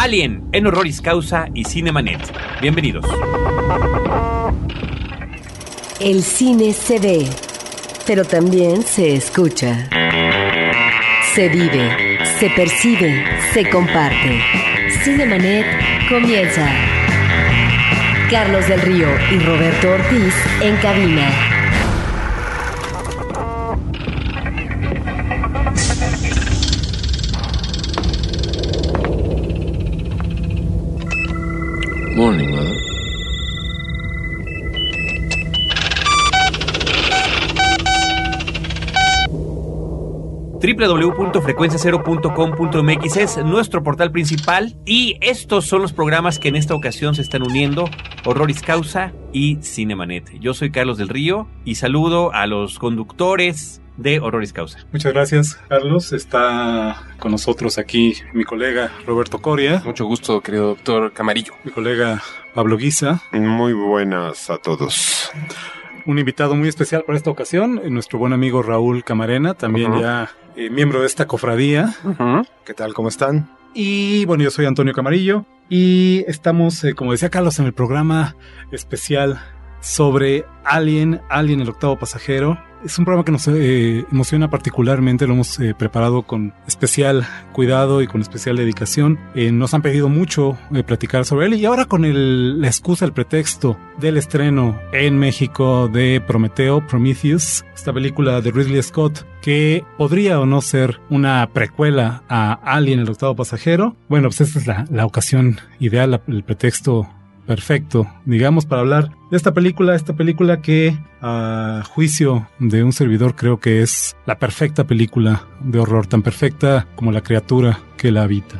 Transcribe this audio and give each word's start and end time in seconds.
Alien 0.00 0.48
en 0.52 0.66
Horroris 0.66 1.02
Causa 1.02 1.48
y 1.52 1.62
Cinemanet. 1.64 2.22
Bienvenidos. 2.62 3.04
El 6.00 6.22
cine 6.22 6.72
se 6.72 6.98
ve, 6.98 7.28
pero 8.06 8.24
también 8.24 8.82
se 8.82 9.14
escucha. 9.14 9.90
Se 11.34 11.50
vive, 11.50 12.18
se 12.38 12.48
percibe, 12.48 13.26
se 13.52 13.68
comparte. 13.68 14.40
Cinemanet 15.04 15.66
comienza. 16.08 16.66
Carlos 18.30 18.66
del 18.68 18.80
Río 18.80 19.08
y 19.32 19.38
Roberto 19.40 19.90
Ortiz 19.90 20.34
en 20.62 20.76
cabina. 20.76 21.59
www.frecuenciacero.com.mx 40.80 43.16
es 43.16 43.36
nuestro 43.44 43.82
portal 43.82 44.10
principal 44.10 44.74
y 44.86 45.18
estos 45.20 45.66
son 45.66 45.82
los 45.82 45.92
programas 45.92 46.38
que 46.38 46.48
en 46.48 46.56
esta 46.56 46.74
ocasión 46.74 47.14
se 47.14 47.20
están 47.22 47.42
uniendo, 47.42 47.88
Horroris 48.24 48.62
Causa 48.62 49.12
y 49.32 49.56
Cinemanet. 49.62 50.38
Yo 50.40 50.54
soy 50.54 50.70
Carlos 50.70 50.96
del 50.96 51.08
Río 51.08 51.46
y 51.64 51.74
saludo 51.74 52.32
a 52.32 52.46
los 52.46 52.78
conductores 52.78 53.82
de 53.98 54.20
Horroris 54.20 54.54
Causa. 54.54 54.78
Muchas 54.92 55.12
gracias, 55.12 55.60
Carlos. 55.68 56.14
Está 56.14 57.02
con 57.18 57.32
nosotros 57.32 57.76
aquí 57.76 58.14
mi 58.32 58.44
colega 58.44 58.90
Roberto 59.06 59.42
Coria, 59.42 59.82
Mucho 59.84 60.06
gusto, 60.06 60.40
querido 60.40 60.68
doctor 60.68 61.12
Camarillo. 61.12 61.52
mi 61.64 61.72
colega 61.72 62.22
Pablo 62.54 62.78
Guisa, 62.78 63.22
Muy 63.32 63.74
buenas 63.74 64.48
a 64.48 64.56
todos. 64.56 65.30
Un 66.06 66.18
invitado 66.18 66.54
muy 66.54 66.68
especial 66.68 67.04
para 67.04 67.16
esta 67.16 67.30
ocasión, 67.30 67.80
eh, 67.84 67.90
nuestro 67.90 68.18
buen 68.18 68.32
amigo 68.32 68.62
Raúl 68.62 69.04
Camarena, 69.04 69.54
también 69.54 69.98
ya 70.00 70.30
eh, 70.56 70.70
miembro 70.70 71.00
de 71.00 71.06
esta 71.06 71.26
cofradía. 71.26 71.94
¿Qué 72.64 72.74
tal? 72.74 72.94
¿Cómo 72.94 73.08
están? 73.08 73.50
Y 73.74 74.24
bueno, 74.26 74.42
yo 74.42 74.50
soy 74.50 74.66
Antonio 74.66 74.92
Camarillo 74.92 75.44
y 75.68 76.24
estamos, 76.26 76.82
eh, 76.84 76.94
como 76.94 77.12
decía 77.12 77.30
Carlos, 77.30 77.58
en 77.58 77.66
el 77.66 77.72
programa 77.72 78.36
especial 78.72 79.40
sobre 79.80 80.44
Alien, 80.64 81.20
Alien 81.28 81.60
el 81.60 81.68
octavo 81.68 81.98
pasajero. 81.98 82.58
Es 82.84 82.98
un 82.98 83.04
programa 83.04 83.26
que 83.26 83.32
nos 83.32 83.46
eh, 83.46 84.06
emociona 84.10 84.48
particularmente, 84.48 85.26
lo 85.26 85.34
hemos 85.34 85.60
eh, 85.60 85.74
preparado 85.76 86.22
con 86.22 86.54
especial 86.66 87.26
cuidado 87.52 88.00
y 88.00 88.06
con 88.06 88.22
especial 88.22 88.56
dedicación. 88.56 89.18
Eh, 89.34 89.52
nos 89.52 89.74
han 89.74 89.82
pedido 89.82 90.08
mucho 90.08 90.56
platicar 90.86 91.26
sobre 91.26 91.46
él 91.46 91.54
y 91.54 91.66
ahora 91.66 91.84
con 91.84 92.06
el- 92.06 92.58
la 92.60 92.68
excusa, 92.68 93.04
el 93.04 93.12
pretexto 93.12 93.76
del 93.98 94.16
estreno 94.16 94.78
en 94.94 95.18
México 95.18 95.88
de 95.92 96.22
Prometeo, 96.26 96.86
Prometheus, 96.86 97.66
esta 97.74 97.92
película 97.92 98.40
de 98.40 98.50
Ridley 98.50 98.82
Scott 98.82 99.26
que 99.42 99.84
podría 99.98 100.40
o 100.40 100.46
no 100.46 100.62
ser 100.62 101.00
una 101.10 101.46
precuela 101.52 102.22
a 102.30 102.52
Alien 102.64 103.00
el 103.00 103.10
octavo 103.10 103.36
pasajero. 103.36 103.94
Bueno, 104.08 104.28
pues 104.28 104.40
esta 104.40 104.58
es 104.58 104.66
la, 104.66 105.04
ocasión 105.04 105.58
ideal, 105.80 106.22
el 106.28 106.44
pretexto 106.44 107.06
perfecto, 107.46 108.06
digamos, 108.24 108.64
para 108.64 108.80
hablar 108.82 109.10
de 109.30 109.36
esta 109.36 109.52
película, 109.52 109.94
esta 109.94 110.12
película 110.14 110.60
que 110.60 110.98
a 111.22 111.82
juicio 111.90 112.48
de 112.58 112.82
un 112.82 112.92
servidor 112.92 113.36
creo 113.36 113.58
que 113.60 113.82
es 113.82 114.16
la 114.26 114.38
perfecta 114.38 114.84
película 114.84 115.44
de 115.60 115.78
horror, 115.78 116.06
tan 116.06 116.22
perfecta 116.22 116.86
como 116.96 117.12
la 117.12 117.20
criatura 117.20 117.78
que 117.98 118.10
la 118.10 118.22
habita. 118.22 118.56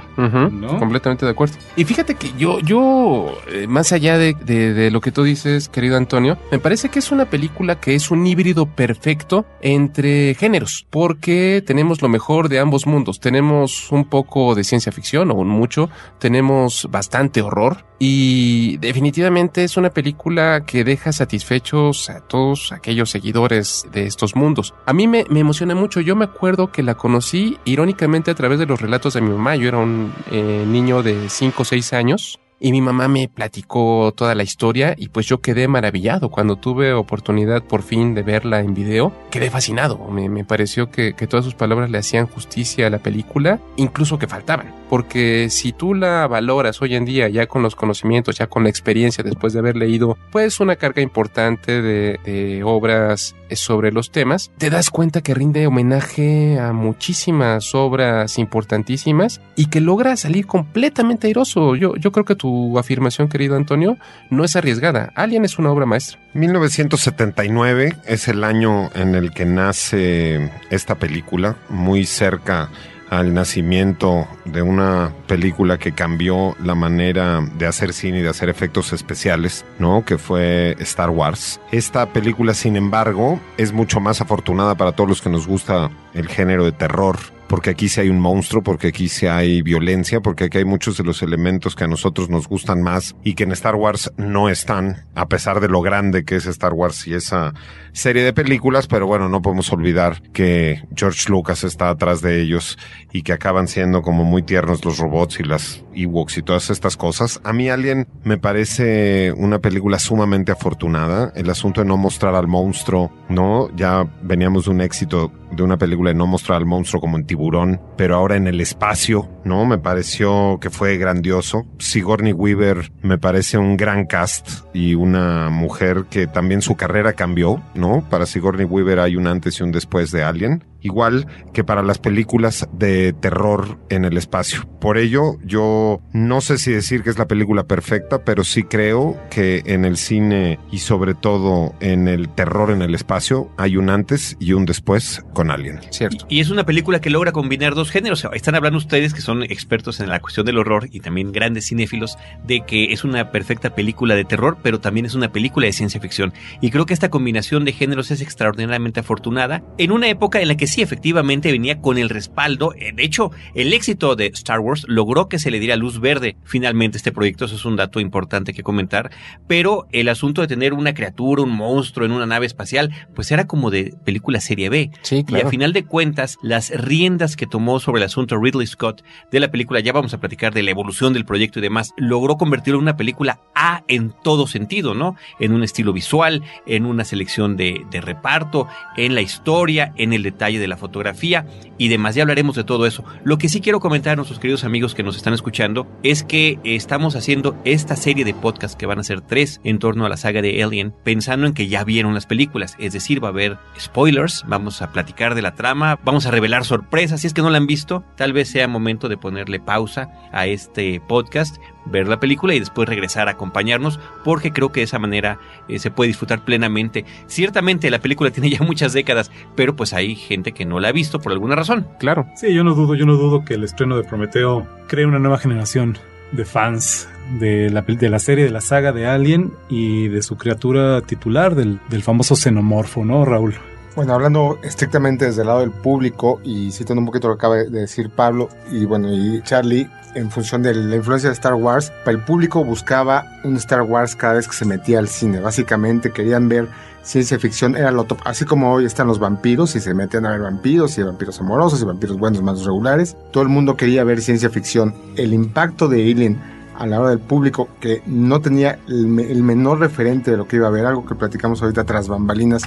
Completamente 0.78 1.24
de 1.24 1.32
acuerdo. 1.32 1.54
Y 1.74 1.84
fíjate 1.84 2.14
que 2.16 2.30
yo, 2.36 2.60
yo 2.60 3.32
eh, 3.50 3.66
más 3.66 3.90
allá 3.92 4.18
de, 4.18 4.34
de- 4.44 4.74
de 4.74 4.90
lo 4.90 5.00
que 5.00 5.10
tú 5.12 5.22
dices, 5.22 5.70
querido 5.70 5.96
Antonio, 5.96 6.36
me 6.52 6.58
parece 6.58 6.90
que 6.90 6.98
es 6.98 7.10
una 7.10 7.24
película 7.24 7.80
que 7.80 7.94
es 7.94 8.10
un 8.10 8.26
híbrido 8.26 8.66
perfecto 8.66 9.46
entre 9.62 10.34
géneros, 10.34 10.86
porque 10.90 11.62
tenemos 11.66 12.02
lo 12.02 12.10
mejor 12.10 12.50
de 12.50 12.58
ambos 12.58 12.86
mundos. 12.86 13.18
Tenemos 13.20 13.90
un 13.90 14.04
poco 14.04 14.54
de 14.54 14.62
ciencia 14.64 14.92
ficción, 14.92 15.30
o 15.30 15.34
un 15.36 15.48
mucho, 15.48 15.88
tenemos 16.18 16.86
bastante 16.90 17.40
horror, 17.40 17.84
y 17.98 18.76
definitivamente 18.78 19.64
es 19.64 19.76
una 19.78 19.88
película 19.90 20.59
que 20.64 20.84
deja 20.84 21.12
satisfechos 21.12 22.10
a 22.10 22.20
todos 22.20 22.72
aquellos 22.72 23.10
seguidores 23.10 23.86
de 23.92 24.06
estos 24.06 24.36
mundos. 24.36 24.74
A 24.86 24.92
mí 24.92 25.06
me, 25.06 25.24
me 25.28 25.40
emociona 25.40 25.74
mucho. 25.74 26.00
Yo 26.00 26.16
me 26.16 26.24
acuerdo 26.24 26.72
que 26.72 26.82
la 26.82 26.96
conocí 26.96 27.58
irónicamente 27.64 28.30
a 28.30 28.34
través 28.34 28.58
de 28.58 28.66
los 28.66 28.80
relatos 28.80 29.14
de 29.14 29.20
mi 29.20 29.30
mamá. 29.30 29.56
Yo 29.56 29.68
era 29.68 29.78
un 29.78 30.12
eh, 30.30 30.64
niño 30.66 31.02
de 31.02 31.28
5 31.28 31.62
o 31.62 31.64
6 31.64 31.92
años. 31.92 32.40
Y 32.62 32.72
mi 32.72 32.82
mamá 32.82 33.08
me 33.08 33.26
platicó 33.26 34.12
toda 34.14 34.34
la 34.34 34.42
historia 34.42 34.94
y 34.98 35.08
pues 35.08 35.24
yo 35.24 35.40
quedé 35.40 35.66
maravillado 35.66 36.28
cuando 36.28 36.56
tuve 36.56 36.92
oportunidad 36.92 37.62
por 37.62 37.82
fin 37.82 38.14
de 38.14 38.22
verla 38.22 38.60
en 38.60 38.74
video. 38.74 39.14
Quedé 39.30 39.48
fascinado. 39.48 39.96
Me, 40.10 40.28
me 40.28 40.44
pareció 40.44 40.90
que, 40.90 41.14
que 41.14 41.26
todas 41.26 41.46
sus 41.46 41.54
palabras 41.54 41.88
le 41.88 41.96
hacían 41.96 42.26
justicia 42.26 42.86
a 42.86 42.90
la 42.90 42.98
película, 42.98 43.60
incluso 43.76 44.18
que 44.18 44.26
faltaban. 44.26 44.74
Porque 44.90 45.48
si 45.48 45.72
tú 45.72 45.94
la 45.94 46.26
valoras 46.26 46.82
hoy 46.82 46.96
en 46.96 47.06
día 47.06 47.30
ya 47.30 47.46
con 47.46 47.62
los 47.62 47.74
conocimientos, 47.74 48.36
ya 48.36 48.48
con 48.48 48.64
la 48.64 48.68
experiencia 48.68 49.24
después 49.24 49.54
de 49.54 49.60
haber 49.60 49.76
leído 49.76 50.18
pues 50.30 50.60
una 50.60 50.76
carga 50.76 51.00
importante 51.00 51.80
de, 51.80 52.20
de 52.24 52.62
obras 52.62 53.36
sobre 53.52 53.90
los 53.90 54.10
temas, 54.10 54.50
te 54.58 54.68
das 54.68 54.90
cuenta 54.90 55.22
que 55.22 55.32
rinde 55.34 55.66
homenaje 55.66 56.58
a 56.58 56.72
muchísimas 56.72 57.74
obras 57.74 58.38
importantísimas 58.38 59.40
y 59.56 59.66
que 59.66 59.80
logra 59.80 60.16
salir 60.16 60.46
completamente 60.46 61.28
airoso. 61.28 61.74
Yo, 61.76 61.96
yo 61.96 62.12
creo 62.12 62.24
que 62.24 62.34
tu 62.34 62.49
afirmación, 62.78 63.28
querido 63.28 63.56
Antonio, 63.56 63.96
no 64.30 64.44
es 64.44 64.56
arriesgada. 64.56 65.12
Alien 65.14 65.44
es 65.44 65.58
una 65.58 65.70
obra 65.70 65.86
maestra. 65.86 66.18
1979 66.34 67.96
es 68.06 68.28
el 68.28 68.44
año 68.44 68.90
en 68.94 69.14
el 69.14 69.32
que 69.32 69.44
nace 69.44 70.50
esta 70.70 70.94
película, 70.96 71.56
muy 71.68 72.04
cerca 72.04 72.68
al 73.10 73.34
nacimiento 73.34 74.28
de 74.44 74.62
una 74.62 75.12
película 75.26 75.78
que 75.78 75.92
cambió 75.92 76.56
la 76.62 76.76
manera 76.76 77.40
de 77.58 77.66
hacer 77.66 77.92
cine 77.92 78.20
y 78.20 78.22
de 78.22 78.28
hacer 78.28 78.48
efectos 78.48 78.92
especiales, 78.92 79.64
¿no? 79.80 80.04
Que 80.04 80.16
fue 80.16 80.76
Star 80.78 81.10
Wars. 81.10 81.60
Esta 81.72 82.06
película, 82.12 82.54
sin 82.54 82.76
embargo, 82.76 83.40
es 83.56 83.72
mucho 83.72 83.98
más 83.98 84.20
afortunada 84.20 84.76
para 84.76 84.92
todos 84.92 85.10
los 85.10 85.20
que 85.20 85.28
nos 85.28 85.48
gusta 85.48 85.90
el 86.14 86.28
género 86.28 86.64
de 86.64 86.72
terror, 86.72 87.18
porque 87.50 87.70
aquí 87.70 87.88
sí 87.88 88.00
hay 88.00 88.08
un 88.08 88.20
monstruo, 88.20 88.62
porque 88.62 88.86
aquí 88.86 89.08
sí 89.08 89.26
hay 89.26 89.60
violencia, 89.60 90.20
porque 90.20 90.44
aquí 90.44 90.58
hay 90.58 90.64
muchos 90.64 90.96
de 90.96 91.02
los 91.02 91.20
elementos 91.20 91.74
que 91.74 91.82
a 91.82 91.88
nosotros 91.88 92.30
nos 92.30 92.46
gustan 92.46 92.80
más 92.80 93.16
y 93.24 93.34
que 93.34 93.42
en 93.42 93.50
Star 93.50 93.74
Wars 93.74 94.12
no 94.16 94.48
están, 94.48 95.08
a 95.16 95.26
pesar 95.26 95.58
de 95.58 95.66
lo 95.66 95.82
grande 95.82 96.24
que 96.24 96.36
es 96.36 96.46
Star 96.46 96.74
Wars 96.74 97.08
y 97.08 97.14
esa 97.14 97.52
serie 97.92 98.22
de 98.22 98.32
películas, 98.32 98.86
pero 98.86 99.08
bueno, 99.08 99.28
no 99.28 99.42
podemos 99.42 99.72
olvidar 99.72 100.22
que 100.32 100.84
George 100.94 101.28
Lucas 101.28 101.64
está 101.64 101.88
atrás 101.88 102.22
de 102.22 102.40
ellos 102.40 102.78
y 103.12 103.22
que 103.22 103.32
acaban 103.32 103.66
siendo 103.66 104.02
como 104.02 104.22
muy 104.22 104.44
tiernos 104.44 104.84
los 104.84 104.98
robots 104.98 105.40
y 105.40 105.42
las 105.42 105.82
Ewoks 105.92 106.38
y 106.38 106.42
todas 106.42 106.70
estas 106.70 106.96
cosas. 106.96 107.40
A 107.42 107.52
mí 107.52 107.68
Alien 107.68 108.06
me 108.22 108.38
parece 108.38 109.32
una 109.32 109.58
película 109.58 109.98
sumamente 109.98 110.52
afortunada. 110.52 111.32
El 111.34 111.50
asunto 111.50 111.80
de 111.80 111.88
no 111.88 111.96
mostrar 111.96 112.36
al 112.36 112.46
monstruo, 112.46 113.10
¿no? 113.28 113.74
Ya 113.74 114.08
veníamos 114.22 114.66
de 114.66 114.70
un 114.70 114.82
éxito 114.82 115.32
de 115.50 115.62
una 115.62 115.78
película 115.78 116.10
de 116.10 116.14
no 116.14 116.26
mostrar 116.26 116.58
al 116.58 116.66
monstruo 116.66 117.00
como 117.00 117.16
en 117.16 117.26
tiburón, 117.26 117.80
pero 117.96 118.16
ahora 118.16 118.36
en 118.36 118.46
el 118.46 118.60
espacio, 118.60 119.28
¿no? 119.44 119.66
Me 119.66 119.78
pareció 119.78 120.58
que 120.60 120.70
fue 120.70 120.96
grandioso. 120.96 121.66
Sigourney 121.78 122.32
Weaver 122.32 122.92
me 123.02 123.18
parece 123.18 123.58
un 123.58 123.76
gran 123.76 124.06
cast 124.06 124.48
y 124.74 124.94
una 124.94 125.50
mujer 125.50 126.06
que 126.10 126.26
también 126.26 126.62
su 126.62 126.76
carrera 126.76 127.12
cambió, 127.14 127.62
¿no? 127.74 128.04
Para 128.08 128.26
Sigourney 128.26 128.66
Weaver 128.66 129.00
hay 129.00 129.16
un 129.16 129.26
antes 129.26 129.60
y 129.60 129.62
un 129.62 129.72
después 129.72 130.10
de 130.10 130.22
Alien. 130.22 130.64
Igual 130.82 131.26
que 131.52 131.64
para 131.64 131.82
las 131.82 131.98
películas 131.98 132.68
de 132.72 133.12
terror 133.12 133.78
en 133.88 134.04
el 134.04 134.16
espacio. 134.16 134.68
Por 134.80 134.98
ello, 134.98 135.36
yo 135.44 136.00
no 136.12 136.40
sé 136.40 136.58
si 136.58 136.72
decir 136.72 137.02
que 137.02 137.10
es 137.10 137.18
la 137.18 137.28
película 137.28 137.64
perfecta, 137.64 138.24
pero 138.24 138.44
sí 138.44 138.62
creo 138.62 139.16
que 139.30 139.62
en 139.66 139.84
el 139.84 139.96
cine 139.96 140.58
y 140.70 140.78
sobre 140.78 141.14
todo 141.14 141.74
en 141.80 142.08
el 142.08 142.28
terror 142.30 142.70
en 142.70 142.82
el 142.82 142.94
espacio 142.94 143.50
hay 143.56 143.76
un 143.76 143.90
antes 143.90 144.36
y 144.40 144.52
un 144.52 144.64
después 144.64 145.22
con 145.34 145.50
Alien. 145.50 145.80
Cierto. 145.90 146.26
Y, 146.28 146.38
y 146.38 146.40
es 146.40 146.50
una 146.50 146.64
película 146.64 147.00
que 147.00 147.10
logra 147.10 147.32
combinar 147.32 147.74
dos 147.74 147.90
géneros. 147.90 148.26
Están 148.32 148.54
hablando 148.54 148.78
ustedes 148.78 149.12
que 149.12 149.20
son 149.20 149.42
expertos 149.42 150.00
en 150.00 150.08
la 150.08 150.20
cuestión 150.20 150.46
del 150.46 150.56
horror 150.56 150.88
y 150.90 151.00
también 151.00 151.32
grandes 151.32 151.66
cinéfilos 151.66 152.16
de 152.46 152.62
que 152.62 152.92
es 152.92 153.04
una 153.04 153.30
perfecta 153.30 153.74
película 153.74 154.14
de 154.14 154.24
terror, 154.24 154.56
pero 154.62 154.80
también 154.80 155.04
es 155.04 155.14
una 155.14 155.30
película 155.30 155.66
de 155.66 155.72
ciencia 155.72 156.00
ficción. 156.00 156.32
Y 156.62 156.70
creo 156.70 156.86
que 156.86 156.94
esta 156.94 157.10
combinación 157.10 157.64
de 157.64 157.72
géneros 157.72 158.10
es 158.10 158.22
extraordinariamente 158.22 159.00
afortunada 159.00 159.62
en 159.76 159.92
una 159.92 160.08
época 160.08 160.40
en 160.40 160.48
la 160.48 160.56
que 160.56 160.66
sí, 160.70 160.82
efectivamente 160.82 161.50
venía 161.52 161.80
con 161.80 161.98
el 161.98 162.08
respaldo. 162.08 162.72
Eh, 162.76 162.92
De 162.94 163.02
hecho, 163.04 163.30
el 163.54 163.72
éxito 163.72 164.16
de 164.16 164.26
Star 164.26 164.60
Wars 164.60 164.84
logró 164.88 165.28
que 165.28 165.38
se 165.38 165.50
le 165.50 165.58
diera 165.60 165.76
luz 165.76 166.00
verde 166.00 166.36
finalmente 166.44 166.96
este 166.96 167.12
proyecto. 167.12 167.44
Eso 167.46 167.56
es 167.56 167.64
un 167.64 167.76
dato 167.76 168.00
importante 168.00 168.52
que 168.54 168.62
comentar. 168.62 169.10
Pero 169.46 169.86
el 169.92 170.08
asunto 170.08 170.40
de 170.42 170.46
tener 170.48 170.72
una 170.72 170.94
criatura, 170.94 171.42
un 171.42 171.50
monstruo 171.50 172.06
en 172.06 172.12
una 172.12 172.26
nave 172.26 172.46
espacial, 172.46 172.90
pues 173.14 173.30
era 173.32 173.46
como 173.46 173.70
de 173.70 173.94
película 174.04 174.40
serie 174.40 174.68
B. 174.68 174.90
Sí, 175.02 175.16
Y 175.16 175.20
a 175.20 175.24
claro. 175.24 175.50
final 175.50 175.72
de 175.72 175.84
cuentas, 175.84 176.36
las 176.42 176.70
riendas 176.70 177.36
que 177.36 177.46
tomó 177.46 177.80
sobre 177.80 178.00
el 178.00 178.06
asunto 178.06 178.36
Ridley 178.38 178.66
Scott 178.66 179.02
de 179.32 179.40
la 179.40 179.50
película, 179.50 179.80
ya 179.80 179.92
vamos 179.92 180.14
a 180.14 180.20
platicar 180.20 180.54
de 180.54 180.62
la 180.62 180.70
evolución 180.70 181.12
del 181.12 181.24
proyecto 181.24 181.58
y 181.58 181.62
demás, 181.62 181.92
logró 181.96 182.36
convertirlo 182.36 182.78
en 182.78 182.82
una 182.84 182.96
película 182.96 183.40
A 183.54 183.82
en 183.88 184.12
todo 184.22 184.46
sentido, 184.46 184.94
¿no? 184.94 185.16
En 185.40 185.52
un 185.52 185.62
estilo 185.64 185.92
visual, 185.92 186.42
en 186.66 186.86
una 186.86 187.04
selección 187.04 187.56
de, 187.56 187.84
de 187.90 188.00
reparto, 188.00 188.68
en 188.96 189.14
la 189.16 189.20
historia, 189.22 189.92
en 189.96 190.12
el 190.12 190.22
detalle 190.22 190.58
de 190.60 190.68
la 190.68 190.76
fotografía 190.76 191.46
y 191.78 191.88
demás. 191.88 192.14
Ya 192.14 192.22
hablaremos 192.22 192.56
de 192.56 192.64
todo 192.64 192.86
eso. 192.86 193.04
Lo 193.24 193.38
que 193.38 193.48
sí 193.48 193.60
quiero 193.60 193.80
comentar 193.80 194.12
a 194.12 194.16
nuestros 194.16 194.38
queridos 194.38 194.64
amigos 194.64 194.94
que 194.94 195.02
nos 195.02 195.16
están 195.16 195.34
escuchando 195.34 195.86
es 196.02 196.22
que 196.22 196.58
estamos 196.64 197.16
haciendo 197.16 197.56
esta 197.64 197.96
serie 197.96 198.24
de 198.24 198.34
podcasts 198.34 198.76
que 198.76 198.86
van 198.86 198.98
a 198.98 199.04
ser 199.04 199.20
tres 199.20 199.60
en 199.64 199.78
torno 199.78 200.06
a 200.06 200.08
la 200.08 200.16
saga 200.16 200.42
de 200.42 200.62
Alien, 200.62 200.94
pensando 201.04 201.46
en 201.46 201.54
que 201.54 201.68
ya 201.68 201.84
vieron 201.84 202.14
las 202.14 202.26
películas. 202.26 202.76
Es 202.78 202.92
decir, 202.92 203.22
va 203.22 203.28
a 203.28 203.32
haber 203.32 203.58
spoilers, 203.78 204.44
vamos 204.46 204.82
a 204.82 204.92
platicar 204.92 205.34
de 205.34 205.42
la 205.42 205.54
trama, 205.54 205.98
vamos 206.04 206.26
a 206.26 206.30
revelar 206.30 206.64
sorpresas. 206.64 207.20
Si 207.20 207.26
es 207.26 207.34
que 207.34 207.42
no 207.42 207.50
la 207.50 207.58
han 207.58 207.66
visto, 207.66 208.04
tal 208.16 208.32
vez 208.32 208.48
sea 208.48 208.68
momento 208.68 209.08
de 209.08 209.16
ponerle 209.16 209.60
pausa 209.60 210.10
a 210.32 210.46
este 210.46 211.00
podcast, 211.08 211.56
ver 211.86 212.08
la 212.08 212.20
película 212.20 212.54
y 212.54 212.60
después 212.60 212.88
regresar 212.88 213.28
a 213.28 213.32
acompañarnos, 213.32 214.00
porque 214.24 214.52
creo 214.52 214.72
que 214.72 214.80
de 214.80 214.84
esa 214.84 214.98
manera 214.98 215.38
eh, 215.68 215.78
se 215.78 215.90
puede 215.90 216.08
disfrutar 216.08 216.44
plenamente. 216.44 217.04
Ciertamente 217.26 217.90
la 217.90 218.00
película 218.00 218.30
tiene 218.32 218.50
ya 218.50 218.62
muchas 218.62 218.92
décadas, 218.92 219.30
pero 219.54 219.76
pues 219.76 219.92
hay 219.92 220.14
gente 220.14 220.52
que 220.52 220.64
no 220.64 220.80
la 220.80 220.88
ha 220.88 220.92
visto 220.92 221.20
por 221.20 221.32
alguna 221.32 221.56
razón. 221.56 221.86
Claro. 221.98 222.26
Sí, 222.36 222.52
yo 222.52 222.64
no 222.64 222.74
dudo, 222.74 222.94
yo 222.94 223.06
no 223.06 223.14
dudo 223.14 223.44
que 223.44 223.54
el 223.54 223.64
estreno 223.64 223.96
de 223.96 224.04
Prometeo 224.04 224.66
cree 224.86 225.06
una 225.06 225.18
nueva 225.18 225.38
generación 225.38 225.98
de 226.32 226.44
fans 226.44 227.08
de 227.38 227.70
la, 227.70 227.82
de 227.82 228.08
la 228.08 228.18
serie, 228.18 228.44
de 228.44 228.50
la 228.50 228.60
saga 228.60 228.92
de 228.92 229.06
Alien 229.06 229.52
y 229.68 230.08
de 230.08 230.22
su 230.22 230.36
criatura 230.36 231.00
titular, 231.02 231.54
del, 231.54 231.78
del 231.88 232.02
famoso 232.02 232.36
xenomorfo, 232.36 233.04
¿no, 233.04 233.24
Raúl? 233.24 233.54
Bueno, 233.96 234.14
hablando 234.14 234.58
estrictamente 234.62 235.24
desde 235.24 235.40
el 235.40 235.48
lado 235.48 235.60
del 235.60 235.72
público 235.72 236.40
y 236.44 236.70
citando 236.70 237.00
un 237.00 237.06
poquito 237.06 237.26
lo 237.26 237.34
que 237.34 237.38
acaba 237.38 237.56
de 237.56 237.70
decir 237.70 238.08
Pablo 238.08 238.48
y 238.70 238.84
bueno, 238.84 239.12
y 239.12 239.42
Charlie, 239.42 239.90
en 240.14 240.30
función 240.30 240.62
de 240.62 240.74
la 240.74 240.94
influencia 240.94 241.28
de 241.28 241.34
Star 241.34 241.54
Wars, 241.54 241.92
el 242.06 242.22
público 242.22 242.64
buscaba 242.64 243.26
un 243.42 243.56
Star 243.56 243.82
Wars 243.82 244.14
cada 244.14 244.34
vez 244.34 244.46
que 244.46 244.54
se 244.54 244.64
metía 244.64 245.00
al 245.00 245.08
cine. 245.08 245.40
Básicamente 245.40 246.12
querían 246.12 246.48
ver 246.48 246.68
ciencia 247.02 247.38
ficción, 247.40 247.74
era 247.74 247.90
lo 247.90 248.04
top. 248.04 248.20
Así 248.24 248.44
como 248.44 248.72
hoy 248.72 248.84
están 248.84 249.08
los 249.08 249.18
vampiros 249.18 249.74
y 249.74 249.80
se 249.80 249.92
metían 249.92 250.24
a 250.24 250.30
ver 250.30 250.40
vampiros 250.40 250.96
y 250.96 251.02
vampiros 251.02 251.40
amorosos 251.40 251.82
y 251.82 251.84
vampiros 251.84 252.16
buenos, 252.16 252.42
más 252.42 252.64
regulares. 252.64 253.16
Todo 253.32 253.42
el 253.42 253.48
mundo 253.48 253.76
quería 253.76 254.04
ver 254.04 254.22
ciencia 254.22 254.50
ficción. 254.50 254.94
El 255.16 255.34
impacto 255.34 255.88
de 255.88 256.02
Alien 256.10 256.40
a 256.80 256.86
la 256.86 256.98
hora 256.98 257.10
del 257.10 257.20
público 257.20 257.68
que 257.78 258.02
no 258.06 258.40
tenía 258.40 258.78
el, 258.88 259.20
el 259.20 259.42
menor 259.42 259.80
referente 259.80 260.30
de 260.30 260.38
lo 260.38 260.48
que 260.48 260.56
iba 260.56 260.66
a 260.66 260.70
ver, 260.70 260.86
algo 260.86 261.04
que 261.04 261.14
platicamos 261.14 261.60
ahorita 261.60 261.84
tras 261.84 262.08
bambalinas 262.08 262.62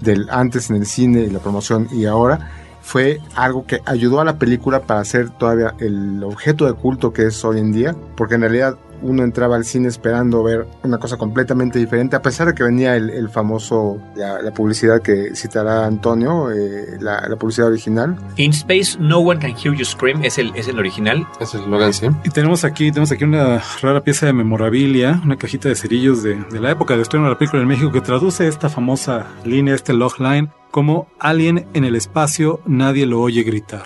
del 0.00 0.26
antes 0.30 0.70
en 0.70 0.76
el 0.76 0.86
cine 0.86 1.20
y 1.20 1.30
la 1.30 1.38
promoción 1.38 1.86
y 1.92 2.06
ahora, 2.06 2.50
fue 2.80 3.20
algo 3.34 3.66
que 3.66 3.82
ayudó 3.84 4.22
a 4.22 4.24
la 4.24 4.38
película 4.38 4.80
para 4.80 5.04
ser 5.04 5.28
todavía 5.28 5.74
el 5.78 6.24
objeto 6.24 6.64
de 6.64 6.72
culto 6.72 7.12
que 7.12 7.26
es 7.26 7.44
hoy 7.44 7.58
en 7.58 7.70
día, 7.70 7.94
porque 8.16 8.36
en 8.36 8.40
realidad 8.40 8.78
uno 9.02 9.22
entraba 9.22 9.56
al 9.56 9.64
cine 9.64 9.88
esperando 9.88 10.42
ver 10.42 10.66
una 10.82 10.98
cosa 10.98 11.16
completamente 11.16 11.78
diferente, 11.78 12.16
a 12.16 12.22
pesar 12.22 12.48
de 12.48 12.54
que 12.54 12.62
venía 12.62 12.96
el, 12.96 13.10
el 13.10 13.28
famoso, 13.28 13.98
la, 14.16 14.40
la 14.42 14.52
publicidad 14.52 15.02
que 15.02 15.34
citará 15.34 15.86
Antonio, 15.86 16.50
eh, 16.50 16.98
la, 17.00 17.28
la 17.28 17.36
publicidad 17.36 17.68
original, 17.68 18.16
In 18.36 18.50
Space, 18.52 18.96
No 18.98 19.18
One 19.18 19.40
Can 19.40 19.50
Hear 19.50 19.74
You 19.74 19.84
Scream 19.84 20.24
es 20.24 20.38
el, 20.38 20.54
es 20.54 20.68
el 20.68 20.78
original. 20.78 21.26
Es 21.40 21.54
el 21.54 21.60
eslogan, 21.62 21.92
sí. 21.92 22.06
Y 22.24 22.30
tenemos 22.30 22.64
aquí, 22.64 22.90
tenemos 22.90 23.12
aquí 23.12 23.24
una 23.24 23.62
rara 23.82 24.02
pieza 24.02 24.26
de 24.26 24.32
memorabilia, 24.32 25.20
una 25.24 25.36
cajita 25.36 25.68
de 25.68 25.74
cerillos 25.74 26.22
de, 26.22 26.36
de 26.36 26.60
la 26.60 26.70
época 26.70 26.96
de 26.96 27.02
estreno 27.02 27.26
de 27.26 27.32
la 27.32 27.38
película 27.38 27.62
en 27.62 27.68
México 27.68 27.92
que 27.92 28.00
traduce 28.00 28.46
esta 28.46 28.68
famosa 28.68 29.26
línea, 29.44 29.74
este 29.74 29.92
logline, 29.92 30.50
como 30.70 31.08
Alien 31.18 31.66
en 31.74 31.84
el 31.84 31.96
espacio, 31.96 32.60
nadie 32.66 33.06
lo 33.06 33.20
oye 33.20 33.42
gritar. 33.42 33.84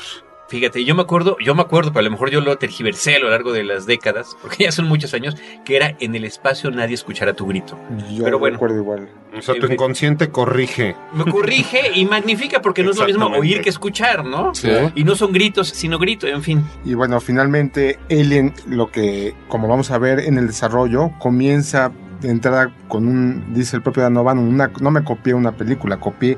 Fíjate, 0.52 0.84
yo 0.84 0.94
me 0.94 1.00
acuerdo, 1.00 1.38
yo 1.42 1.54
me 1.54 1.62
acuerdo, 1.62 1.94
pero 1.94 2.00
a 2.00 2.02
lo 2.02 2.10
mejor 2.10 2.28
yo 2.28 2.42
lo 2.42 2.58
tergiversé 2.58 3.16
a 3.16 3.20
lo 3.20 3.30
largo 3.30 3.54
de 3.54 3.64
las 3.64 3.86
décadas, 3.86 4.36
porque 4.42 4.64
ya 4.64 4.70
son 4.70 4.86
muchos 4.86 5.14
años, 5.14 5.34
que 5.64 5.76
era 5.76 5.96
en 5.98 6.14
el 6.14 6.26
espacio 6.26 6.70
nadie 6.70 6.92
escuchará 6.92 7.32
tu 7.32 7.46
grito. 7.46 7.78
yo 8.10 8.22
Pero 8.22 8.38
bueno. 8.38 8.56
recuerdo 8.56 8.76
igual. 8.76 9.08
O 9.34 9.40
sea, 9.40 9.54
tu 9.58 9.66
inconsciente 9.66 10.28
corrige. 10.28 10.94
Me 11.14 11.24
corrige 11.24 11.92
y 11.94 12.04
magnifica 12.04 12.60
porque 12.60 12.82
no 12.82 12.90
es 12.90 12.98
lo 12.98 13.06
mismo 13.06 13.28
oír 13.28 13.62
que 13.62 13.70
escuchar, 13.70 14.26
¿no? 14.26 14.54
Sí. 14.54 14.68
Y 14.94 15.04
no 15.04 15.16
son 15.16 15.32
gritos, 15.32 15.68
sino 15.68 15.98
grito, 15.98 16.26
en 16.26 16.42
fin. 16.42 16.62
Y 16.84 16.92
bueno, 16.92 17.18
finalmente 17.18 17.98
Alien, 18.10 18.52
lo 18.66 18.90
que, 18.90 19.34
como 19.48 19.68
vamos 19.68 19.90
a 19.90 19.96
ver 19.96 20.20
en 20.20 20.36
el 20.36 20.48
desarrollo, 20.48 21.12
comienza 21.18 21.92
de 22.20 22.28
entrada 22.28 22.74
con 22.88 23.08
un, 23.08 23.54
dice 23.54 23.76
el 23.76 23.82
propio 23.82 24.02
Dan 24.02 24.18
O'Bannon, 24.18 24.46
una, 24.46 24.70
no 24.82 24.90
me 24.90 25.02
copié 25.02 25.32
una 25.32 25.52
película, 25.52 25.98
copié 25.98 26.36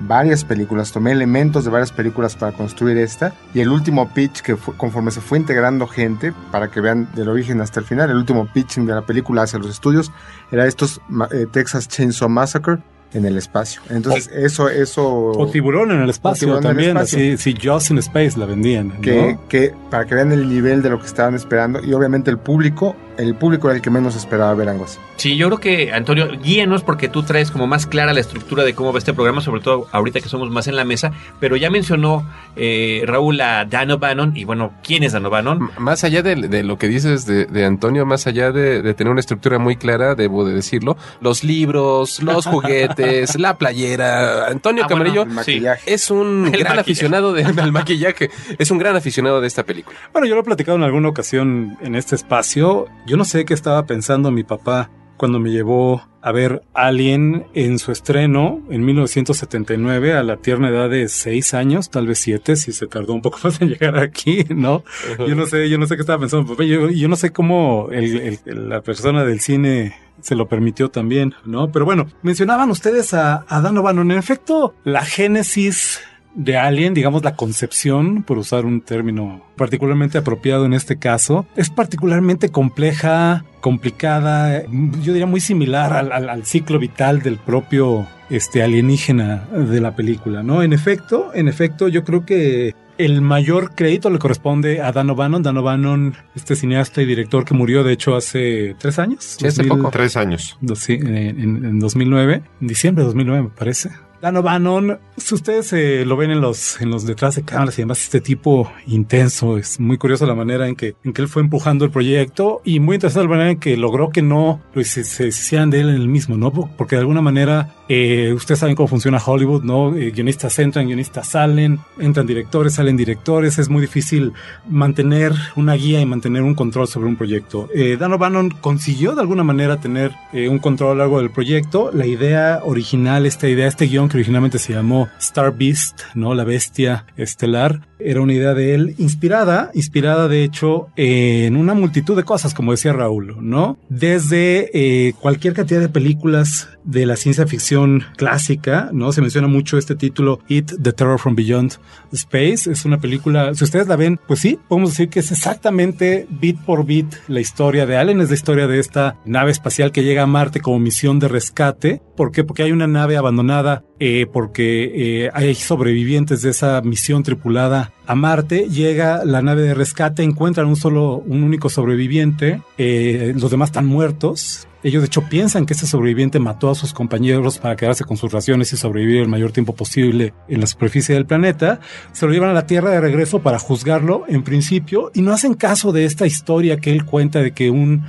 varias 0.00 0.44
películas, 0.44 0.92
tomé 0.92 1.12
elementos 1.12 1.64
de 1.64 1.70
varias 1.70 1.92
películas 1.92 2.36
para 2.36 2.52
construir 2.52 2.96
esta. 2.98 3.32
Y 3.54 3.60
el 3.60 3.68
último 3.68 4.08
pitch, 4.12 4.40
que 4.40 4.56
fue- 4.56 4.74
conforme 4.76 5.10
se 5.10 5.20
fue 5.20 5.38
integrando 5.38 5.86
gente, 5.86 6.32
para 6.50 6.70
que 6.70 6.80
vean 6.80 7.08
del 7.14 7.28
origen 7.28 7.60
hasta 7.60 7.80
el 7.80 7.86
final, 7.86 8.10
el 8.10 8.16
último 8.16 8.46
pitching 8.52 8.86
de 8.86 8.94
la 8.94 9.02
película 9.02 9.42
hacia 9.42 9.58
los 9.58 9.70
estudios, 9.70 10.10
era 10.50 10.66
estos 10.66 11.00
eh, 11.32 11.46
Texas 11.50 11.88
Chainsaw 11.88 12.28
Massacre 12.28 12.78
en 13.12 13.24
el 13.24 13.36
espacio. 13.36 13.82
Entonces, 13.90 14.30
eso, 14.32 14.68
eso... 14.68 15.04
O 15.04 15.48
tiburón 15.48 15.90
en 15.90 16.00
el 16.00 16.10
espacio 16.10 16.60
también, 16.60 16.96
si 17.06 17.54
Jaws 17.60 17.90
in 17.90 17.98
Space 17.98 18.38
la 18.38 18.46
vendían, 18.46 18.88
¿no? 18.88 19.00
que, 19.00 19.36
que 19.48 19.74
para 19.90 20.06
que 20.06 20.14
vean 20.14 20.30
el 20.30 20.48
nivel 20.48 20.80
de 20.80 20.90
lo 20.90 21.00
que 21.00 21.06
estaban 21.06 21.34
esperando 21.34 21.82
y 21.84 21.92
obviamente 21.92 22.30
el 22.30 22.38
público, 22.38 22.94
el 23.20 23.34
público 23.34 23.68
era 23.68 23.76
el 23.76 23.82
que 23.82 23.90
menos 23.90 24.16
esperaba 24.16 24.52
ver 24.54 24.68
algo 24.68 24.84
así. 24.84 24.98
Sí, 25.16 25.36
yo 25.36 25.46
creo 25.48 25.58
que, 25.58 25.92
Antonio, 25.92 26.28
guíanos 26.42 26.82
porque 26.82 27.08
tú 27.08 27.22
traes 27.22 27.50
como 27.50 27.66
más 27.66 27.86
clara 27.86 28.12
la 28.12 28.20
estructura 28.20 28.64
de 28.64 28.74
cómo 28.74 28.92
va 28.92 28.98
este 28.98 29.12
programa, 29.12 29.40
sobre 29.40 29.60
todo 29.60 29.86
ahorita 29.92 30.20
que 30.20 30.28
somos 30.28 30.50
más 30.50 30.66
en 30.66 30.76
la 30.76 30.84
mesa, 30.84 31.12
pero 31.38 31.56
ya 31.56 31.70
mencionó 31.70 32.26
eh, 32.56 33.02
Raúl 33.06 33.40
a 33.40 33.64
Dan 33.64 33.90
O'Bannon, 33.90 34.36
y 34.36 34.44
bueno, 34.44 34.72
¿quién 34.82 35.02
es 35.04 35.12
Dan 35.12 35.26
O'Bannon? 35.26 35.58
M- 35.58 35.70
Más 35.78 36.04
allá 36.04 36.22
de, 36.22 36.34
de 36.36 36.62
lo 36.62 36.78
que 36.78 36.88
dices 36.88 37.26
de, 37.26 37.46
de 37.46 37.64
Antonio, 37.64 38.06
más 38.06 38.26
allá 38.26 38.50
de, 38.52 38.82
de 38.82 38.94
tener 38.94 39.10
una 39.10 39.20
estructura 39.20 39.58
muy 39.58 39.76
clara, 39.76 40.14
debo 40.14 40.44
de 40.44 40.54
decirlo, 40.54 40.96
los 41.20 41.44
libros, 41.44 42.22
los 42.22 42.46
juguetes, 42.80 43.38
la 43.38 43.56
playera, 43.58 44.46
Antonio 44.48 44.84
Ah, 44.84 44.88
Camarillo 44.88 45.24
Sí. 45.24 45.30
maquillaje. 45.30 45.92
es 45.94 46.10
un 46.10 46.46
El 46.52 46.60
gran 46.60 46.76
maquillaje. 46.76 46.80
aficionado 46.80 47.32
de- 47.32 47.44
del 47.44 47.72
maquillaje, 47.72 48.30
es 48.58 48.70
un 48.70 48.78
gran 48.78 48.96
aficionado 48.96 49.40
de 49.40 49.46
esta 49.46 49.64
película. 49.64 49.96
Bueno, 50.12 50.26
yo 50.26 50.34
lo 50.34 50.40
he 50.40 50.44
platicado 50.44 50.76
en 50.78 50.84
alguna 50.84 51.08
ocasión 51.08 51.76
en 51.82 51.94
este 51.94 52.14
espacio. 52.14 52.86
Yo 53.10 53.16
no 53.16 53.24
sé 53.24 53.44
qué 53.44 53.54
estaba 53.54 53.86
pensando 53.86 54.30
mi 54.30 54.44
papá 54.44 54.88
cuando 55.16 55.40
me 55.40 55.50
llevó 55.50 56.00
a 56.22 56.30
ver 56.30 56.62
Alien 56.74 57.44
en 57.54 57.80
su 57.80 57.90
estreno 57.90 58.62
en 58.70 58.84
1979 58.84 60.14
a 60.14 60.22
la 60.22 60.36
tierna 60.36 60.68
edad 60.68 60.88
de 60.88 61.08
seis 61.08 61.52
años, 61.52 61.90
tal 61.90 62.06
vez 62.06 62.20
siete, 62.20 62.54
si 62.54 62.72
se 62.72 62.86
tardó 62.86 63.12
un 63.14 63.20
poco 63.20 63.38
más 63.44 63.60
en 63.60 63.70
llegar 63.70 63.98
aquí, 63.98 64.44
¿no? 64.48 64.84
Yo 65.26 65.34
no 65.34 65.46
sé, 65.46 65.68
yo 65.68 65.76
no 65.76 65.86
sé 65.88 65.96
qué 65.96 66.02
estaba 66.02 66.20
pensando 66.20 66.44
mi 66.44 66.50
papá. 66.50 66.62
Yo, 66.64 66.88
yo 66.88 67.08
no 67.08 67.16
sé 67.16 67.30
cómo 67.32 67.88
el- 67.90 68.38
el- 68.46 68.68
la 68.68 68.80
persona 68.82 69.24
del 69.24 69.40
cine 69.40 69.92
se 70.20 70.36
lo 70.36 70.46
permitió 70.48 70.88
también, 70.88 71.34
¿no? 71.44 71.72
Pero 71.72 71.84
bueno, 71.84 72.06
mencionaban 72.22 72.70
ustedes 72.70 73.12
a, 73.12 73.44
a 73.48 73.60
Dan 73.60 73.76
O'Bannon. 73.78 74.10
En 74.12 74.18
efecto, 74.18 74.74
la 74.84 75.04
génesis 75.04 76.00
de 76.34 76.56
Alien, 76.56 76.94
digamos 76.94 77.24
la 77.24 77.34
concepción, 77.34 78.22
por 78.22 78.38
usar 78.38 78.64
un 78.64 78.80
término 78.80 79.42
particularmente 79.56 80.16
apropiado 80.18 80.64
en 80.64 80.72
este 80.74 80.98
caso, 80.98 81.46
es 81.56 81.70
particularmente 81.70 82.50
compleja, 82.50 83.44
complicada, 83.60 84.62
yo 85.02 85.12
diría 85.12 85.26
muy 85.26 85.40
similar 85.40 85.92
al, 85.92 86.12
al- 86.12 86.28
al 86.28 86.44
ciclo 86.46 86.78
vital 86.78 87.20
del 87.22 87.36
propio 87.38 88.06
este 88.30 88.62
alienígena 88.62 89.48
de 89.52 89.80
la 89.80 89.96
película, 89.96 90.42
¿no? 90.42 90.62
En 90.62 90.72
efecto, 90.72 91.30
en 91.34 91.48
efecto, 91.48 91.88
yo 91.88 92.04
creo 92.04 92.24
que 92.24 92.74
el 92.96 93.22
mayor 93.22 93.74
crédito 93.74 94.08
le 94.10 94.18
corresponde 94.18 94.82
a 94.82 94.92
Dan 94.92 95.08
O'Bannon. 95.10 95.42
Dan 95.42 95.56
O'Bannon, 95.56 96.14
este 96.36 96.54
cineasta 96.54 97.00
y 97.02 97.06
director 97.06 97.44
que 97.44 97.54
murió, 97.54 97.82
de 97.82 97.92
hecho, 97.94 98.14
hace 98.14 98.76
tres 98.78 98.98
años. 98.98 99.24
Sí, 99.38 99.46
hace 99.46 99.64
poco. 99.64 99.90
Tres 99.90 100.16
años. 100.16 100.58
Sí, 100.76 100.92
en, 101.00 101.16
en- 101.16 101.64
en 101.64 101.78
2009, 101.80 102.42
en 102.60 102.66
diciembre 102.66 103.02
de 103.02 103.06
2009 103.06 103.42
me 103.44 103.48
parece. 103.48 103.90
Dan 104.20 104.36
O'Bannon, 104.36 104.98
si 105.16 105.34
ustedes 105.34 105.72
eh, 105.72 106.04
lo 106.04 106.16
ven 106.16 106.30
en 106.30 106.40
los, 106.40 106.80
en 106.80 106.90
los 106.90 107.06
detrás 107.06 107.36
de 107.36 107.42
cámaras 107.42 107.78
y 107.78 107.82
demás, 107.82 108.02
este 108.02 108.20
tipo 108.20 108.70
intenso, 108.86 109.56
es 109.56 109.80
muy 109.80 109.96
curioso 109.96 110.26
la 110.26 110.34
manera 110.34 110.68
en 110.68 110.76
que, 110.76 110.94
en 111.04 111.12
que 111.12 111.22
él 111.22 111.28
fue 111.28 111.42
empujando 111.42 111.86
el 111.86 111.90
proyecto 111.90 112.60
y 112.64 112.80
muy 112.80 112.96
interesante 112.96 113.28
la 113.28 113.30
manera 113.30 113.50
en 113.52 113.58
que 113.58 113.76
logró 113.78 114.10
que 114.10 114.20
no 114.20 114.60
lo 114.74 114.84
se, 114.84 115.04
se 115.04 115.56
de 115.56 115.80
él 115.80 115.88
en 115.88 115.96
el 115.96 116.08
mismo, 116.08 116.36
¿no? 116.36 116.52
Porque 116.52 116.96
de 116.96 117.00
alguna 117.00 117.22
manera, 117.22 117.74
eh, 117.88 118.32
ustedes 118.34 118.60
saben 118.60 118.76
cómo 118.76 118.88
funciona 118.88 119.18
Hollywood, 119.24 119.62
¿no? 119.64 119.96
Eh, 119.96 120.10
guionistas 120.10 120.58
entran, 120.58 120.86
guionistas 120.86 121.28
salen, 121.28 121.80
entran 121.98 122.26
directores, 122.26 122.74
salen 122.74 122.96
directores, 122.96 123.58
es 123.58 123.68
muy 123.68 123.80
difícil 123.80 124.32
mantener 124.68 125.32
una 125.56 125.74
guía 125.74 126.00
y 126.00 126.06
mantener 126.06 126.42
un 126.42 126.54
control 126.54 126.88
sobre 126.88 127.08
un 127.08 127.16
proyecto. 127.16 127.68
Eh, 127.74 127.96
Dan 127.98 128.12
O'Bannon 128.12 128.50
consiguió 128.50 129.14
de 129.14 129.22
alguna 129.22 129.44
manera 129.44 129.78
tener 129.78 130.12
eh, 130.32 130.48
un 130.48 130.58
control 130.58 130.90
a 130.90 130.94
lo 130.94 130.98
largo 130.98 131.18
del 131.20 131.30
proyecto. 131.30 131.90
La 131.92 132.06
idea 132.06 132.60
original, 132.64 133.26
esta 133.26 133.48
idea, 133.48 133.66
este 133.66 133.86
guion 133.86 134.09
que 134.10 134.18
originalmente 134.18 134.58
se 134.58 134.74
llamó 134.74 135.08
Star 135.18 135.56
Beast, 135.56 136.02
¿no? 136.14 136.34
La 136.34 136.44
bestia 136.44 137.06
estelar. 137.16 137.88
Era 137.98 138.20
una 138.20 138.32
idea 138.32 138.54
de 138.54 138.74
él 138.74 138.94
inspirada, 138.98 139.70
inspirada 139.74 140.28
de 140.28 140.44
hecho 140.44 140.88
en 140.96 141.56
una 141.56 141.74
multitud 141.74 142.16
de 142.16 142.24
cosas, 142.24 142.52
como 142.52 142.72
decía 142.72 142.92
Raúl, 142.92 143.36
¿no? 143.40 143.78
Desde 143.88 144.70
eh, 144.74 145.14
cualquier 145.20 145.54
cantidad 145.54 145.80
de 145.80 145.88
películas 145.88 146.68
de 146.84 147.06
la 147.06 147.16
ciencia 147.16 147.46
ficción 147.46 148.04
clásica, 148.16 148.90
¿no? 148.92 149.12
Se 149.12 149.20
menciona 149.20 149.48
mucho 149.48 149.78
este 149.78 149.94
título, 149.94 150.40
It, 150.48 150.72
The 150.80 150.92
Terror 150.92 151.18
from 151.18 151.34
Beyond 151.34 151.78
Space. 152.12 152.70
Es 152.70 152.84
una 152.84 152.98
película, 152.98 153.54
si 153.54 153.64
ustedes 153.64 153.88
la 153.88 153.96
ven, 153.96 154.18
pues 154.26 154.40
sí, 154.40 154.58
podemos 154.68 154.90
decir 154.90 155.08
que 155.08 155.20
es 155.20 155.30
exactamente 155.30 156.26
bit 156.28 156.58
por 156.60 156.84
bit 156.84 157.14
la 157.28 157.40
historia 157.40 157.86
de 157.86 157.96
Allen, 157.96 158.20
es 158.20 158.28
la 158.28 158.34
historia 158.34 158.66
de 158.66 158.78
esta 158.78 159.16
nave 159.24 159.50
espacial 159.50 159.92
que 159.92 160.02
llega 160.02 160.22
a 160.22 160.26
Marte 160.26 160.60
como 160.60 160.78
misión 160.78 161.18
de 161.18 161.28
rescate. 161.28 162.02
¿Por 162.16 162.32
qué? 162.32 162.44
Porque 162.44 162.62
hay 162.62 162.72
una 162.72 162.86
nave 162.86 163.16
abandonada, 163.16 163.84
eh, 163.98 164.26
porque 164.32 165.24
eh, 165.24 165.30
hay 165.32 165.54
sobrevivientes 165.54 166.42
de 166.42 166.50
esa 166.50 166.80
misión 166.82 167.22
tripulada 167.22 167.92
a 168.06 168.14
Marte. 168.14 168.68
Llega 168.68 169.24
la 169.24 169.42
nave 169.42 169.62
de 169.62 169.74
rescate, 169.74 170.22
encuentran 170.22 170.66
un 170.66 170.76
solo, 170.76 171.22
un 171.26 171.42
único 171.42 171.68
sobreviviente, 171.68 172.62
eh, 172.78 173.32
los 173.36 173.50
demás 173.50 173.70
están 173.70 173.86
muertos. 173.86 174.66
Ellos 174.82 175.02
de 175.02 175.06
hecho 175.06 175.22
piensan 175.28 175.66
que 175.66 175.74
ese 175.74 175.86
sobreviviente 175.86 176.38
mató 176.38 176.70
a 176.70 176.74
sus 176.74 176.92
compañeros 176.92 177.58
para 177.58 177.76
quedarse 177.76 178.04
con 178.04 178.16
sus 178.16 178.32
raciones 178.32 178.72
y 178.72 178.76
sobrevivir 178.76 179.20
el 179.20 179.28
mayor 179.28 179.52
tiempo 179.52 179.74
posible 179.74 180.32
en 180.48 180.60
la 180.60 180.66
superficie 180.66 181.14
del 181.14 181.26
planeta. 181.26 181.80
Se 182.12 182.26
lo 182.26 182.32
llevan 182.32 182.50
a 182.50 182.54
la 182.54 182.66
Tierra 182.66 182.90
de 182.90 183.00
regreso 183.00 183.40
para 183.40 183.58
juzgarlo 183.58 184.24
en 184.28 184.42
principio 184.42 185.10
y 185.14 185.22
no 185.22 185.32
hacen 185.32 185.54
caso 185.54 185.92
de 185.92 186.04
esta 186.04 186.26
historia 186.26 186.78
que 186.78 186.92
él 186.92 187.04
cuenta 187.04 187.40
de 187.40 187.52
que 187.52 187.70
un 187.70 188.04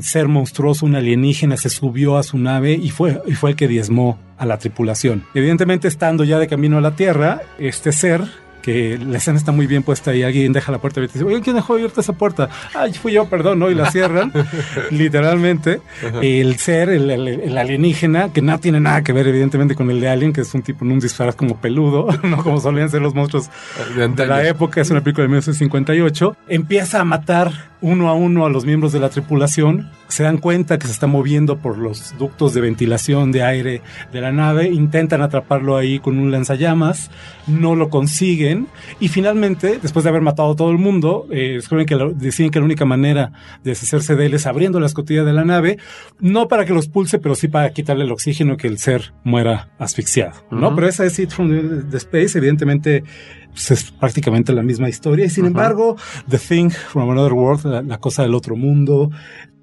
ser 0.00 0.28
monstruoso, 0.28 0.86
un 0.86 0.94
alienígena, 0.94 1.56
se 1.56 1.68
subió 1.68 2.16
a 2.16 2.22
su 2.22 2.38
nave 2.38 2.72
y 2.72 2.90
fue, 2.90 3.20
y 3.26 3.32
fue 3.32 3.50
el 3.50 3.56
que 3.56 3.66
diezmó 3.66 4.18
a 4.38 4.46
la 4.46 4.58
tripulación. 4.58 5.24
Evidentemente, 5.34 5.88
estando 5.88 6.24
ya 6.24 6.38
de 6.38 6.46
camino 6.46 6.78
a 6.78 6.80
la 6.80 6.96
Tierra, 6.96 7.42
este 7.58 7.92
ser 7.92 8.22
que 8.60 8.98
la 8.98 9.18
escena 9.18 9.38
está 9.38 9.52
muy 9.52 9.66
bien 9.66 9.82
puesta 9.82 10.14
y 10.14 10.22
alguien 10.22 10.52
deja 10.52 10.72
la 10.72 10.78
puerta 10.78 11.00
abierta 11.00 11.18
y 11.18 11.20
dice, 11.20 11.32
oye, 11.32 11.42
¿quién 11.42 11.56
dejó 11.56 11.74
abierta 11.74 12.00
esa 12.00 12.12
puerta? 12.12 12.48
Ay, 12.74 12.92
fui 12.92 13.12
yo, 13.12 13.28
perdón, 13.28 13.58
¿no? 13.58 13.70
Y 13.70 13.74
la 13.74 13.90
cierran, 13.90 14.32
literalmente. 14.90 15.80
El 16.22 16.56
ser, 16.56 16.90
el, 16.90 17.10
el, 17.10 17.28
el, 17.28 17.58
alienígena, 17.58 18.32
que 18.32 18.42
no 18.42 18.58
tiene 18.58 18.80
nada 18.80 19.02
que 19.02 19.12
ver 19.12 19.26
evidentemente 19.28 19.74
con 19.74 19.90
el 19.90 20.00
de 20.00 20.08
Alien, 20.08 20.32
que 20.32 20.42
es 20.42 20.54
un 20.54 20.62
tipo 20.62 20.84
en 20.84 20.92
un 20.92 21.00
disfraz 21.00 21.34
como 21.34 21.56
peludo, 21.56 22.08
¿no? 22.22 22.42
Como 22.42 22.60
solían 22.60 22.90
ser 22.90 23.02
los 23.02 23.14
monstruos 23.14 23.50
de, 23.96 24.08
de 24.08 24.26
la 24.26 24.46
época, 24.46 24.80
es 24.80 24.90
una 24.90 25.00
película 25.00 25.22
de 25.22 25.28
1958, 25.28 26.36
empieza 26.48 27.00
a 27.00 27.04
matar 27.04 27.69
uno 27.80 28.08
a 28.08 28.14
uno 28.14 28.46
a 28.46 28.50
los 28.50 28.64
miembros 28.64 28.92
de 28.92 29.00
la 29.00 29.08
tripulación, 29.08 29.90
se 30.08 30.24
dan 30.24 30.38
cuenta 30.38 30.78
que 30.78 30.86
se 30.86 30.92
está 30.92 31.06
moviendo 31.06 31.58
por 31.58 31.78
los 31.78 32.16
ductos 32.18 32.52
de 32.52 32.60
ventilación 32.60 33.32
de 33.32 33.42
aire 33.42 33.82
de 34.12 34.20
la 34.20 34.32
nave, 34.32 34.68
intentan 34.68 35.22
atraparlo 35.22 35.76
ahí 35.76 35.98
con 35.98 36.18
un 36.18 36.30
lanzallamas, 36.30 37.10
no 37.46 37.76
lo 37.76 37.88
consiguen 37.88 38.66
y 38.98 39.08
finalmente, 39.08 39.78
después 39.80 40.04
de 40.04 40.10
haber 40.10 40.22
matado 40.22 40.52
a 40.52 40.56
todo 40.56 40.70
el 40.70 40.78
mundo, 40.78 41.26
eh, 41.30 41.52
descubren 41.54 41.86
que 41.86 41.96
deciden 42.16 42.50
que 42.50 42.58
la 42.58 42.64
única 42.64 42.84
manera 42.84 43.32
de 43.62 43.70
deshacerse 43.70 44.16
de 44.16 44.26
él 44.26 44.34
es 44.34 44.46
abriendo 44.46 44.80
la 44.80 44.86
escotilla 44.86 45.24
de 45.24 45.32
la 45.32 45.44
nave, 45.44 45.78
no 46.18 46.48
para 46.48 46.64
que 46.64 46.74
los 46.74 46.88
pulse, 46.88 47.18
pero 47.18 47.34
sí 47.34 47.48
para 47.48 47.70
quitarle 47.70 48.04
el 48.04 48.12
oxígeno 48.12 48.54
y 48.54 48.56
que 48.56 48.66
el 48.66 48.78
ser 48.78 49.12
muera 49.24 49.70
asfixiado, 49.78 50.44
¿no? 50.50 50.68
Uh 50.68 50.70
-huh. 50.70 50.74
Pero 50.74 50.88
esa 50.88 51.04
es 51.04 51.18
It 51.18 51.30
from 51.30 51.88
the 51.90 51.96
Space, 51.96 52.36
evidentemente 52.36 53.04
pues 53.52 53.70
es 53.70 53.90
prácticamente 53.90 54.52
la 54.52 54.62
misma 54.62 54.88
historia. 54.88 55.26
Y 55.26 55.30
sin 55.30 55.44
uh 55.44 55.46
-huh. 55.46 55.50
embargo, 55.50 55.96
The 56.28 56.38
Thing 56.38 56.70
from 56.70 57.10
Another 57.10 57.32
World, 57.32 57.64
la, 57.64 57.82
la, 57.82 57.98
cosa 57.98 58.22
del 58.22 58.34
otro 58.34 58.56
mundo, 58.56 59.10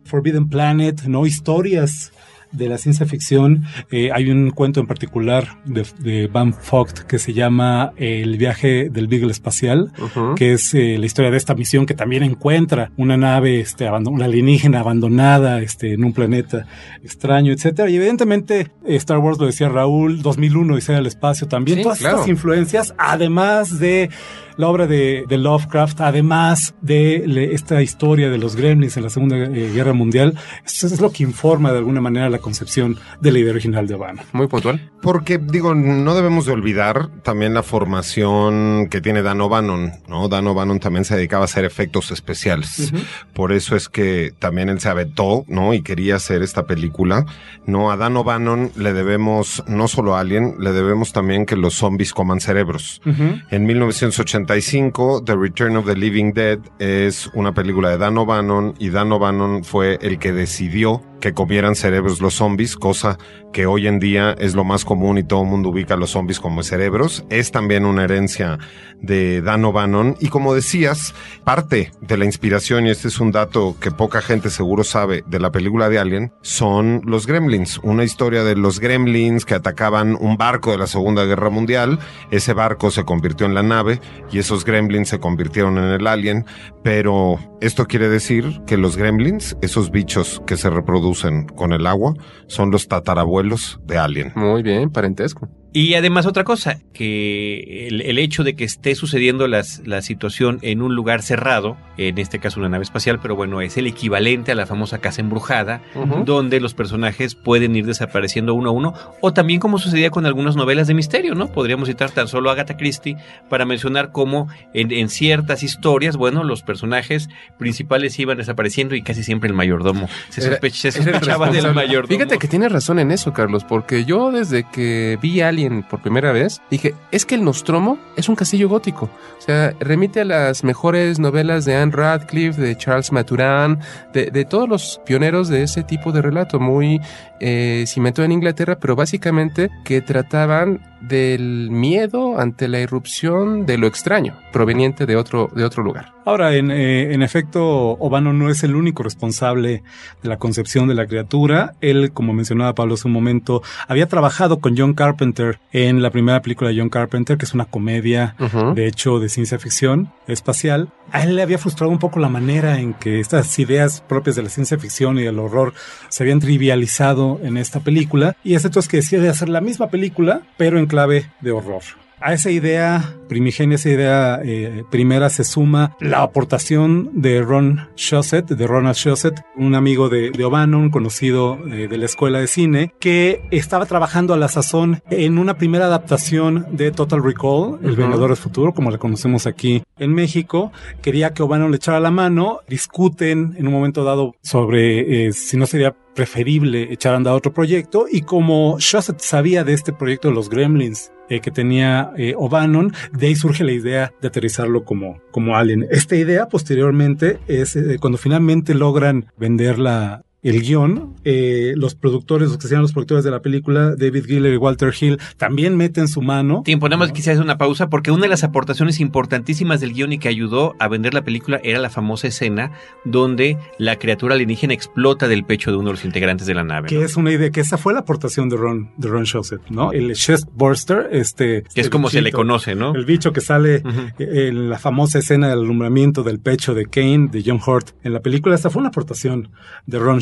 Forbidden 0.03 0.49
Planet, 0.49 1.03
¿no? 1.03 1.25
Historias 1.25 2.11
de 2.57 2.67
la 2.67 2.77
ciencia 2.77 3.05
ficción. 3.05 3.63
Eh, 3.91 4.09
hay 4.13 4.29
un 4.29 4.51
cuento 4.51 4.79
en 4.79 4.87
particular 4.87 5.59
de, 5.65 5.85
de 5.99 6.27
Van 6.27 6.53
Vogt 6.69 6.99
que 6.99 7.19
se 7.19 7.33
llama 7.33 7.93
El 7.95 8.37
viaje 8.37 8.89
del 8.89 9.07
Beagle 9.07 9.31
espacial, 9.31 9.91
uh 9.99 10.03
-huh. 10.03 10.35
que 10.35 10.53
es 10.53 10.73
eh, 10.73 10.97
la 10.97 11.05
historia 11.05 11.31
de 11.31 11.37
esta 11.37 11.55
misión 11.55 11.85
que 11.85 11.93
también 11.93 12.23
encuentra 12.23 12.91
una 12.97 13.17
nave, 13.17 13.59
este, 13.59 13.89
una 13.89 14.25
alienígena 14.25 14.79
abandonada, 14.79 15.61
este, 15.61 15.93
en 15.93 16.03
un 16.03 16.13
planeta 16.13 16.65
extraño, 17.03 17.51
etcétera. 17.53 17.89
Y 17.89 17.95
evidentemente 17.95 18.71
Star 18.85 19.19
Wars 19.19 19.37
lo 19.39 19.45
decía 19.45 19.69
Raúl, 19.69 20.21
2001 20.21 20.75
dice 20.75 20.95
el 20.95 21.05
espacio 21.05 21.47
también. 21.47 21.77
Sí, 21.77 21.83
Todas 21.83 21.99
claro. 21.99 22.17
estas 22.17 22.29
influencias, 22.29 22.93
además 22.97 23.79
de 23.79 24.09
la 24.57 24.67
obra 24.67 24.87
de, 24.87 25.25
de 25.27 25.37
Lovecraft, 25.37 26.01
además 26.01 26.75
de 26.81 27.23
le, 27.25 27.53
esta 27.53 27.81
historia 27.81 28.29
de 28.29 28.37
los 28.37 28.55
gremlins 28.55 28.97
en 28.97 29.03
la 29.03 29.09
Segunda 29.09 29.37
eh, 29.37 29.71
Guerra 29.73 29.93
Mundial, 29.93 30.37
eso 30.65 30.87
es 30.87 30.99
lo 30.99 31.11
que 31.11 31.23
informa 31.23 31.71
de 31.71 31.77
alguna 31.79 32.01
manera 32.01 32.29
la 32.29 32.39
concepción 32.39 32.97
de 33.21 33.31
la 33.31 33.39
idea 33.39 33.51
original 33.51 33.87
de 33.87 33.93
Obama. 33.95 34.23
Muy 34.33 34.47
puntual. 34.47 34.91
Porque, 35.01 35.37
digo, 35.37 35.75
no 35.75 36.15
debemos 36.15 36.45
de 36.45 36.51
olvidar 36.53 37.09
también 37.23 37.53
la 37.53 37.63
formación 37.63 38.87
que 38.89 38.99
tiene 38.99 39.21
Dan 39.21 39.39
O'Bannon, 39.41 39.91
¿no? 40.07 40.27
Dan 40.27 40.47
O'Bannon 40.47 40.79
también 40.79 41.05
se 41.05 41.15
dedicaba 41.15 41.43
a 41.43 41.45
hacer 41.45 41.65
efectos 41.65 42.11
especiales. 42.11 42.79
Uh 42.79 42.95
-huh. 42.95 43.03
Por 43.33 43.51
eso 43.51 43.75
es 43.75 43.89
que 43.89 44.33
también 44.39 44.69
él 44.69 44.79
se 44.79 44.89
aventó, 44.89 45.45
¿no? 45.47 45.73
Y 45.73 45.81
quería 45.81 46.15
hacer 46.15 46.41
esta 46.41 46.65
película, 46.65 47.25
¿no? 47.65 47.91
A 47.91 47.97
Dan 47.97 48.17
O'Bannon 48.17 48.71
le 48.75 48.93
debemos, 48.93 49.63
no 49.67 49.87
solo 49.87 50.15
a 50.15 50.21
Alien, 50.21 50.55
le 50.59 50.71
debemos 50.71 51.13
también 51.13 51.45
que 51.45 51.55
los 51.55 51.75
zombies 51.75 52.13
coman 52.13 52.39
cerebros. 52.39 53.01
Uh 53.05 53.09
-huh. 53.09 53.43
En 53.51 53.65
1980 53.65 54.46
The 54.47 55.35
Return 55.35 55.75
of 55.75 55.85
the 55.85 55.95
Living 55.95 56.31
Dead 56.31 56.59
es 56.79 57.29
una 57.33 57.53
película 57.53 57.89
de 57.89 57.97
Dan 57.97 58.17
O'Bannon 58.17 58.75
y 58.79 58.89
Dan 58.89 59.11
O'Bannon 59.11 59.65
fue 59.65 59.99
el 60.01 60.19
que 60.19 60.31
decidió 60.31 61.01
que 61.19 61.33
comieran 61.33 61.75
cerebros 61.75 62.21
los 62.21 62.35
zombies, 62.35 62.75
cosa 62.75 63.17
que 63.53 63.65
hoy 63.65 63.87
en 63.87 63.99
día 63.99 64.35
es 64.37 64.55
lo 64.55 64.63
más 64.63 64.85
común 64.85 65.17
y 65.17 65.23
todo 65.23 65.41
el 65.41 65.49
mundo 65.49 65.69
ubica 65.69 65.95
a 65.95 65.97
los 65.97 66.11
zombies 66.11 66.39
como 66.39 66.63
cerebros. 66.63 67.25
Es 67.29 67.51
también 67.51 67.85
una 67.85 68.03
herencia 68.03 68.59
de 69.01 69.41
Dan 69.41 69.65
O'Bannon 69.65 70.15
y 70.19 70.29
como 70.29 70.53
decías, 70.53 71.13
parte 71.43 71.91
de 72.01 72.17
la 72.17 72.25
inspiración, 72.25 72.87
y 72.87 72.89
este 72.89 73.07
es 73.07 73.19
un 73.19 73.31
dato 73.31 73.75
que 73.79 73.91
poca 73.91 74.21
gente 74.21 74.49
seguro 74.49 74.83
sabe 74.83 75.23
de 75.27 75.39
la 75.39 75.51
película 75.51 75.89
de 75.89 75.99
Alien, 75.99 76.31
son 76.41 77.01
los 77.05 77.27
gremlins, 77.27 77.79
una 77.83 78.03
historia 78.03 78.43
de 78.43 78.55
los 78.55 78.79
gremlins 78.79 79.45
que 79.45 79.55
atacaban 79.55 80.17
un 80.19 80.37
barco 80.37 80.71
de 80.71 80.77
la 80.77 80.87
Segunda 80.87 81.25
Guerra 81.25 81.49
Mundial, 81.49 81.99
ese 82.31 82.53
barco 82.53 82.91
se 82.91 83.05
convirtió 83.05 83.45
en 83.45 83.53
la 83.53 83.63
nave 83.63 84.01
y 84.31 84.39
esos 84.39 84.65
gremlins 84.65 85.09
se 85.09 85.19
convirtieron 85.19 85.77
en 85.77 85.85
el 85.85 86.07
alien, 86.07 86.45
pero 86.87 87.37
esto 87.59 87.85
quiere 87.85 88.07
decir 88.07 88.61
que 88.65 88.77
los 88.77 88.95
gremlins, 88.95 89.57
esos 89.61 89.91
bichos 89.91 90.41
que 90.47 90.55
se 90.55 90.69
reproducen 90.69 91.45
con 91.45 91.73
el 91.73 91.85
agua 91.85 92.13
son 92.47 92.71
los 92.71 92.87
tatarabuelos 92.87 93.81
de 93.83 93.97
Alien. 93.97 94.31
Muy 94.37 94.63
bien, 94.63 94.89
parentesco. 94.89 95.49
Y 95.73 95.93
además 95.93 96.25
otra 96.25 96.43
cosa, 96.43 96.79
que 96.93 97.87
el, 97.87 98.01
el 98.01 98.17
hecho 98.17 98.43
de 98.43 98.55
que 98.55 98.63
esté 98.63 98.95
sucediendo 98.95 99.47
las, 99.47 99.81
la 99.85 100.01
situación 100.01 100.59
en 100.61 100.81
un 100.81 100.95
lugar 100.95 101.21
cerrado, 101.21 101.77
en 101.97 102.17
este 102.17 102.39
caso 102.39 102.59
una 102.59 102.69
nave 102.69 102.83
espacial, 102.83 103.19
pero 103.21 103.35
bueno, 103.35 103.61
es 103.61 103.77
el 103.77 103.85
equivalente 103.85 104.51
a 104.51 104.55
la 104.55 104.65
famosa 104.65 104.99
casa 104.99 105.21
embrujada, 105.21 105.81
uh 105.93 105.99
-huh. 105.99 106.23
donde 106.23 106.59
los 106.59 106.73
personajes 106.73 107.35
pueden 107.35 107.75
ir 107.75 107.85
desapareciendo 107.85 108.53
uno 108.55 108.69
a 108.69 108.73
uno, 108.73 108.93
o 109.21 109.33
también 109.33 109.59
como 109.59 109.77
sucedía 109.77 110.09
con 110.09 110.25
algunas 110.25 110.55
novelas 110.55 110.87
de 110.87 110.93
misterio, 110.93 111.35
¿no? 111.35 111.51
Podríamos 111.51 111.89
citar 111.89 112.11
tan 112.11 112.27
solo 112.27 112.49
a 112.49 112.53
Agatha 112.53 112.77
Christie 112.77 113.17
para 113.49 113.65
mencionar 113.65 114.11
cómo 114.11 114.47
en, 114.73 114.91
en 114.91 115.09
ciertas 115.09 115.63
historias, 115.63 116.17
bueno, 116.17 116.43
los 116.43 116.63
personajes 116.63 117.29
principales 117.59 118.17
iban 118.19 118.37
desapareciendo 118.37 118.95
y 118.95 119.01
casi 119.01 119.23
siempre 119.23 119.47
el 119.49 119.53
mayordomo 119.53 120.07
se 120.29 120.41
sospechaba 120.41 121.49
del 121.51 121.73
mayordomo. 121.73 122.07
Fíjate 122.17 122.37
que 122.37 122.47
tienes 122.47 122.71
razón 122.71 122.99
en 122.99 123.11
eso, 123.11 123.33
Carlos, 123.33 123.63
porque 123.63 124.05
yo 124.05 124.31
desde 124.31 124.63
que 124.63 125.19
vi 125.21 125.41
a 125.41 125.51
Por 125.89 126.01
primera 126.01 126.31
vez, 126.31 126.61
dije, 126.69 126.93
es 127.11 127.25
que 127.25 127.33
el 127.33 127.43
Nostromo 127.43 127.97
es 128.15 128.29
un 128.29 128.35
castillo 128.35 128.69
gótico. 128.69 129.09
O 129.39 129.41
sea, 129.41 129.73
remite 129.79 130.21
a 130.21 130.25
las 130.25 130.63
mejores 130.63 131.17
novelas 131.17 131.65
de 131.65 131.75
Anne 131.75 131.91
Radcliffe, 131.91 132.61
de 132.61 132.77
Charles 132.77 133.11
Maturin, 133.11 133.79
de, 134.13 134.29
de 134.29 134.45
todos 134.45 134.69
los 134.69 135.01
pioneros 135.03 135.47
de 135.47 135.63
ese 135.63 135.81
tipo 135.81 136.11
de 136.11 136.21
relato, 136.21 136.59
muy 136.59 137.01
eh, 137.39 137.85
cimentado 137.87 138.25
en 138.25 138.31
Inglaterra, 138.31 138.79
pero 138.79 138.95
básicamente 138.95 139.69
que 139.83 140.01
trataban 140.01 140.81
del 141.01 141.69
miedo 141.69 142.39
ante 142.39 142.67
la 142.67 142.79
irrupción 142.79 143.65
de 143.65 143.77
lo 143.77 143.85
extraño, 143.85 144.35
proveniente 144.51 145.05
de 145.05 145.15
otro, 145.15 145.49
de 145.55 145.63
otro 145.63 145.83
lugar. 145.83 146.13
Ahora, 146.25 146.55
en, 146.55 146.71
eh, 146.71 147.13
en 147.13 147.21
efecto, 147.21 147.91
Obano 147.99 148.33
no 148.33 148.49
es 148.49 148.63
el 148.63 148.75
único 148.75 149.03
responsable 149.03 149.83
de 150.23 150.29
la 150.29 150.37
concepción 150.37 150.87
de 150.87 150.95
la 150.95 151.05
criatura. 151.05 151.75
Él, 151.79 152.11
como 152.11 152.33
mencionaba 152.33 152.73
Pablo 152.73 152.95
hace 152.95 153.07
un 153.07 153.13
momento, 153.13 153.61
había 153.87 154.07
trabajado 154.07 154.59
con 154.59 154.75
John 154.75 154.93
Carpenter 154.93 155.46
en 155.71 156.01
la 156.01 156.09
primera 156.09 156.41
película 156.41 156.69
de 156.69 156.77
John 156.77 156.89
Carpenter, 156.89 157.37
que 157.37 157.45
es 157.45 157.53
una 157.53 157.65
comedia, 157.65 158.35
uh 158.39 158.43
-huh. 158.45 158.73
de 158.73 158.87
hecho, 158.87 159.19
de 159.19 159.29
ciencia 159.29 159.59
ficción 159.59 160.11
espacial. 160.27 160.89
A 161.11 161.23
él 161.23 161.35
le 161.35 161.41
había 161.41 161.57
frustrado 161.57 161.91
un 161.91 161.99
poco 161.99 162.19
la 162.19 162.29
manera 162.29 162.79
en 162.79 162.93
que 162.93 163.19
estas 163.19 163.57
ideas 163.59 164.01
propias 164.01 164.35
de 164.35 164.43
la 164.43 164.49
ciencia 164.49 164.77
ficción 164.77 165.17
y 165.19 165.23
del 165.23 165.39
horror 165.39 165.73
se 166.09 166.23
habían 166.23 166.39
trivializado 166.39 167.39
en 167.43 167.57
esta 167.57 167.79
película. 167.79 168.35
Y 168.43 168.55
es 168.55 168.65
entonces 168.65 168.89
que 168.89 168.97
decide 168.97 169.29
hacer 169.29 169.49
la 169.49 169.61
misma 169.61 169.89
película, 169.89 170.41
pero 170.57 170.79
en 170.79 170.87
clave 170.87 171.29
de 171.41 171.51
horror. 171.51 171.83
A 172.19 172.33
esa 172.33 172.49
idea 172.49 173.17
primigenia, 173.27 173.75
esa 173.75 173.89
idea 173.89 174.41
eh, 174.43 174.83
primera 174.89 175.29
se 175.29 175.43
suma 175.43 175.95
la 175.99 176.23
aportación 176.23 177.21
de 177.21 177.41
Ron 177.41 177.89
Shosett, 177.95 178.47
de 178.47 178.67
Ronald 178.67 178.95
Shosett, 178.95 179.41
un 179.55 179.75
amigo 179.75 180.09
de, 180.09 180.31
de 180.31 180.45
O'Bannon, 180.45 180.89
conocido 180.89 181.59
eh, 181.67 181.87
de 181.87 181.97
la 181.97 182.05
escuela 182.05 182.39
de 182.39 182.47
cine, 182.47 182.93
que 182.99 183.41
estaba 183.51 183.85
trabajando 183.85 184.33
a 184.33 184.37
la 184.37 184.47
sazón 184.47 185.01
en 185.09 185.37
una 185.37 185.57
primera 185.57 185.85
adaptación 185.85 186.65
de 186.71 186.91
Total 186.91 187.23
Recall, 187.23 187.79
El 187.83 187.95
Vengador 187.95 188.29
del 188.29 188.37
Futuro, 188.37 188.73
como 188.73 188.89
la 188.89 188.97
conocemos 188.97 189.45
aquí 189.45 189.83
en 189.99 190.13
México. 190.13 190.71
Quería 191.01 191.33
que 191.33 191.43
O'Bannon 191.43 191.71
le 191.71 191.77
echara 191.77 191.99
la 191.99 192.11
mano, 192.11 192.61
discuten 192.67 193.55
en 193.57 193.67
un 193.67 193.73
momento 193.73 194.03
dado 194.03 194.35
sobre 194.41 195.27
eh, 195.27 195.33
si 195.33 195.57
no 195.57 195.65
sería 195.65 195.95
preferible 196.17 196.91
echar 196.91 197.13
a 197.13 197.17
andar 197.17 197.35
otro 197.35 197.53
proyecto 197.53 198.07
y 198.11 198.21
como 198.21 198.79
Shosett 198.79 199.19
sabía 199.19 199.63
de 199.63 199.73
este 199.73 199.93
proyecto 199.93 200.29
de 200.29 200.33
los 200.33 200.49
Gremlins 200.49 201.11
eh, 201.29 201.41
que 201.41 201.51
tenía 201.51 202.11
eh, 202.17 202.33
O'Bannon, 202.35 202.91
de 203.11 203.27
ahí 203.27 203.35
surge 203.35 203.63
la 203.63 203.71
idea 203.71 204.11
de 204.19 204.27
aterrizarlo 204.27 204.83
como, 204.83 205.21
como 205.29 205.55
Alien. 205.55 205.85
Esta 205.91 206.15
idea 206.15 206.47
posteriormente 206.47 207.37
es 207.47 207.75
eh, 207.75 207.97
cuando 207.99 208.17
finalmente 208.17 208.73
logran 208.73 209.27
vender 209.37 209.77
la, 209.77 210.23
el 210.49 210.61
guion, 210.61 211.15
eh, 211.25 211.73
los 211.75 211.95
productores, 211.95 212.49
los 212.49 212.57
que 212.57 212.67
sean 212.67 212.81
los 212.81 212.93
productores 212.93 213.23
de 213.23 213.31
la 213.31 213.41
película, 213.41 213.95
David 213.95 214.25
Giller 214.25 214.53
y 214.53 214.57
Walter 214.57 214.93
Hill, 214.99 215.19
también 215.37 215.75
meten 215.75 216.07
su 216.07 216.21
mano. 216.21 216.61
Tiempo, 216.63 216.87
nada 216.87 216.97
más 216.97 217.11
quisiera 217.11 217.33
hacer 217.33 217.43
una 217.43 217.57
pausa 217.57 217.89
porque 217.89 218.11
una 218.11 218.23
de 218.23 218.29
las 218.29 218.43
aportaciones 218.43 218.99
importantísimas 218.99 219.81
del 219.81 219.93
guion 219.93 220.13
y 220.13 220.19
que 220.19 220.29
ayudó 220.29 220.75
a 220.79 220.87
vender 220.87 221.13
la 221.13 221.23
película 221.23 221.59
era 221.63 221.79
la 221.79 221.89
famosa 221.89 222.27
escena 222.27 222.71
donde 223.03 223.57
la 223.77 223.97
criatura 223.97 224.35
alienígena 224.35 224.73
explota 224.73 225.27
del 225.27 225.43
pecho 225.43 225.71
de 225.71 225.77
uno 225.77 225.87
de 225.89 225.93
los 225.95 226.05
integrantes 226.05 226.47
de 226.47 226.53
la 226.53 226.63
nave. 226.63 226.87
Que 226.87 226.95
¿no? 226.95 227.01
es 227.01 227.17
una 227.17 227.31
idea, 227.31 227.49
que 227.49 227.61
esa 227.61 227.77
fue 227.77 227.93
la 227.93 227.99
aportación 227.99 228.49
de 228.49 228.55
Ron, 228.57 228.91
de 228.97 229.07
Ron 229.09 229.23
Shosett, 229.23 229.61
¿no? 229.69 229.91
El 229.91 230.13
chest 230.13 230.47
burster, 230.53 231.09
este. 231.11 231.63
Que 231.73 231.81
es 231.81 231.89
como 231.89 232.09
se 232.09 232.21
le 232.21 232.31
conoce, 232.31 232.75
¿no? 232.75 232.93
El 232.95 233.05
bicho 233.05 233.33
que 233.33 233.41
sale 233.41 233.81
Ujú. 233.83 234.01
en 234.19 234.69
la 234.69 234.79
famosa 234.79 235.19
escena 235.19 235.49
del 235.49 235.59
alumbramiento 235.59 236.23
del 236.23 236.39
pecho 236.39 236.73
de 236.73 236.85
Kane, 236.85 237.29
de 237.31 237.43
John 237.45 237.59
Hurt, 237.65 237.89
en 238.03 238.13
la 238.13 238.21
película. 238.21 238.55
Esta 238.55 238.69
fue 238.69 238.79
una 238.79 238.89
aportación 238.89 239.49
de 239.85 239.99
Ron 239.99 240.21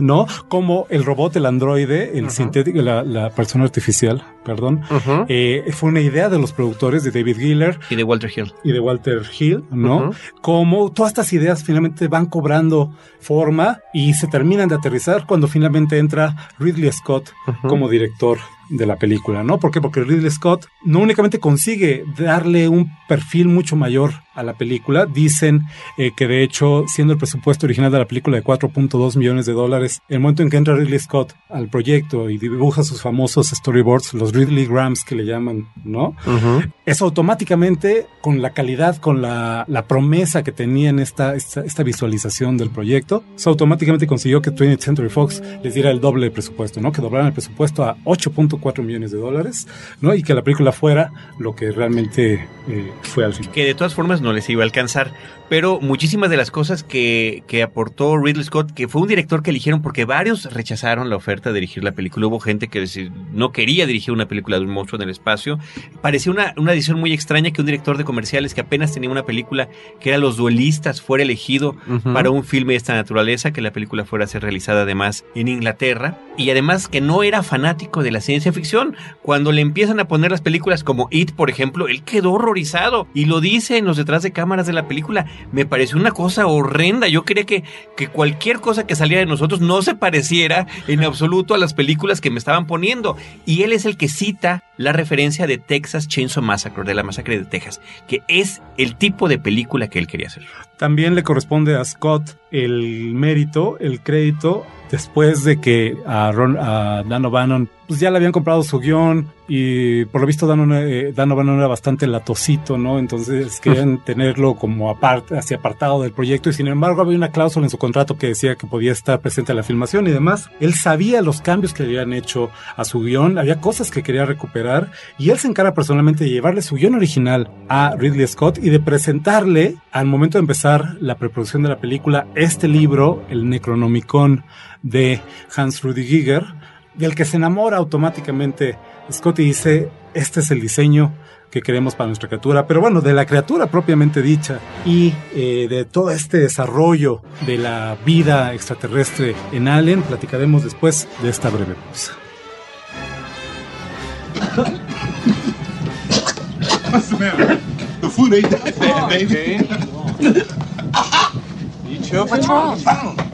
¿no? 0.00 0.26
Como 0.48 0.86
el 0.90 1.04
robot, 1.04 1.36
el 1.36 1.46
androide, 1.46 2.18
el 2.18 2.30
sintético, 2.30 2.80
la, 2.82 3.02
la 3.02 3.30
persona 3.30 3.64
artificial, 3.64 4.22
perdón. 4.44 4.82
Eh, 5.28 5.64
fue 5.72 5.88
una 5.90 6.00
idea 6.00 6.28
de 6.28 6.38
los 6.38 6.52
productores 6.52 7.04
de 7.04 7.10
David 7.10 7.38
Giller 7.38 7.78
Y 7.90 7.96
de 7.96 8.04
Walter 8.04 8.30
Hill. 8.34 8.52
y 8.64 8.72
de 8.72 8.80
Walter 8.80 9.22
Hill, 9.38 9.64
¿no? 9.70 10.10
Como 10.40 10.92
todas 10.92 11.10
estas 11.12 11.32
ideas 11.32 11.64
finalmente 11.64 12.08
van 12.08 12.26
cobrando 12.26 12.94
forma 13.20 13.78
y 13.92 14.14
se 14.14 14.26
terminan 14.26 14.68
de 14.68 14.74
aterrizar 14.76 15.26
cuando 15.26 15.48
finalmente 15.48 15.98
entra 15.98 16.50
Ridley 16.58 16.90
Scott 16.92 17.30
como 17.62 17.88
director 17.88 18.38
de 18.70 18.86
la 18.86 18.96
película, 18.96 19.42
¿no? 19.42 19.58
¿Por 19.58 19.70
qué? 19.70 19.80
Porque 19.80 20.02
Ridley 20.02 20.30
Scott 20.30 20.66
no 20.84 21.00
únicamente 21.00 21.38
consigue 21.38 22.04
darle 22.18 22.68
un 22.68 22.90
perfil 23.08 23.48
mucho 23.48 23.76
mayor 23.76 24.12
a 24.34 24.42
la 24.42 24.54
película, 24.54 25.06
dicen 25.06 25.62
eh, 25.98 26.12
que 26.16 26.26
de 26.26 26.42
hecho, 26.42 26.84
siendo 26.86 27.12
el 27.12 27.18
presupuesto 27.18 27.66
original 27.66 27.90
de 27.92 27.98
la 27.98 28.06
película 28.06 28.36
de 28.36 28.44
4.2 28.44 29.16
millones 29.16 29.46
de 29.46 29.52
dólares, 29.52 30.00
el 30.08 30.20
momento 30.20 30.42
en 30.42 30.50
que 30.50 30.56
entra 30.56 30.74
Ridley 30.74 30.98
Scott 30.98 31.34
al 31.48 31.68
proyecto 31.68 32.30
y 32.30 32.38
dibuja 32.38 32.82
sus 32.82 33.00
famosos 33.00 33.48
storyboards, 33.48 34.14
los 34.14 34.32
Ridley 34.32 34.66
Grams 34.66 35.04
que 35.04 35.14
le 35.14 35.24
llaman, 35.24 35.68
¿no? 35.84 36.16
Ujú. 36.26 36.62
eso 36.84 37.04
automáticamente, 37.04 38.06
con 38.20 38.42
la 38.42 38.50
calidad, 38.50 38.96
con 38.96 39.22
la, 39.22 39.64
la 39.68 39.86
promesa 39.86 40.42
que 40.42 40.52
tenía 40.52 40.90
en 40.90 40.98
esta, 40.98 41.34
esta, 41.34 41.60
esta 41.62 41.82
visualización 41.82 42.56
del 42.56 42.70
proyecto, 42.70 43.24
eso 43.36 43.50
automáticamente 43.50 44.06
consiguió 44.06 44.42
que 44.42 44.50
20th 44.50 44.80
Century 44.80 45.08
Fox 45.08 45.42
les 45.62 45.74
diera 45.74 45.90
el 45.90 46.00
doble 46.00 46.26
de 46.26 46.30
presupuesto, 46.30 46.80
¿no? 46.80 46.92
Que 46.92 47.00
doblaran 47.00 47.28
el 47.28 47.32
presupuesto 47.32 47.84
a 47.84 47.96
8.4 48.04 48.82
millones 48.82 49.12
de 49.12 49.18
dólares, 49.18 49.66
¿no? 50.00 50.14
Y 50.14 50.22
que 50.22 50.34
la 50.34 50.42
película 50.42 50.72
fuera 50.72 51.12
lo 51.38 51.54
que 51.54 51.70
realmente 51.70 52.46
eh, 52.68 52.92
fue 53.02 53.24
al 53.24 53.34
final. 53.34 53.52
Que 53.52 53.64
de 53.64 53.74
todas 53.74 53.94
formas 53.94 54.20
no 54.24 54.32
les 54.32 54.48
iba 54.48 54.62
a 54.62 54.64
alcanzar. 54.64 55.12
Pero 55.48 55.78
muchísimas 55.80 56.30
de 56.30 56.36
las 56.36 56.50
cosas 56.50 56.82
que, 56.82 57.44
que 57.46 57.62
aportó 57.62 58.16
Ridley 58.16 58.44
Scott, 58.44 58.72
que 58.72 58.88
fue 58.88 59.02
un 59.02 59.08
director 59.08 59.42
que 59.42 59.50
eligieron 59.50 59.82
porque 59.82 60.04
varios 60.04 60.52
rechazaron 60.52 61.10
la 61.10 61.16
oferta 61.16 61.50
de 61.50 61.54
dirigir 61.54 61.84
la 61.84 61.92
película. 61.92 62.26
Hubo 62.26 62.40
gente 62.40 62.68
que 62.68 62.84
no 63.32 63.52
quería 63.52 63.86
dirigir 63.86 64.12
una 64.12 64.26
película 64.26 64.58
de 64.58 64.64
un 64.64 64.70
monstruo 64.70 64.98
en 64.98 65.04
el 65.04 65.10
espacio. 65.10 65.58
Parecía 66.00 66.32
una, 66.32 66.54
una 66.56 66.72
decisión 66.72 66.98
muy 66.98 67.12
extraña 67.12 67.50
que 67.50 67.60
un 67.60 67.66
director 67.66 67.98
de 67.98 68.04
comerciales 68.04 68.54
que 68.54 68.62
apenas 68.62 68.92
tenía 68.92 69.10
una 69.10 69.24
película 69.24 69.68
que 70.00 70.08
era 70.10 70.18
Los 70.18 70.36
Duelistas 70.36 71.02
fuera 71.02 71.22
elegido 71.22 71.76
para 72.12 72.30
un 72.30 72.44
filme 72.44 72.72
de 72.72 72.78
esta 72.78 72.94
naturaleza, 72.94 73.52
que 73.52 73.60
la 73.60 73.72
película 73.72 74.04
fuera 74.04 74.24
a 74.24 74.28
ser 74.28 74.42
realizada 74.42 74.82
además 74.82 75.24
en 75.34 75.48
Inglaterra, 75.48 76.18
y 76.36 76.50
además 76.50 76.88
que 76.88 77.00
no 77.00 77.22
era 77.22 77.42
fanático 77.42 78.02
de 78.02 78.10
la 78.10 78.20
ciencia 78.20 78.52
ficción. 78.52 78.96
Cuando 79.22 79.52
le 79.52 79.60
empiezan 79.60 80.00
a 80.00 80.08
poner 80.08 80.30
las 80.30 80.40
películas 80.40 80.84
como 80.84 81.08
It, 81.10 81.32
por 81.32 81.50
ejemplo, 81.50 81.88
él 81.88 82.02
quedó 82.02 82.32
horrorizado 82.32 83.06
y 83.14 83.26
lo 83.26 83.40
dice 83.40 83.76
en 83.76 83.84
los 83.84 83.96
detrás 83.96 84.13
de 84.22 84.32
cámaras 84.32 84.66
de 84.66 84.72
la 84.72 84.88
película. 84.88 85.26
Me 85.52 85.66
pareció 85.66 85.96
una 85.96 86.10
cosa 86.12 86.46
horrenda. 86.46 87.08
Yo 87.08 87.24
creía 87.24 87.44
que, 87.44 87.64
que 87.96 88.08
cualquier 88.08 88.60
cosa 88.60 88.86
que 88.86 88.94
saliera 88.94 89.20
de 89.20 89.26
nosotros 89.26 89.60
no 89.60 89.82
se 89.82 89.94
pareciera 89.94 90.66
en 90.88 91.02
absoluto 91.02 91.54
a 91.54 91.58
las 91.58 91.74
películas 91.74 92.20
que 92.20 92.30
me 92.30 92.38
estaban 92.38 92.66
poniendo. 92.66 93.16
Y 93.46 93.62
él 93.62 93.72
es 93.72 93.84
el 93.84 93.96
que 93.96 94.08
cita 94.08 94.64
la 94.76 94.92
referencia 94.92 95.46
de 95.46 95.58
Texas 95.58 96.08
Chainsaw 96.08 96.42
Massacre, 96.42 96.84
de 96.84 96.94
la 96.94 97.02
masacre 97.02 97.38
de 97.38 97.44
Texas, 97.44 97.80
que 98.08 98.22
es 98.28 98.62
el 98.76 98.96
tipo 98.96 99.28
de 99.28 99.38
película 99.38 99.88
que 99.88 99.98
él 99.98 100.06
quería 100.06 100.28
hacer. 100.28 100.44
También 100.76 101.14
le 101.14 101.22
corresponde 101.22 101.76
a 101.76 101.84
Scott 101.84 102.36
el 102.50 103.14
mérito, 103.14 103.78
el 103.78 104.00
crédito, 104.00 104.66
después 104.94 105.42
de 105.42 105.60
que 105.60 105.96
a, 106.06 106.30
Ron, 106.30 106.56
a 106.56 107.02
Dan 107.02 107.24
O'Bannon 107.24 107.68
pues 107.86 108.00
ya 108.00 108.10
le 108.10 108.16
habían 108.16 108.32
comprado 108.32 108.62
su 108.62 108.78
guion 108.78 109.28
y 109.46 110.06
por 110.06 110.20
lo 110.22 110.26
visto 110.26 110.46
Dan, 110.46 110.60
O'Bannon, 110.60 110.88
eh, 110.88 111.12
Dan 111.12 111.32
O'Bannon 111.32 111.58
era 111.58 111.66
bastante 111.66 112.06
latosito, 112.06 112.78
¿no? 112.78 112.98
Entonces 112.98 113.60
querían 113.60 114.02
tenerlo 114.02 114.54
como 114.54 114.88
aparte, 114.88 115.36
así 115.36 115.52
apartado 115.52 116.00
del 116.00 116.12
proyecto 116.12 116.48
y 116.48 116.52
sin 116.52 116.68
embargo 116.68 117.02
había 117.02 117.16
una 117.16 117.30
cláusula 117.30 117.66
en 117.66 117.70
su 117.70 117.76
contrato 117.76 118.16
que 118.16 118.28
decía 118.28 118.54
que 118.54 118.68
podía 118.68 118.92
estar 118.92 119.20
presente 119.20 119.52
en 119.52 119.56
la 119.56 119.64
filmación 119.64 120.06
y 120.06 120.12
demás. 120.12 120.48
Él 120.60 120.74
sabía 120.74 121.20
los 121.20 121.42
cambios 121.42 121.74
que 121.74 121.82
habían 121.82 122.12
hecho 122.12 122.50
a 122.76 122.84
su 122.84 123.00
guion, 123.00 123.36
había 123.36 123.60
cosas 123.60 123.90
que 123.90 124.04
quería 124.04 124.24
recuperar 124.24 124.92
y 125.18 125.30
él 125.30 125.38
se 125.38 125.48
encarga 125.48 125.74
personalmente 125.74 126.24
de 126.24 126.30
llevarle 126.30 126.62
su 126.62 126.76
guion 126.76 126.94
original 126.94 127.50
a 127.68 127.96
Ridley 127.98 128.26
Scott 128.28 128.58
y 128.62 128.70
de 128.70 128.80
presentarle 128.80 129.76
al 129.90 130.06
momento 130.06 130.38
de 130.38 130.42
empezar 130.42 130.96
la 131.00 131.16
preproducción 131.16 131.64
de 131.64 131.68
la 131.68 131.80
película 131.80 132.28
este 132.34 132.68
libro, 132.68 133.24
el 133.28 133.48
Necronomicon 133.48 134.44
de 134.84 135.20
Hans 135.56 135.82
Rudy 135.82 136.06
Giger, 136.06 136.44
del 136.94 137.16
que 137.16 137.24
se 137.24 137.38
enamora 137.38 137.78
automáticamente 137.78 138.78
Scott 139.10 139.40
y 139.40 139.46
dice, 139.46 139.90
este 140.14 140.40
es 140.40 140.50
el 140.52 140.60
diseño 140.60 141.12
que 141.50 141.62
queremos 141.62 141.94
para 141.94 142.08
nuestra 142.08 142.28
criatura, 142.28 142.66
pero 142.66 142.80
bueno, 142.80 143.00
de 143.00 143.12
la 143.12 143.26
criatura 143.26 143.66
propiamente 143.66 144.22
dicha 144.22 144.58
y 144.84 145.12
eh, 145.34 145.66
de 145.68 145.84
todo 145.84 146.10
este 146.10 146.38
desarrollo 146.38 147.22
de 147.46 147.58
la 147.58 147.96
vida 148.04 148.52
extraterrestre 148.54 149.34
en 149.52 149.68
Alien, 149.68 150.02
platicaremos 150.02 150.64
después 150.64 151.08
de 151.22 151.30
esta 151.30 151.50
breve 151.50 151.74
pausa. 151.74 152.12
What's 156.92 157.08
the 157.08 157.16
matter? 157.18 157.58
The 158.00 158.08
food 158.08 158.34
ain't 158.34 158.50
that 158.50 158.78
bad, 158.78 159.08
baby. 159.08 159.64
What's 162.12 162.48
wrong? 162.48 163.33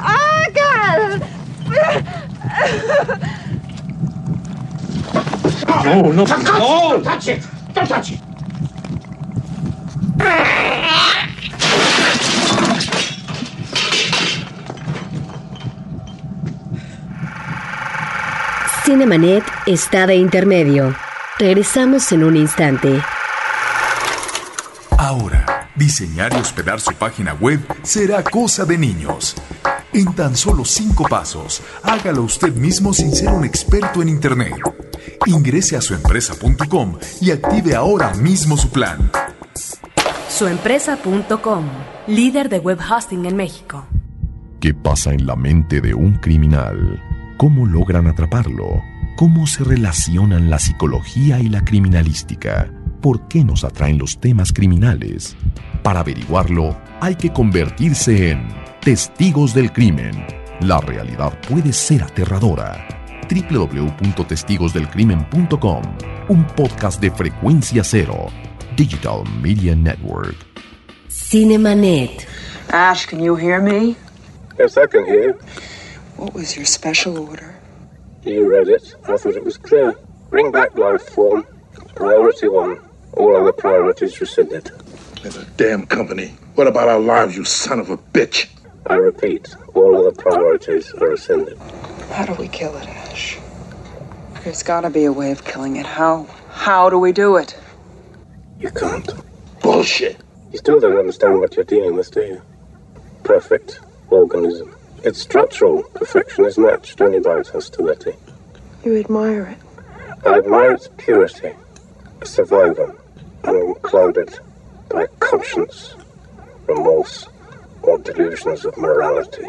Oh, 0.00 0.44
God! 0.54 1.22
No, 5.84 6.12
no. 6.12 6.24
Don't 6.26 7.02
touch 7.04 7.28
it. 7.28 7.46
Don't 7.72 7.86
touch 7.88 8.12
it. 8.12 8.17
Cinemanet 18.98 19.44
está 19.64 20.08
de 20.08 20.16
intermedio. 20.16 20.92
Regresamos 21.38 22.10
en 22.10 22.24
un 22.24 22.36
instante. 22.36 23.00
Ahora, 24.98 25.70
diseñar 25.76 26.32
y 26.32 26.40
hospedar 26.40 26.80
su 26.80 26.92
página 26.94 27.32
web 27.34 27.60
será 27.84 28.24
cosa 28.24 28.64
de 28.64 28.76
niños. 28.76 29.36
En 29.92 30.12
tan 30.14 30.34
solo 30.34 30.64
cinco 30.64 31.04
pasos, 31.08 31.62
hágalo 31.84 32.24
usted 32.24 32.52
mismo 32.52 32.92
sin 32.92 33.12
ser 33.14 33.28
un 33.28 33.44
experto 33.44 34.02
en 34.02 34.08
Internet. 34.08 34.56
Ingrese 35.26 35.76
a 35.76 35.80
suempresa.com 35.80 36.98
y 37.20 37.30
active 37.30 37.76
ahora 37.76 38.12
mismo 38.14 38.56
su 38.56 38.68
plan. 38.68 39.12
Suempresa.com, 40.28 41.66
líder 42.08 42.48
de 42.48 42.58
web 42.58 42.80
hosting 42.80 43.26
en 43.26 43.36
México. 43.36 43.86
¿Qué 44.58 44.74
pasa 44.74 45.12
en 45.12 45.24
la 45.24 45.36
mente 45.36 45.80
de 45.80 45.94
un 45.94 46.16
criminal? 46.16 47.00
¿Cómo 47.36 47.64
logran 47.64 48.08
atraparlo? 48.08 48.82
¿Cómo 49.18 49.46
se 49.48 49.64
relacionan 49.64 50.48
la 50.48 50.60
psicología 50.60 51.40
y 51.40 51.48
la 51.48 51.64
criminalística? 51.64 52.70
¿Por 53.02 53.26
qué 53.26 53.42
nos 53.42 53.64
atraen 53.64 53.98
los 53.98 54.20
temas 54.20 54.52
criminales? 54.52 55.36
Para 55.82 55.98
averiguarlo, 55.98 56.80
hay 57.00 57.16
que 57.16 57.32
convertirse 57.32 58.30
en 58.30 58.46
testigos 58.80 59.54
del 59.54 59.72
crimen. 59.72 60.24
La 60.60 60.80
realidad 60.80 61.36
puede 61.48 61.72
ser 61.72 62.04
aterradora. 62.04 62.86
www.testigosdelcrimen.com 63.28 65.82
Un 66.28 66.46
podcast 66.54 67.00
de 67.00 67.10
frecuencia 67.10 67.82
cero. 67.82 68.28
Digital 68.76 69.24
Media 69.42 69.74
Network. 69.74 70.36
Cinemanet. 71.08 72.24
Ash, 72.70 73.04
can 73.04 73.18
you 73.18 73.34
hear 73.34 73.60
me? 73.60 73.96
Yes, 74.60 74.76
I 74.76 74.86
can 74.86 75.04
hear 75.06 75.30
you. 75.30 75.34
What 76.16 76.34
was 76.34 76.54
your 76.54 76.66
special 76.66 77.18
order? 77.18 77.57
You 78.28 78.50
read 78.50 78.68
it. 78.68 78.94
I 79.08 79.16
thought 79.16 79.36
it 79.36 79.44
was 79.44 79.56
clear. 79.56 79.94
Bring 80.28 80.52
back 80.52 80.76
life 80.76 81.00
form. 81.00 81.46
Priority 81.94 82.48
one. 82.48 82.78
All 83.14 83.34
other 83.34 83.52
priorities 83.52 84.20
rescinded. 84.20 84.70
In 85.24 85.32
a 85.32 85.44
damn 85.56 85.86
company. 85.86 86.34
What 86.54 86.66
about 86.66 86.88
our 86.88 87.00
lives, 87.00 87.38
you 87.38 87.44
son 87.44 87.80
of 87.80 87.88
a 87.88 87.96
bitch? 87.96 88.48
I 88.86 88.96
repeat, 88.96 89.54
all 89.72 89.96
other 89.96 90.12
priorities 90.12 90.92
are 91.00 91.08
rescinded. 91.08 91.56
How 92.12 92.26
do 92.26 92.34
we 92.34 92.48
kill 92.48 92.76
it, 92.76 92.86
Ash? 92.86 93.38
There's 94.44 94.62
gotta 94.62 94.90
be 94.90 95.06
a 95.06 95.12
way 95.12 95.30
of 95.30 95.46
killing 95.46 95.76
it. 95.76 95.86
How? 95.86 96.26
How 96.50 96.90
do 96.90 96.98
we 96.98 97.12
do 97.12 97.36
it? 97.36 97.58
You 98.60 98.70
can't. 98.70 99.10
Bullshit. 99.62 100.18
You 100.52 100.58
still 100.58 100.80
don't 100.80 100.98
understand 100.98 101.40
what 101.40 101.56
you're 101.56 101.64
dealing 101.64 101.96
with, 101.96 102.10
do 102.10 102.20
you? 102.20 102.42
Perfect 103.24 103.80
organism. 104.10 104.74
Its 105.04 105.20
structural 105.20 105.82
perfection 105.94 106.44
is 106.44 106.58
matched 106.58 107.00
only 107.00 107.20
by 107.20 107.38
its 107.38 107.50
hostility. 107.50 108.14
You 108.84 108.96
admire 108.98 109.46
it. 109.46 110.26
I 110.26 110.38
admire 110.38 110.72
its 110.72 110.88
purity, 110.96 111.52
a 112.20 112.26
survivor, 112.26 112.96
unclouded 113.44 114.38
by 114.88 115.06
conscience, 115.20 115.94
remorse, 116.66 117.28
or 117.82 117.98
delusions 117.98 118.64
of 118.64 118.76
morality. 118.76 119.46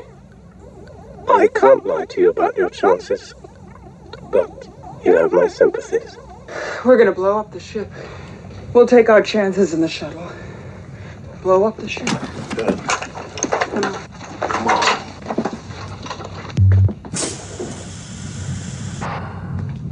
I 1.28 1.48
can't 1.48 1.86
lie 1.86 2.06
to 2.06 2.22
you 2.22 2.30
about 2.30 2.56
your 2.56 2.70
chances, 2.70 3.34
but 4.32 4.68
you 5.04 5.16
have 5.16 5.32
my 5.32 5.48
sympathies. 5.48 6.16
We're 6.86 6.98
gonna 6.98 7.12
blow 7.12 7.40
up 7.40 7.52
the 7.52 7.60
ship. 7.60 7.92
We'll 8.74 8.88
take 8.88 9.10
our 9.10 9.22
chances 9.22 9.74
in 9.74 9.82
the 9.82 9.88
shuttle. 9.88 10.32
Blow 11.42 11.64
up 11.64 11.78
the 11.78 11.90
ship. 11.90 12.08
Good. 12.56 12.78
Come 13.72 13.84
on. 13.86 14.79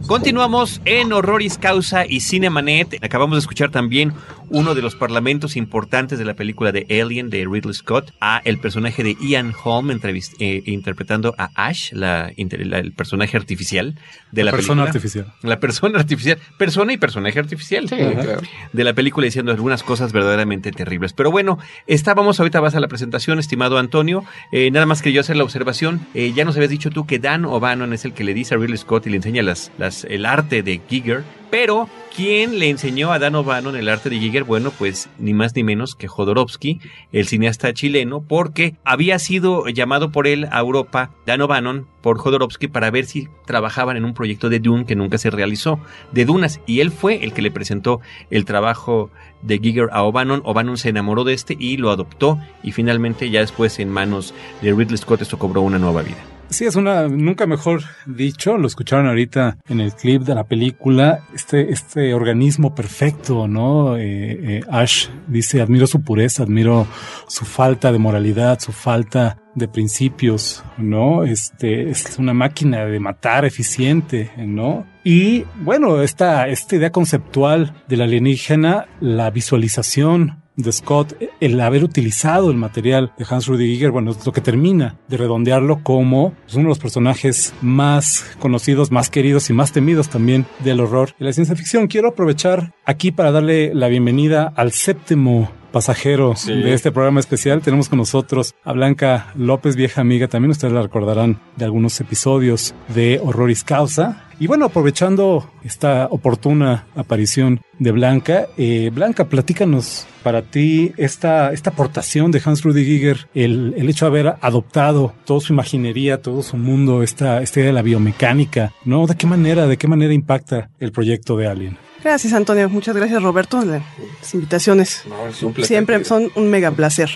Continuamos 0.07 0.79
en 0.85 1.11
Horroris 1.11 1.57
Causa 1.57 2.05
y 2.07 2.21
Cinemanet. 2.21 3.03
Acabamos 3.03 3.35
de 3.35 3.39
escuchar 3.39 3.71
también 3.71 4.13
uno 4.49 4.75
de 4.75 4.81
los 4.81 4.95
parlamentos 4.95 5.55
importantes 5.55 6.19
de 6.19 6.25
la 6.25 6.35
película 6.35 6.71
de 6.71 6.85
Alien 7.01 7.29
de 7.29 7.45
Ridley 7.49 7.73
Scott 7.73 8.11
a 8.21 8.41
el 8.45 8.57
personaje 8.59 9.03
de 9.03 9.15
Ian 9.21 9.53
Holm 9.63 9.89
entrevist- 9.89 10.35
eh, 10.39 10.63
interpretando 10.65 11.35
a 11.37 11.49
Ash, 11.55 11.91
la, 11.93 12.31
inter- 12.37 12.65
la- 12.65 12.79
el 12.79 12.93
personaje 12.93 13.35
artificial 13.37 13.95
de 14.31 14.43
la, 14.43 14.51
La 14.51 14.57
persona 14.57 14.83
película. 14.83 14.89
artificial. 14.89 15.33
La 15.43 15.59
persona 15.59 15.99
artificial. 15.99 16.37
Persona 16.57 16.93
y 16.93 16.97
personaje 16.97 17.39
artificial. 17.39 17.89
Sí, 17.89 17.95
Ajá. 17.95 18.21
claro. 18.23 18.41
De 18.73 18.83
la 18.83 18.93
película 18.93 19.25
diciendo 19.25 19.51
algunas 19.51 19.83
cosas 19.83 20.11
verdaderamente 20.13 20.71
terribles. 20.71 21.13
Pero 21.13 21.31
bueno, 21.31 21.57
estábamos 21.87 22.39
ahorita 22.39 22.59
vas 22.59 22.75
a 22.75 22.79
la 22.79 22.87
presentación, 22.87 23.39
estimado 23.39 23.77
Antonio. 23.77 24.23
Eh, 24.51 24.71
nada 24.71 24.85
más 24.85 25.01
que 25.01 25.11
yo 25.11 25.21
hacer 25.21 25.35
la 25.37 25.43
observación. 25.43 26.01
Eh, 26.13 26.33
ya 26.35 26.45
nos 26.45 26.55
habías 26.55 26.71
dicho 26.71 26.89
tú 26.89 27.05
que 27.05 27.19
Dan 27.19 27.45
O'Bannon 27.45 27.93
es 27.93 28.05
el 28.05 28.13
que 28.13 28.23
le 28.23 28.33
dice 28.33 28.55
a 28.55 28.57
Ridley 28.57 28.77
Scott 28.77 29.07
y 29.07 29.09
le 29.09 29.17
enseña 29.17 29.43
las, 29.43 29.71
las, 29.77 30.03
el 30.05 30.25
arte 30.25 30.63
de 30.63 30.81
Giger. 30.87 31.23
Pero, 31.49 31.87
¿quién 32.13 32.59
le 32.59 32.69
enseñó 32.69 33.13
a 33.13 33.19
Dan 33.19 33.35
O'Bannon 33.35 33.77
el 33.77 33.87
arte 33.87 34.09
de 34.09 34.19
Giger? 34.19 34.43
Bueno, 34.43 34.69
pues 34.71 35.09
ni 35.17 35.33
más 35.33 35.55
ni 35.55 35.63
menos 35.63 35.95
que 35.95 36.09
Jodorowsky, 36.09 36.81
el 37.13 37.25
cineasta 37.25 37.73
chileno, 37.73 38.21
porque 38.21 38.75
había 38.83 39.17
sido 39.17 39.65
llamado 39.69 40.11
por 40.11 40.27
él 40.27 40.49
a 40.51 40.59
Europa, 40.59 41.11
Dan 41.25 41.41
O'Bannon, 41.41 41.87
por 42.01 42.17
Jodorowsky 42.17 42.67
para 42.67 42.91
ver 42.91 43.05
si 43.05 43.29
trabajaban 43.45 43.95
en 43.95 44.03
un 44.03 44.13
proyecto 44.13 44.49
de 44.49 44.59
Dune 44.59 44.85
que 44.85 44.97
nunca 44.97 45.17
se 45.17 45.29
realizó, 45.29 45.79
de 46.11 46.25
Dunas, 46.25 46.59
y 46.65 46.81
él 46.81 46.91
fue 46.91 47.23
el 47.23 47.31
que 47.31 47.41
le 47.41 47.51
presentó 47.51 48.01
el 48.29 48.43
trabajo 48.43 49.09
de 49.41 49.59
Giger 49.59 49.87
a 49.93 50.03
O'Bannon. 50.03 50.41
O'Bannon 50.43 50.77
se 50.77 50.89
enamoró 50.89 51.23
de 51.23 51.33
este 51.33 51.55
y 51.57 51.77
lo 51.77 51.91
adoptó, 51.91 52.39
y 52.61 52.73
finalmente 52.73 53.29
ya 53.29 53.39
después 53.39 53.79
en 53.79 53.89
manos 53.89 54.33
de 54.61 54.73
Ridley 54.73 54.97
Scott 54.97 55.21
esto 55.21 55.39
cobró 55.39 55.61
una 55.61 55.79
nueva 55.79 56.01
vida. 56.01 56.36
Sí, 56.49 56.65
es 56.65 56.77
una, 56.77 57.07
nunca 57.09 57.45
mejor 57.45 57.81
dicho, 58.05 58.57
lo 58.57 58.67
escucharon 58.67 59.07
ahorita 59.07 59.57
en 59.67 59.81
el 59.81 59.93
clip 59.93 60.21
de 60.21 60.33
la 60.33 60.45
película, 60.45 61.19
este, 61.35 61.71
este 61.71 62.13
organismo 62.13 62.73
perfecto, 62.73 63.47
¿no? 63.49 63.97
Eh, 63.97 64.59
eh, 64.59 64.61
Ash 64.69 65.09
dice, 65.27 65.61
admiro 65.61 65.87
su 65.87 66.01
pureza, 66.01 66.43
admiro 66.43 66.87
su 67.27 67.43
falta 67.43 67.91
de 67.91 67.99
moralidad, 67.99 68.59
su 68.59 68.71
falta 68.71 69.39
de 69.55 69.67
principios, 69.67 70.63
¿no? 70.77 71.25
Este, 71.25 71.89
es 71.89 72.17
una 72.17 72.33
máquina 72.33 72.85
de 72.85 72.99
matar 72.99 73.43
eficiente, 73.43 74.31
¿no? 74.37 74.85
Y 75.03 75.43
bueno, 75.61 76.01
esta, 76.01 76.47
esta 76.47 76.77
idea 76.77 76.91
conceptual 76.91 77.73
del 77.89 78.01
alienígena, 78.01 78.87
la 79.01 79.29
visualización 79.31 80.43
de 80.57 80.71
Scott, 80.71 81.15
el 81.39 81.61
haber 81.61 81.83
utilizado 81.83 82.51
el 82.51 82.57
material 82.57 83.13
de 83.17 83.25
Hans 83.29 83.47
Rudy 83.47 83.67
Giger, 83.67 83.91
bueno, 83.91 84.11
es 84.11 84.25
lo 84.25 84.33
que 84.33 84.41
termina 84.41 84.97
de 85.07 85.17
redondearlo 85.17 85.83
como 85.83 86.33
pues, 86.43 86.55
uno 86.55 86.63
de 86.63 86.69
los 86.69 86.79
personajes 86.79 87.53
más 87.61 88.25
conocidos, 88.39 88.91
más 88.91 89.09
queridos 89.09 89.49
y 89.49 89.53
más 89.53 89.71
temidos 89.71 90.09
también 90.09 90.45
del 90.63 90.79
horror 90.79 91.11
y 91.19 91.23
la 91.23 91.31
ciencia 91.31 91.55
ficción. 91.55 91.87
Quiero 91.87 92.09
aprovechar 92.09 92.73
aquí 92.85 93.11
para 93.11 93.31
darle 93.31 93.73
la 93.73 93.87
bienvenida 93.87 94.51
al 94.55 94.71
séptimo 94.71 95.51
pasajero 95.77 96.33
de 96.47 96.73
este 96.73 96.91
programa 96.91 97.19
especial. 97.19 97.61
Tenemos 97.61 97.87
con 97.87 97.99
nosotros 97.99 98.55
a 98.63 98.73
Blanca 98.73 99.27
López, 99.35 99.75
vieja 99.75 100.01
amiga. 100.01 100.27
También 100.27 100.49
ustedes 100.49 100.73
la 100.73 100.81
recordarán 100.81 101.39
de 101.55 101.65
algunos 101.65 102.01
episodios 102.01 102.73
de 102.87 103.21
Horroris 103.23 103.63
Causa. 103.63 104.23
Y 104.39 104.47
bueno, 104.47 104.65
aprovechando 104.65 105.51
esta 105.63 106.07
oportuna 106.09 106.87
aparición 106.95 107.61
de 107.77 107.91
Blanca, 107.91 108.47
eh, 108.57 108.89
Blanca, 108.91 109.25
platícanos 109.25 110.07
para 110.23 110.41
ti 110.41 110.93
esta, 110.97 111.53
esta 111.53 111.69
aportación 111.69 112.31
de 112.31 112.41
Hans 112.43 112.63
Rudy 112.63 112.83
Giger, 112.83 113.27
el, 113.35 113.75
el 113.77 113.87
hecho 113.87 114.05
de 114.05 114.19
haber 114.19 114.35
adoptado 114.41 115.13
toda 115.25 115.41
su 115.41 115.53
imaginería, 115.53 116.23
todo 116.23 116.41
su 116.41 116.57
mundo, 116.57 117.03
esta, 117.03 117.43
esta 117.43 117.59
idea 117.59 117.67
de 117.67 117.73
la 117.73 117.83
biomecánica, 117.83 118.73
¿no? 118.83 119.05
¿De 119.05 119.15
qué 119.15 119.27
manera, 119.27 119.67
de 119.67 119.77
qué 119.77 119.87
manera 119.87 120.11
impacta 120.11 120.71
el 120.79 120.91
proyecto 120.91 121.37
de 121.37 121.45
Alien? 121.45 121.86
Gracias, 122.07 122.31
Antonio. 122.31 122.69
Muchas 122.69 122.95
gracias, 122.95 123.21
Roberto. 123.21 123.61
La- 123.65 123.81
Las 124.21 124.33
invitaciones 124.33 125.03
es 125.29 125.43
un 125.43 125.51
placer, 125.53 125.67
siempre 125.67 126.05
son 126.05 126.31
un 126.35 126.49
mega 126.49 126.71
placer. 126.71 127.09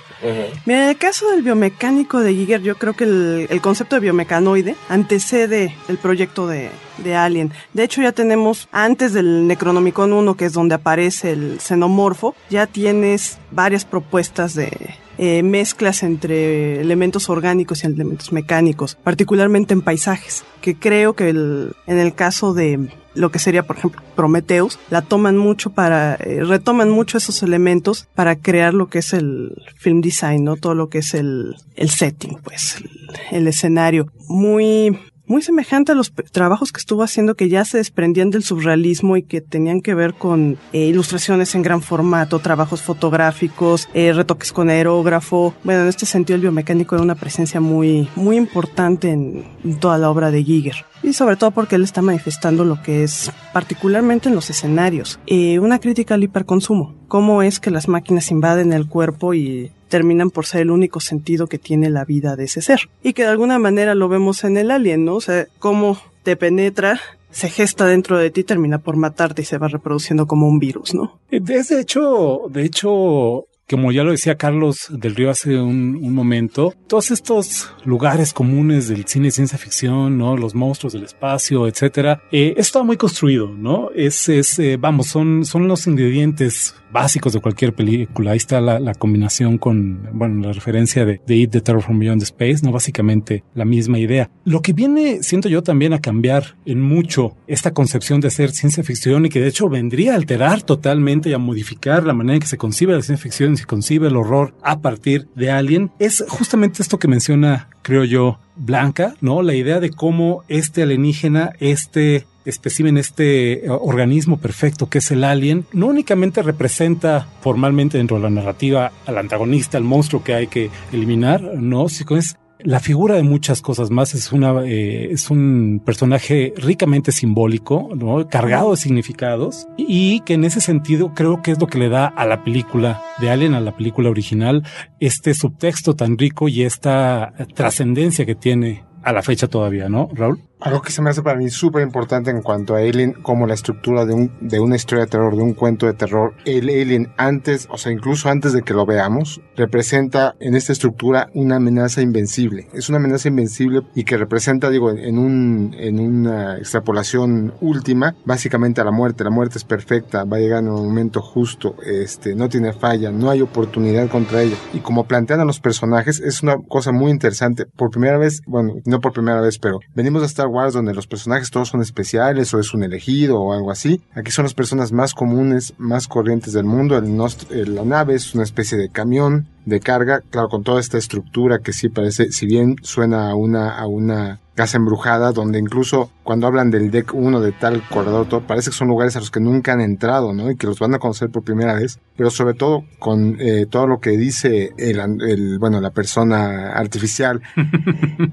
Mira, 0.66 0.84
en 0.84 0.90
el 0.90 0.98
caso 0.98 1.30
del 1.32 1.44
biomecánico 1.44 2.20
de 2.20 2.34
Giger, 2.34 2.62
yo 2.62 2.76
creo 2.78 2.94
que 2.94 3.06
el, 3.06 3.48
el 3.50 3.62
concepto 3.62 3.96
de 3.96 4.02
biomecanoide 4.02 4.76
antecede 4.90 5.74
el 5.88 5.98
proyecto 5.98 6.46
de, 6.46 6.70
de 6.98 7.16
Alien. 7.16 7.54
De 7.74 7.84
hecho, 7.84 8.02
ya 8.02 8.12
tenemos, 8.12 8.68
antes 8.74 9.14
del 9.14 9.48
Necronomicon 9.48 10.12
1, 10.12 10.36
que 10.36 10.44
es 10.46 10.52
donde 10.54 10.76
aparece 10.76 11.32
el 11.32 11.60
xenomorfo, 11.62 12.36
ya 12.50 12.68
tienes 12.68 13.38
varias 13.52 13.86
propuestas 13.86 14.56
de 14.56 14.94
eh, 15.18 15.44
mezclas 15.44 16.04
entre 16.04 16.80
elementos 16.82 17.30
orgánicos 17.30 17.84
y 17.84 17.88
elementos 17.88 18.32
mecánicos, 18.32 18.96
particularmente 18.96 19.74
en 19.74 19.82
paisajes, 19.82 20.44
que 20.62 20.76
creo 20.76 21.14
que 21.14 21.30
en 21.30 21.74
el 21.88 22.14
caso 22.14 22.54
de 22.54 22.90
lo 23.14 23.32
que 23.32 23.40
sería, 23.40 23.64
por 23.64 23.78
ejemplo, 23.78 24.02
Prometheus, 24.16 24.80
la 24.90 25.02
toman 25.02 25.38
mucho 25.38 25.72
para, 25.72 26.16
eh, 26.16 26.44
retoman 26.44 26.90
mucho 26.90 27.18
esos 27.18 27.44
elementos 27.44 28.08
para 28.16 28.38
crear 28.38 28.74
lo 28.74 28.88
que 28.88 29.00
es 29.00 29.14
el 29.14 29.56
film 29.76 30.02
design, 30.02 30.44
¿no? 30.44 30.56
Todo 30.56 30.76
lo 30.76 30.90
que 30.90 31.00
es 31.00 31.14
el, 31.14 31.56
el 31.76 31.90
setting, 31.90 32.38
pues, 32.44 32.78
el, 32.78 32.90
el 33.32 33.48
escenario. 33.48 34.08
Muy, 34.28 34.98
muy 35.32 35.42
semejante 35.42 35.94
a 35.94 35.96
los 35.96 36.12
trabajos 36.32 36.72
que 36.72 36.80
estuvo 36.80 37.04
haciendo 37.04 37.36
que 37.36 37.48
ya 37.48 37.64
se 37.64 37.78
desprendían 37.78 38.30
del 38.30 38.44
surrealismo 38.44 39.16
y 39.16 39.24
que 39.24 39.40
tenían 39.40 39.82
que 39.82 39.96
ver 39.96 40.14
con 40.14 40.58
eh, 40.74 40.88
ilustraciones 40.88 41.56
en 41.56 41.62
gran 41.62 41.82
formato, 41.82 42.40
trabajos 42.40 42.82
fotográficos, 42.82 43.88
eh, 43.94 44.12
retoques 44.12 44.52
con 44.52 44.70
aerógrafo. 44.70 45.54
Bueno, 45.64 45.84
en 45.84 45.88
este 45.88 46.06
sentido 46.06 46.36
el 46.36 46.42
biomecánico 46.42 46.96
era 46.96 47.04
una 47.04 47.16
presencia 47.16 47.62
muy, 47.62 48.10
muy 48.16 48.36
importante 48.36 49.10
en, 49.10 49.46
en 49.64 49.80
toda 49.80 49.98
la 49.98 50.10
obra 50.10 50.32
de 50.32 50.44
Giger 50.44 50.91
y 51.04 51.14
sobre 51.14 51.36
todo 51.36 51.52
porque 51.52 51.76
él 51.76 51.84
está 51.84 52.02
manifestando 52.02 52.66
lo 52.66 52.82
que 52.82 53.04
es 53.04 53.32
particularmente 53.54 54.30
en 54.30 54.36
los 54.36 54.50
escenarios, 54.50 55.20
eh, 55.28 55.60
una 55.60 55.80
crítica 55.80 56.16
al 56.16 56.24
hiperconsumo, 56.24 56.96
cómo 57.08 57.44
es 57.44 57.60
que 57.60 57.72
las 57.72 57.88
máquinas 57.88 58.32
invaden 58.32 58.74
el 58.74 58.88
cuerpo 58.88 59.34
y 59.34 59.72
terminan 59.90 60.30
por 60.30 60.46
ser 60.46 60.62
el 60.62 60.72
único 60.72 61.00
sentido 61.00 61.48
que 61.48 61.58
tiene 61.58 61.90
la 61.90 62.06
vida 62.06 62.36
de 62.36 62.46
ese 62.46 62.62
ser. 62.62 62.90
Y 63.04 63.14
que 63.14 63.24
de 63.24 63.30
alguna 63.30 63.60
manera 63.60 63.94
lo 63.94 64.08
vemos 64.08 64.44
en 64.46 64.56
el 64.58 64.72
alien, 64.72 65.04
¿no? 65.04 65.16
O 65.16 65.22
sea, 65.22 65.48
cómo 65.60 65.98
te 66.24 66.38
penetra 66.38 67.00
se 67.32 67.50
gesta 67.50 67.86
dentro 67.86 68.18
de 68.18 68.30
ti, 68.30 68.44
termina 68.44 68.78
por 68.78 68.98
matarte 68.98 69.42
y 69.42 69.46
se 69.46 69.58
va 69.58 69.68
reproduciendo 69.68 70.28
como 70.28 70.48
un 70.48 70.60
virus, 70.60 70.94
¿no? 70.94 71.20
De 71.30 71.64
hecho, 71.80 72.42
de 72.50 72.66
hecho, 72.66 73.46
como 73.72 73.94
ya 73.94 74.04
lo 74.04 74.12
decía 74.12 74.36
Carlos 74.36 74.88
del 74.90 75.16
Río 75.16 75.30
hace 75.30 75.58
un, 75.58 75.98
un, 76.02 76.14
momento, 76.14 76.74
todos 76.88 77.10
estos 77.10 77.74
lugares 77.86 78.34
comunes 78.34 78.90
del 78.90 79.06
cine 79.06 79.28
de 79.28 79.32
ciencia 79.32 79.58
ficción, 79.58 80.18
¿no? 80.18 80.36
Los 80.36 80.54
monstruos 80.54 80.92
del 80.92 81.04
espacio, 81.04 81.68
etcétera, 81.68 82.22
eh, 82.34 82.54
está 82.58 82.84
muy 82.84 82.98
construido, 82.98 83.48
¿no? 83.48 83.90
Es, 83.96 84.28
es 84.28 84.60
eh, 84.60 84.76
vamos, 84.78 85.08
son, 85.08 85.46
son 85.46 85.70
los 85.70 85.88
ingredientes 85.88 86.76
básicos 86.92 87.32
de 87.32 87.40
cualquier 87.40 87.74
película. 87.74 88.32
Ahí 88.32 88.38
está 88.38 88.60
la, 88.60 88.80
la 88.80 88.94
combinación 88.94 89.58
con, 89.58 90.10
bueno, 90.12 90.48
la 90.48 90.54
referencia 90.54 91.06
de, 91.06 91.22
de 91.26 91.36
It, 91.36 91.52
The 91.52 91.62
Terror 91.62 91.82
from 91.82 92.00
Beyond 92.00 92.20
the 92.20 92.26
Space, 92.26 92.66
¿no? 92.66 92.74
Básicamente 92.74 93.46
la 93.56 93.64
misma 93.64 93.98
idea. 93.98 94.30
Lo 94.44 94.62
que 94.62 94.74
viene, 94.74 95.24
siento 95.24 95.48
yo 95.48 95.64
también 95.64 95.94
a 95.94 96.02
cambiar 96.02 96.58
en 96.66 96.82
mucho 96.82 97.38
esta 97.48 97.74
concepción 97.74 98.20
de 98.20 98.28
hacer 98.28 98.52
ciencia 98.52 98.84
ficción 98.84 99.26
y 99.26 99.30
que 99.30 99.40
de 99.40 99.48
hecho 99.48 99.70
vendría 99.70 100.14
a 100.14 100.16
alterar 100.16 100.62
totalmente 100.62 101.30
y 101.30 101.34
a 101.34 101.38
modificar 101.38 102.06
la 102.06 102.14
manera 102.14 102.36
en 102.36 102.42
que 102.42 102.48
se 102.48 102.58
concibe 102.58 102.94
la 102.94 103.02
ciencia 103.02 103.24
ficción 103.24 103.56
concibe 103.66 104.08
el 104.08 104.16
horror 104.16 104.54
a 104.62 104.80
partir 104.80 105.28
de 105.36 105.52
Alien, 105.52 105.92
es 106.00 106.24
justamente 106.28 106.82
esto 106.82 107.00
que 107.00 107.08
menciona, 107.08 107.70
creo 107.82 108.04
yo, 108.04 108.40
Blanca, 108.56 109.16
¿no? 109.22 109.42
La 109.42 109.56
idea 109.56 109.80
de 109.80 109.90
cómo 109.90 110.44
este 110.48 110.84
alienígena, 110.84 111.54
este 111.60 112.26
espécimen, 112.46 112.98
este 112.98 113.70
organismo 113.70 114.38
perfecto 114.38 114.90
que 114.90 114.98
es 114.98 115.12
el 115.12 115.24
alien, 115.24 115.66
no 115.74 115.88
únicamente 115.88 116.42
representa 116.42 117.28
formalmente 117.42 117.98
dentro 117.98 118.18
de 118.18 118.24
la 118.24 118.30
narrativa 118.30 118.92
al 119.06 119.18
antagonista, 119.18 119.78
al 119.78 119.84
monstruo 119.84 120.24
que 120.24 120.34
hay 120.34 120.48
que 120.48 120.70
eliminar, 120.92 121.42
no, 121.42 121.90
sino 121.90 122.18
es 122.18 122.38
la 122.64 122.80
figura 122.80 123.16
de 123.16 123.24
muchas 123.24 123.62
cosas 123.62 123.90
más 123.90 124.14
es 124.14 124.32
una 124.32 124.64
eh, 124.66 125.12
es 125.12 125.30
un 125.30 125.82
personaje 125.86 126.54
ricamente 126.58 127.12
simbólico, 127.12 127.90
¿no? 127.96 128.28
cargado 128.28 128.72
de 128.72 128.78
significados 128.78 129.68
y 129.78 130.22
que 130.22 130.34
en 130.34 130.44
ese 130.44 130.62
sentido 130.62 131.14
creo 131.14 131.42
que 131.42 131.52
es 131.52 131.60
lo 131.60 131.68
que 131.68 131.80
le 131.80 131.90
da 131.90 132.08
a 132.08 132.26
la 132.26 132.44
película 132.44 133.02
de 133.20 133.30
Alien, 133.30 133.54
a 133.54 133.62
la 133.62 133.76
película 133.76 134.10
original, 134.10 134.64
este 135.00 135.34
subtexto 135.34 135.96
tan 135.96 136.18
rico 136.18 136.48
y 136.48 136.64
esta 136.64 137.34
trascendencia 137.56 138.26
que 138.26 138.36
tiene 138.36 138.84
a 139.04 139.14
la 139.14 139.22
fecha 139.22 139.48
todavía, 139.48 139.90
¿no, 139.90 140.10
Raúl? 140.14 140.40
Algo 140.62 140.84
que 140.84 140.92
se 140.92 141.02
me 141.02 141.10
hace 141.10 141.24
para 141.24 141.40
mí 141.40 141.50
súper 141.50 141.82
importante 141.82 142.30
en 142.30 142.44
cuanto 142.44 142.76
a 142.76 142.80
Alien, 142.80 143.14
como 143.14 143.48
la 143.48 143.56
estructura 143.56 144.06
de, 144.06 144.14
un, 144.14 144.32
de 144.42 144.60
una 144.60 144.76
historia 144.76 145.06
de 145.06 145.10
terror, 145.10 145.36
de 145.36 145.42
un 145.42 145.56
cuento 145.56 145.88
de 145.88 145.94
terror. 145.94 146.36
El 146.46 146.70
Alien 146.70 147.12
antes, 147.18 147.68
o 147.72 147.80
sea, 147.80 147.92
incluso 147.92 148.30
antes 148.30 148.54
de 148.54 148.62
que 148.62 148.76
lo 148.76 148.86
veamos, 148.86 149.42
representa 149.56 150.36
en 150.40 150.56
esta 150.56 150.72
estructura 150.72 151.30
una 151.34 151.56
amenaza 151.56 152.04
invencible. 152.04 152.68
Es 152.74 152.90
una 152.90 153.00
amenaza 153.00 153.28
invencible 153.28 153.82
y 153.96 154.04
que 154.04 154.18
representa, 154.18 154.70
digo, 154.70 154.92
en, 154.92 155.18
un, 155.18 155.76
en 155.80 156.00
una 156.00 156.58
extrapolación 156.60 157.56
última, 157.60 158.16
básicamente 158.26 158.82
a 158.82 158.84
la 158.84 158.92
muerte. 158.92 159.24
La 159.24 159.32
muerte 159.32 159.58
es 159.58 159.64
perfecta, 159.64 160.26
va 160.26 160.38
a 160.38 160.42
llegar 160.42 160.60
en 160.60 160.70
un 160.70 160.86
momento 160.86 161.22
justo, 161.22 161.76
este, 161.84 162.36
no 162.36 162.50
tiene 162.50 162.74
falla, 162.74 163.12
no 163.12 163.32
hay 163.32 163.42
oportunidad 163.42 164.10
contra 164.10 164.44
ella. 164.44 164.58
Y 164.74 164.82
como 164.82 165.06
plantean 165.06 165.40
a 165.40 165.46
los 165.46 165.60
personajes, 165.60 166.20
es 166.20 166.44
una 166.44 166.58
cosa 166.68 166.92
muy 166.92 167.10
interesante. 167.10 167.66
Por 167.66 167.90
primera 167.90 168.20
vez, 168.20 168.42
bueno, 168.46 168.76
no 168.86 169.00
por 169.00 169.12
primera 169.12 169.42
vez, 169.42 169.58
pero 169.58 169.80
venimos 169.96 170.22
a 170.22 170.28
Star 170.28 170.51
Donde 170.74 170.94
los 170.94 171.08
personajes 171.08 171.50
todos 171.50 171.70
son 171.70 171.82
especiales 171.82 172.54
o 172.54 172.60
es 172.60 172.74
un 172.74 172.84
elegido 172.84 173.40
o 173.40 173.54
algo 173.54 173.72
así. 173.72 174.02
Aquí 174.14 174.32
son 174.32 174.44
las 174.44 174.54
personas 174.54 174.92
más 174.92 175.14
comunes, 175.14 175.74
más 175.78 176.08
corrientes 176.08 176.54
del 176.54 176.66
mundo. 176.66 176.98
El, 176.98 177.76
la 177.76 177.86
nave 177.86 178.16
es 178.16 178.36
una 178.36 178.44
especie 178.44 178.78
de 178.78 178.90
camión 178.90 179.48
de 179.66 179.80
carga, 179.80 180.22
claro, 180.30 180.50
con 180.50 180.64
toda 180.64 180.80
esta 180.80 180.98
estructura 180.98 181.60
que 181.60 181.74
sí 181.74 181.90
parece, 181.90 182.32
si 182.32 182.46
bien 182.46 182.76
suena 182.82 183.30
a 183.30 183.36
una, 183.36 183.78
a 183.78 183.88
una 183.88 184.40
casa 184.62 184.78
embrujada, 184.78 185.32
donde 185.32 185.58
incluso 185.58 186.12
cuando 186.22 186.46
hablan 186.46 186.70
del 186.70 186.92
deck 186.92 187.16
1 187.16 187.42
de 187.42 187.52
tal 187.52 187.82
corredor, 187.90 188.30
todo, 188.30 188.42
parece 188.42 188.70
que 188.70 188.76
son 188.76 188.90
lugares 188.90 189.16
a 189.16 189.20
los 189.20 189.32
que 189.32 189.40
nunca 189.40 189.74
han 189.74 189.82
entrado, 189.82 190.34
¿no? 190.34 190.52
Y 190.52 190.56
que 190.56 190.68
los 190.68 190.78
van 190.78 190.94
a 190.94 191.00
conocer 191.00 191.32
por 191.32 191.42
primera 191.42 191.74
vez, 191.74 191.98
pero 192.16 192.30
sobre 192.30 192.54
todo 192.54 192.84
con 193.00 193.38
eh, 193.42 193.66
todo 193.68 193.88
lo 193.88 194.00
que 194.00 194.12
dice 194.12 194.70
el, 194.78 195.00
el, 195.28 195.58
bueno, 195.58 195.82
la 195.82 195.90
persona 195.90 196.74
artificial 196.74 197.42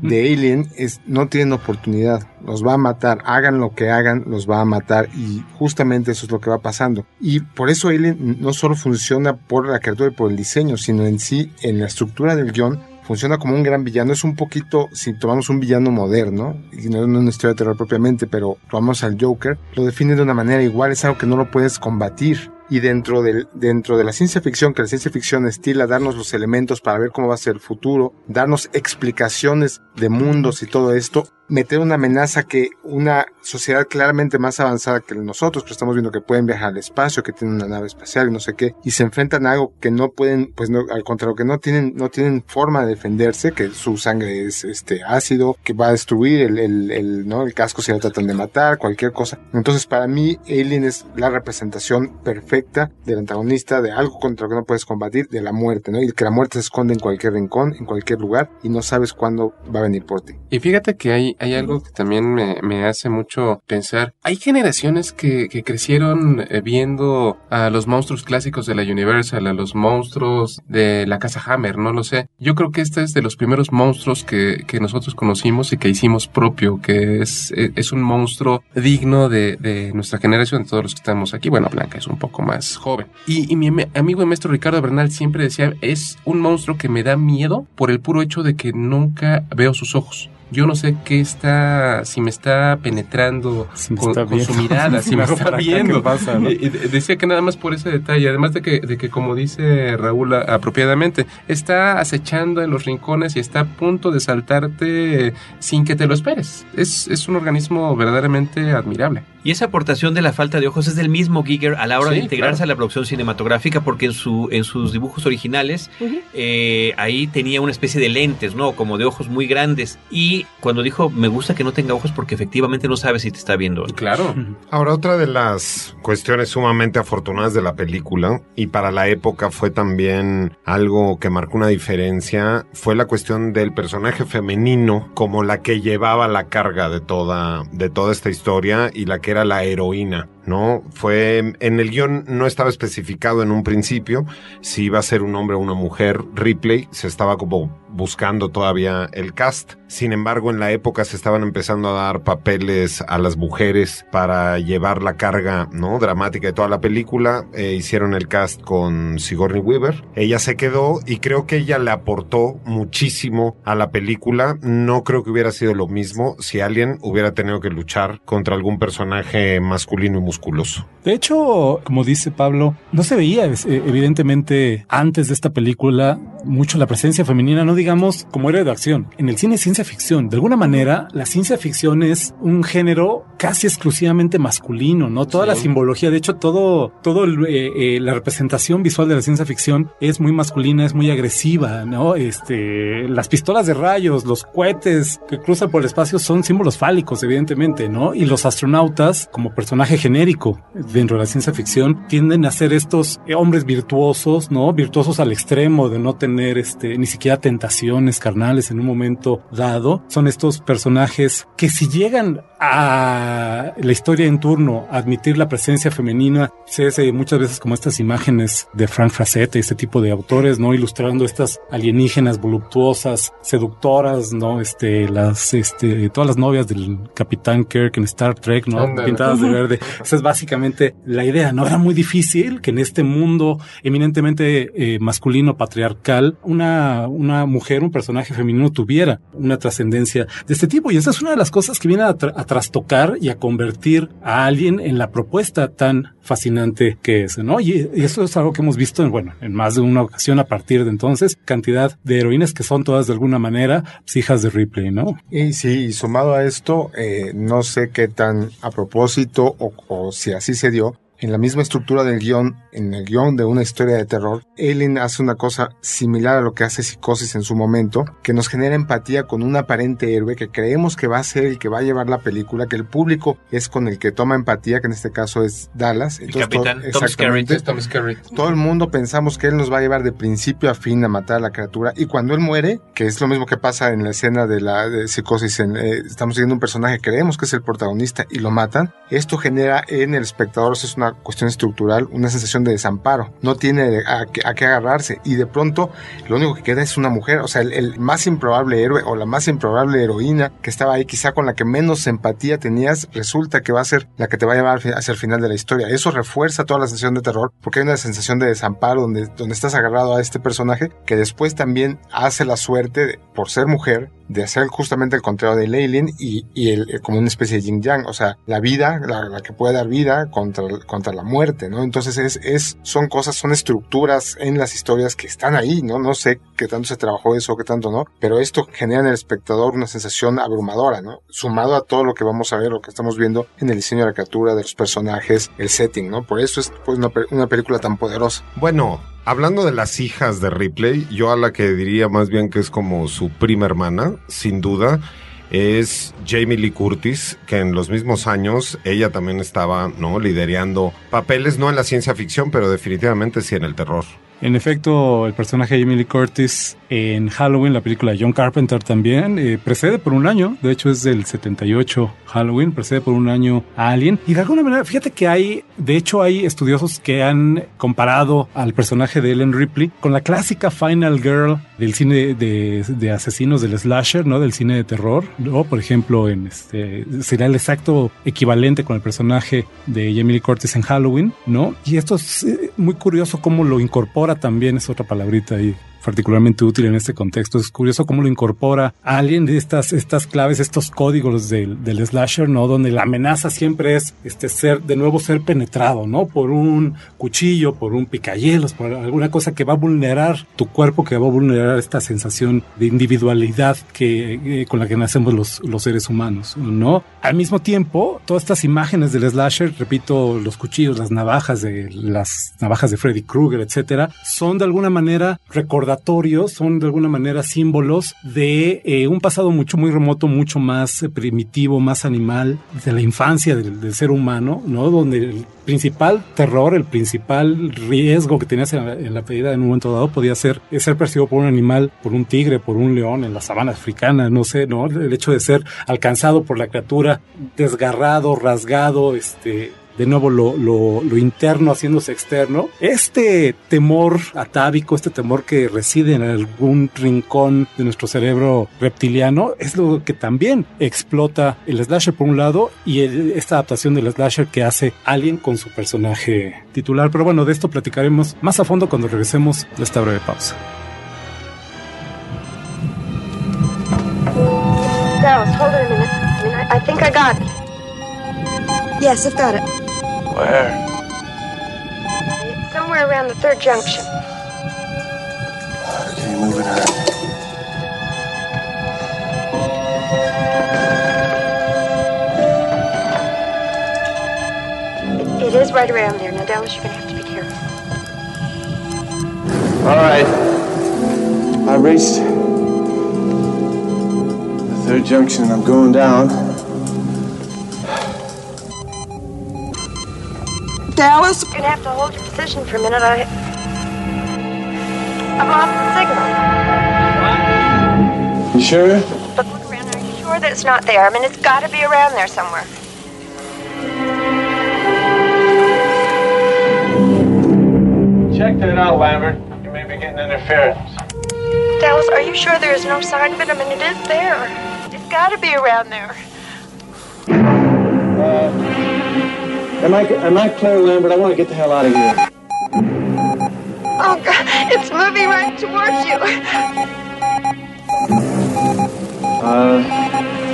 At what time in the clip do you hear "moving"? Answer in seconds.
476.39-476.63, 534.91-535.29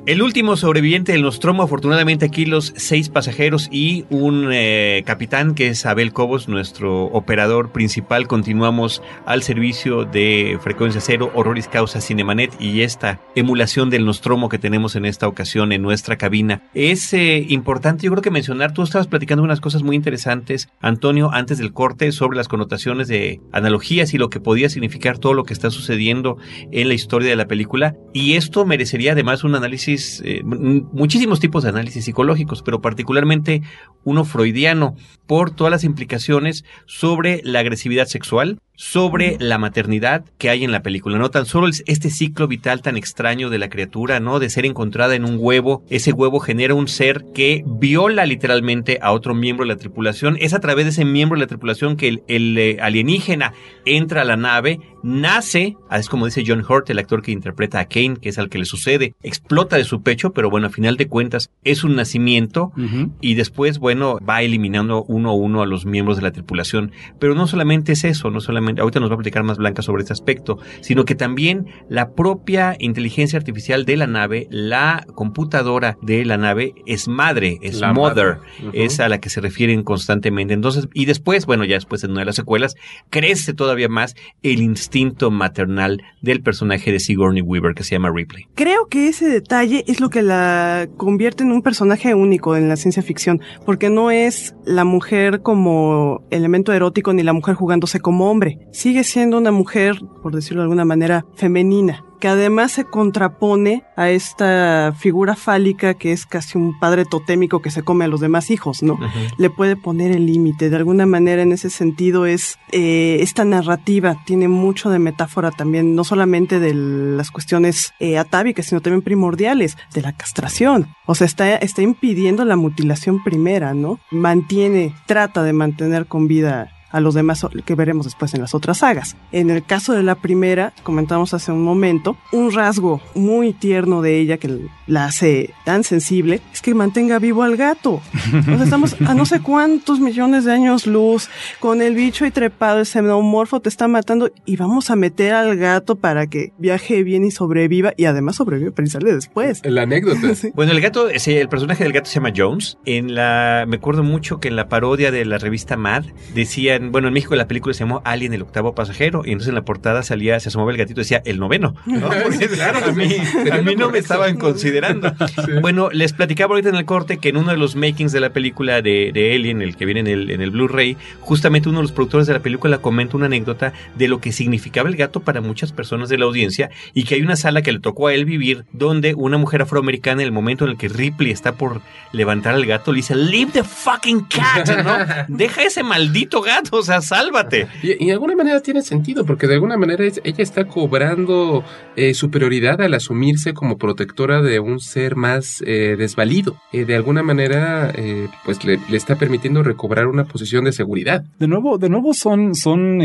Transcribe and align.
El 0.07 0.21
último 0.21 0.55
sobreviviente 0.55 1.13
del 1.13 1.23
Nostromo, 1.23 1.63
afortunadamente 1.63 2.27
aquí 2.27 2.45
los 2.45 2.73
seis 2.75 3.09
pasajeros 3.09 3.69
y 3.71 4.05
un 4.11 4.49
eh, 4.51 5.01
capitán 5.03 5.55
que 5.55 5.69
es 5.69 5.83
Abel 5.87 6.13
Cobos, 6.13 6.47
nuestro 6.47 7.05
operador 7.05 7.71
principal. 7.71 8.27
Continuamos 8.27 9.01
al 9.25 9.41
servicio 9.41 10.05
de 10.05 10.59
Frecuencia 10.61 11.01
Cero, 11.01 11.31
Horroris 11.33 11.67
Causa 11.67 12.01
Cinemanet 12.01 12.51
y 12.61 12.81
esta 12.81 13.19
emulación 13.33 13.89
del 13.89 14.05
Nostromo 14.05 14.47
que 14.47 14.59
tenemos 14.59 14.95
en 14.95 15.05
esta 15.05 15.27
ocasión 15.27 15.71
en 15.71 15.81
nuestra 15.81 16.17
cabina. 16.17 16.61
Es 16.75 17.11
eh, 17.15 17.43
importante, 17.49 18.05
yo 18.05 18.11
creo 18.11 18.21
que 18.21 18.29
mencionar, 18.29 18.73
tú 18.73 18.83
estabas 18.83 19.07
platicando 19.07 19.43
unas 19.43 19.59
cosas 19.59 19.81
muy 19.81 19.95
interesantes, 19.95 20.69
Antonio, 20.81 21.31
antes 21.33 21.57
del 21.57 21.73
corte, 21.73 22.11
sobre 22.11 22.37
las 22.37 22.47
connotaciones 22.47 23.07
de 23.07 23.41
analogías 23.51 24.13
y 24.13 24.19
lo 24.19 24.29
que 24.29 24.39
podía 24.39 24.69
significar 24.69 25.17
todo 25.17 25.33
lo 25.33 25.45
que 25.45 25.53
está 25.53 25.71
sucediendo 25.71 26.37
en 26.71 26.89
la 26.89 26.93
historia 26.93 27.31
de 27.31 27.35
la 27.35 27.47
película. 27.47 27.95
Y 28.13 28.33
esto 28.33 28.67
merecería 28.67 29.13
además 29.13 29.43
un 29.43 29.55
análisis 29.55 29.94
eh, 30.23 30.41
muchísimos 30.43 31.39
tipos 31.39 31.63
de 31.63 31.69
análisis 31.69 32.05
psicológicos, 32.05 32.61
pero 32.61 32.81
particularmente 32.81 33.61
uno 34.03 34.25
freudiano, 34.25 34.95
por 35.27 35.51
todas 35.51 35.71
las 35.71 35.83
implicaciones 35.83 36.63
sobre 36.85 37.41
la 37.43 37.59
agresividad 37.59 38.07
sexual, 38.07 38.59
sobre 38.76 39.38
la 39.39 39.57
maternidad 39.57 40.26
que 40.38 40.49
hay 40.49 40.63
en 40.63 40.71
la 40.71 40.82
película. 40.82 41.17
No 41.17 41.30
tan 41.30 41.45
solo 41.45 41.67
este 41.67 42.09
ciclo 42.09 42.47
vital 42.47 42.82
tan 42.82 42.97
extraño 42.97 43.49
de 43.49 43.57
la 43.57 43.69
criatura, 43.69 44.19
¿no? 44.19 44.39
De 44.39 44.49
ser 44.49 44.65
encontrada 44.65 45.15
en 45.15 45.26
un 45.26 45.38
huevo. 45.39 45.84
Ese 45.89 46.11
huevo 46.11 46.39
genera 46.39 46.76
un 46.76 46.88
ser 46.88 47.26
que 47.34 47.63
viola 47.65 48.26
literalmente 48.26 48.99
a 49.01 49.11
otro 49.11 49.34
miembro 49.34 49.65
de 49.65 49.73
la 49.73 49.80
tripulación. 49.80 50.38
Es 50.39 50.53
a 50.53 50.59
través 50.59 50.86
de 50.86 50.91
ese 50.91 51.05
miembro 51.05 51.38
de 51.38 51.45
la 51.45 51.47
tripulación 51.47 51.95
que 51.95 52.21
el, 52.28 52.57
eh, 52.57 52.78
alienígena 52.82 53.53
entra 53.86 54.21
a 54.21 54.26
la 54.26 54.38
nave, 54.38 54.80
nace, 55.03 55.76
ah, 55.89 55.99
es 55.99 56.09
como 56.09 56.26
dice 56.26 56.43
John 56.45 56.63
Hurt, 56.67 56.89
el 56.89 56.99
actor 56.99 57.21
que 57.21 57.32
interpreta 57.32 57.80
a 57.80 57.86
Kane, 57.86 58.17
que 58.21 58.30
es 58.30 58.39
al 58.39 58.49
que 58.49 58.57
le 58.57 58.65
sucede, 58.65 59.13
explota 59.23 59.78
de 59.78 59.84
su 59.84 60.01
pecho, 60.01 60.34
pero 60.34 60.49
bueno, 60.49 60.67
a 60.67 60.71
final 60.71 60.97
de 60.97 61.07
cuentas 61.07 61.51
es 61.63 61.84
un 61.84 61.95
nacimiento 61.95 62.71
y 63.21 63.36
después, 63.36 63.80
bueno, 63.80 64.17
va 64.28 64.41
eliminando 64.41 65.03
uno 65.03 65.30
a 65.30 65.34
uno 65.34 65.61
a 65.61 65.65
los 65.65 65.86
miembros 65.86 66.17
de 66.17 66.23
la 66.23 66.32
tripulación. 66.32 66.91
Pero 67.19 67.36
no 67.36 67.47
solamente 67.47 67.93
es 67.93 68.03
eso, 68.03 68.32
no 68.32 68.41
solamente 68.41 68.64
ahorita 68.78 68.99
nos 68.99 69.09
va 69.09 69.16
a 69.16 69.18
platicar 69.18 69.43
más 69.43 69.57
Blanca 69.57 69.82
sobre 69.82 70.01
este 70.01 70.13
aspecto, 70.13 70.59
sino 70.82 71.05
que 71.05 71.16
también 71.16 71.68
la 71.89 72.11
propia 72.11 72.76
inteligencia 72.80 73.38
artificial 73.38 73.86
de 73.86 73.97
la 73.97 74.07
nave, 74.07 74.47
la 74.49 75.05
computadora 75.16 75.97
de 76.01 76.26
la 76.26 76.38
nave 76.38 76.74
es 76.86 77.07
madre, 77.07 77.59
es 77.61 77.82
mother, 77.82 78.39
es 78.74 78.99
a 78.99 79.09
la 79.09 79.20
que 79.20 79.30
se 79.30 79.41
refieren 79.41 79.84
constantemente. 79.84 80.53
Entonces, 80.53 80.88
y 80.93 81.05
después, 81.05 81.45
bueno, 81.45 81.66
ya 81.66 81.76
después 81.76 82.03
en 82.03 82.11
una 82.11 82.22
de 82.22 82.26
las 82.26 82.36
secuelas, 82.36 82.76
crece 83.09 83.53
todavía 83.53 83.89
más 83.89 84.16
el 84.43 84.61
instinto 84.61 85.32
maternal 85.32 86.01
del 86.22 86.41
personaje 86.41 86.91
de 86.91 86.99
Sigourney 86.99 87.41
Weaver 87.41 87.76
que 87.76 87.84
se 87.84 87.95
llama 87.95 88.11
Ripley. 88.13 88.45
Creo 88.55 88.88
que 88.88 89.07
ese 89.07 89.28
detalle 89.28 89.84
es 89.88 89.99
lo 89.99 90.09
que 90.09 90.22
la 90.22 90.88
convierte 90.97 91.43
en 91.43 91.51
un 91.51 91.61
personaje 91.61 92.13
único 92.13 92.55
en 92.55 92.70
la 92.70 92.76
ciencia 92.76 93.03
ficción, 93.03 93.41
porque 93.66 93.89
no 93.89 94.11
es 94.11 94.55
la 94.66 94.84
mujer 94.84 95.41
como 95.41 96.24
elemento 96.32 96.74
erótico 96.74 97.13
ni 97.13 97.24
la 97.24 97.34
mujer 97.34 97.55
jugándose 97.55 97.99
como 97.99 98.30
hombre 98.30 98.54
sigue 98.71 99.03
siendo 99.03 99.37
una 99.37 99.51
mujer, 99.51 99.99
por 100.21 100.33
decirlo 100.33 100.61
de 100.61 100.65
alguna 100.65 100.85
manera, 100.85 101.25
femenina 101.35 102.05
que 102.19 102.27
además 102.27 102.71
se 102.71 102.85
contrapone 102.85 103.83
a 103.95 104.09
esta 104.09 104.93
figura 104.97 105.35
fálica 105.35 105.93
que 105.93 106.11
es 106.11 106.25
casi 106.25 106.57
un 106.57 106.77
padre 106.79 107.05
totémico 107.05 107.61
que 107.61 107.71
se 107.71 107.83
come 107.83 108.05
a 108.05 108.07
los 108.07 108.19
demás 108.19 108.51
hijos, 108.51 108.83
¿no? 108.83 108.97
Le 109.37 109.49
puede 109.49 109.75
poner 109.75 110.11
el 110.11 110.25
límite. 110.25 110.69
De 110.69 110.75
alguna 110.75 111.05
manera, 111.05 111.41
en 111.41 111.51
ese 111.51 111.69
sentido, 111.69 112.25
es 112.25 112.57
eh, 112.71 113.17
esta 113.21 113.45
narrativa 113.45 114.17
tiene 114.25 114.47
mucho 114.47 114.89
de 114.89 114.99
metáfora 114.99 115.51
también, 115.51 115.95
no 115.95 116.03
solamente 116.03 116.59
de 116.59 116.73
las 116.73 117.31
cuestiones 117.31 117.93
eh, 117.99 118.17
atávicas, 118.17 118.67
sino 118.67 118.81
también 118.81 119.01
primordiales, 119.01 119.77
de 119.93 120.01
la 120.01 120.13
castración. 120.13 120.87
O 121.05 121.15
sea, 121.15 121.27
está, 121.27 121.55
está 121.55 121.81
impidiendo 121.81 122.45
la 122.45 122.55
mutilación 122.55 123.23
primera, 123.23 123.73
¿no? 123.73 123.99
Mantiene, 124.11 124.95
trata 125.05 125.43
de 125.43 125.53
mantener 125.53 126.07
con 126.07 126.27
vida 126.27 126.71
a 126.95 127.01
los 127.01 127.13
demás 127.13 127.45
que 127.65 127.75
veremos 127.75 128.05
después 128.05 128.33
en 128.33 128.41
las 128.41 128.55
otras 128.55 128.77
sagas. 128.77 129.17
En 129.33 129.49
el 129.49 129.65
caso 129.65 129.91
de 129.91 130.01
la 130.01 130.15
primera, 130.15 130.71
comentamos 130.83 131.33
hace 131.33 131.51
un 131.51 131.61
momento, 131.61 132.15
un 132.31 132.53
rasgo 132.53 133.01
muy 133.15 133.51
tierno 133.51 134.01
de 134.01 134.17
ella 134.17 134.37
que 134.37 134.69
la 134.88 135.05
hace 135.05 135.53
tan 135.63 135.83
sensible 135.83 136.41
es 136.53 136.61
que 136.61 136.73
mantenga 136.73 137.19
vivo 137.19 137.43
al 137.43 137.57
gato. 137.57 138.01
Entonces 138.33 138.61
estamos 138.61 138.95
a 139.01 139.13
no 139.13 139.25
sé 139.25 139.41
cuántos 139.41 139.99
millones 139.99 140.45
de 140.45 140.53
años 140.53 140.88
luz, 140.88 141.29
con 141.59 141.81
el 141.81 141.95
bicho 141.95 142.25
y 142.25 142.31
trepado, 142.31 142.81
ese 142.81 142.99
xenomorfo 142.99 143.59
te 143.59 143.69
está 143.69 143.88
matando 143.88 144.31
y 144.45 144.55
vamos 144.57 144.89
a 144.89 144.95
meter 144.95 145.33
al 145.33 145.57
gato 145.57 145.95
para 145.95 146.27
que 146.27 146.53
viaje 146.57 147.03
bien 147.03 147.25
y 147.25 147.31
sobreviva 147.31 147.93
y 147.97 148.05
además 148.05 148.38
sobrevive 148.38 148.71
para 148.71 148.88
salir 148.88 149.13
después. 149.13 149.61
La 149.63 149.83
anécdota. 149.83 150.15
Bueno, 150.53 150.71
el 150.71 150.81
gato, 150.81 151.09
el 151.09 151.49
personaje 151.49 151.83
del 151.83 151.91
gato 151.91 152.07
se 152.09 152.15
llama 152.15 152.31
Jones. 152.36 152.77
En 152.86 153.13
la, 153.15 153.65
me 153.67 153.77
acuerdo 153.77 154.03
mucho 154.03 154.39
que 154.39 154.47
en 154.47 154.55
la 154.55 154.69
parodia 154.69 155.11
de 155.11 155.25
la 155.25 155.38
revista 155.38 155.75
Mad 155.75 156.05
decían 156.33 156.91
bueno, 156.91 157.07
en 157.07 157.13
México 157.13 157.36
la 157.36 157.47
película 157.47 157.73
se 157.73 157.81
llamó 157.81 158.01
Alien, 158.05 158.33
el 158.33 158.41
octavo 158.41 158.73
pasajero, 158.73 159.23
y 159.25 159.31
entonces 159.31 159.49
en 159.49 159.55
la 159.55 159.63
portada 159.63 160.03
salía, 160.03 160.39
se 160.39 160.49
asomaba 160.49 160.71
el 160.71 160.77
gatito 160.77 161.01
y 161.01 161.03
decía 161.03 161.21
el 161.25 161.39
noveno, 161.39 161.75
¿no? 161.86 162.09
Porque 162.23 162.47
claro, 162.47 162.86
a 162.86 162.91
mí, 162.91 163.15
a 163.51 163.61
mí 163.61 163.75
no 163.75 163.89
me 163.89 163.99
estaban 163.99 164.38
considerando. 164.38 164.74
Bueno, 165.61 165.89
les 165.91 166.13
platicaba 166.13 166.53
ahorita 166.53 166.69
en 166.69 166.76
el 166.76 166.86
corte 166.86 167.17
que 167.17 167.30
en 167.30 167.38
uno 167.38 167.51
de 167.51 167.57
los 167.57 167.76
makings 167.76 168.11
de 168.11 168.19
la 168.19 168.32
película 168.32 168.82
de, 168.82 169.11
de 169.13 169.34
Alien, 169.34 169.61
el 169.61 169.76
que 169.76 169.86
viene 169.86 170.01
en 170.01 170.07
el, 170.07 170.32
en 170.32 170.41
el 170.41 170.51
Blu-ray, 170.51 170.97
justamente 171.21 171.69
uno 171.69 171.80
de 171.80 171.84
los 171.84 171.91
productores 171.91 172.28
de 172.28 172.34
la 172.34 172.39
película 172.39 172.80
comenta 172.80 173.17
una 173.17 173.28
anécdota 173.28 173.73
de 173.95 174.07
lo 174.07 174.19
que 174.19 174.32
significaba 174.32 174.89
el 174.89 174.95
gato 174.95 175.21
para 175.21 175.41
muchas 175.41 175.71
personas 175.71 176.09
de 176.09 176.17
la 176.17 176.26
audiencia 176.26 176.69
y 176.93 177.03
que 177.03 177.15
hay 177.15 177.21
una 177.21 177.36
sala 177.36 177.61
que 177.61 177.71
le 177.71 177.80
tocó 177.80 178.07
a 178.07 178.13
él 178.13 178.26
vivir 178.26 178.65
donde 178.73 179.13
una 179.15 179.38
mujer 179.38 179.61
afroamericana 179.61 180.21
en 180.21 180.28
el 180.28 180.32
momento 180.32 180.65
en 180.65 180.71
el 180.71 180.78
que 180.78 180.89
Ripley 180.89 181.32
está 181.32 181.53
por 181.53 181.82
levantar 182.11 182.55
al 182.55 182.65
gato 182.65 182.91
le 182.91 182.97
dice, 182.97 183.15
leave 183.15 183.51
the 183.51 183.63
fucking 183.63 184.26
cat, 184.26 184.67
¿no? 184.84 185.26
Deja 185.36 185.63
ese 185.63 185.84
maldito 185.84 186.41
gato 186.41 186.55
o 186.71 186.84
sea, 186.84 187.01
sálvate. 187.01 187.67
Y, 187.82 188.05
de 188.05 188.11
alguna 188.11 188.36
manera 188.36 188.61
tiene 188.61 188.82
sentido, 188.82 189.26
porque 189.26 189.47
de 189.47 189.55
alguna 189.55 189.78
manera 189.78 190.03
ella 190.05 190.43
está 190.43 190.65
cobrando 190.65 191.63
eh, 191.95 192.13
superioridad 192.13 192.82
al 192.82 192.93
asumirse 192.93 193.53
como 193.53 193.78
protectora 193.78 194.41
de 194.41 194.59
un 194.66 194.80
ser 194.80 195.16
más 195.16 195.63
eh, 195.66 195.95
desvalido. 195.97 196.57
Eh, 196.72 196.86
de 196.86 196.95
alguna 196.95 197.24
manera, 197.24 197.93
pues 198.43 198.63
le, 198.63 198.80
está 198.91 199.16
permitiendo 199.16 199.63
recobrar 199.63 200.07
una 200.07 200.26
posición 200.26 200.66
de 200.66 200.72
seguridad. 200.72 201.24
De 201.39 201.47
nuevo, 201.47 201.78
de 201.78 201.89
nuevo 201.89 202.13
son, 202.13 202.55
son 202.55 202.99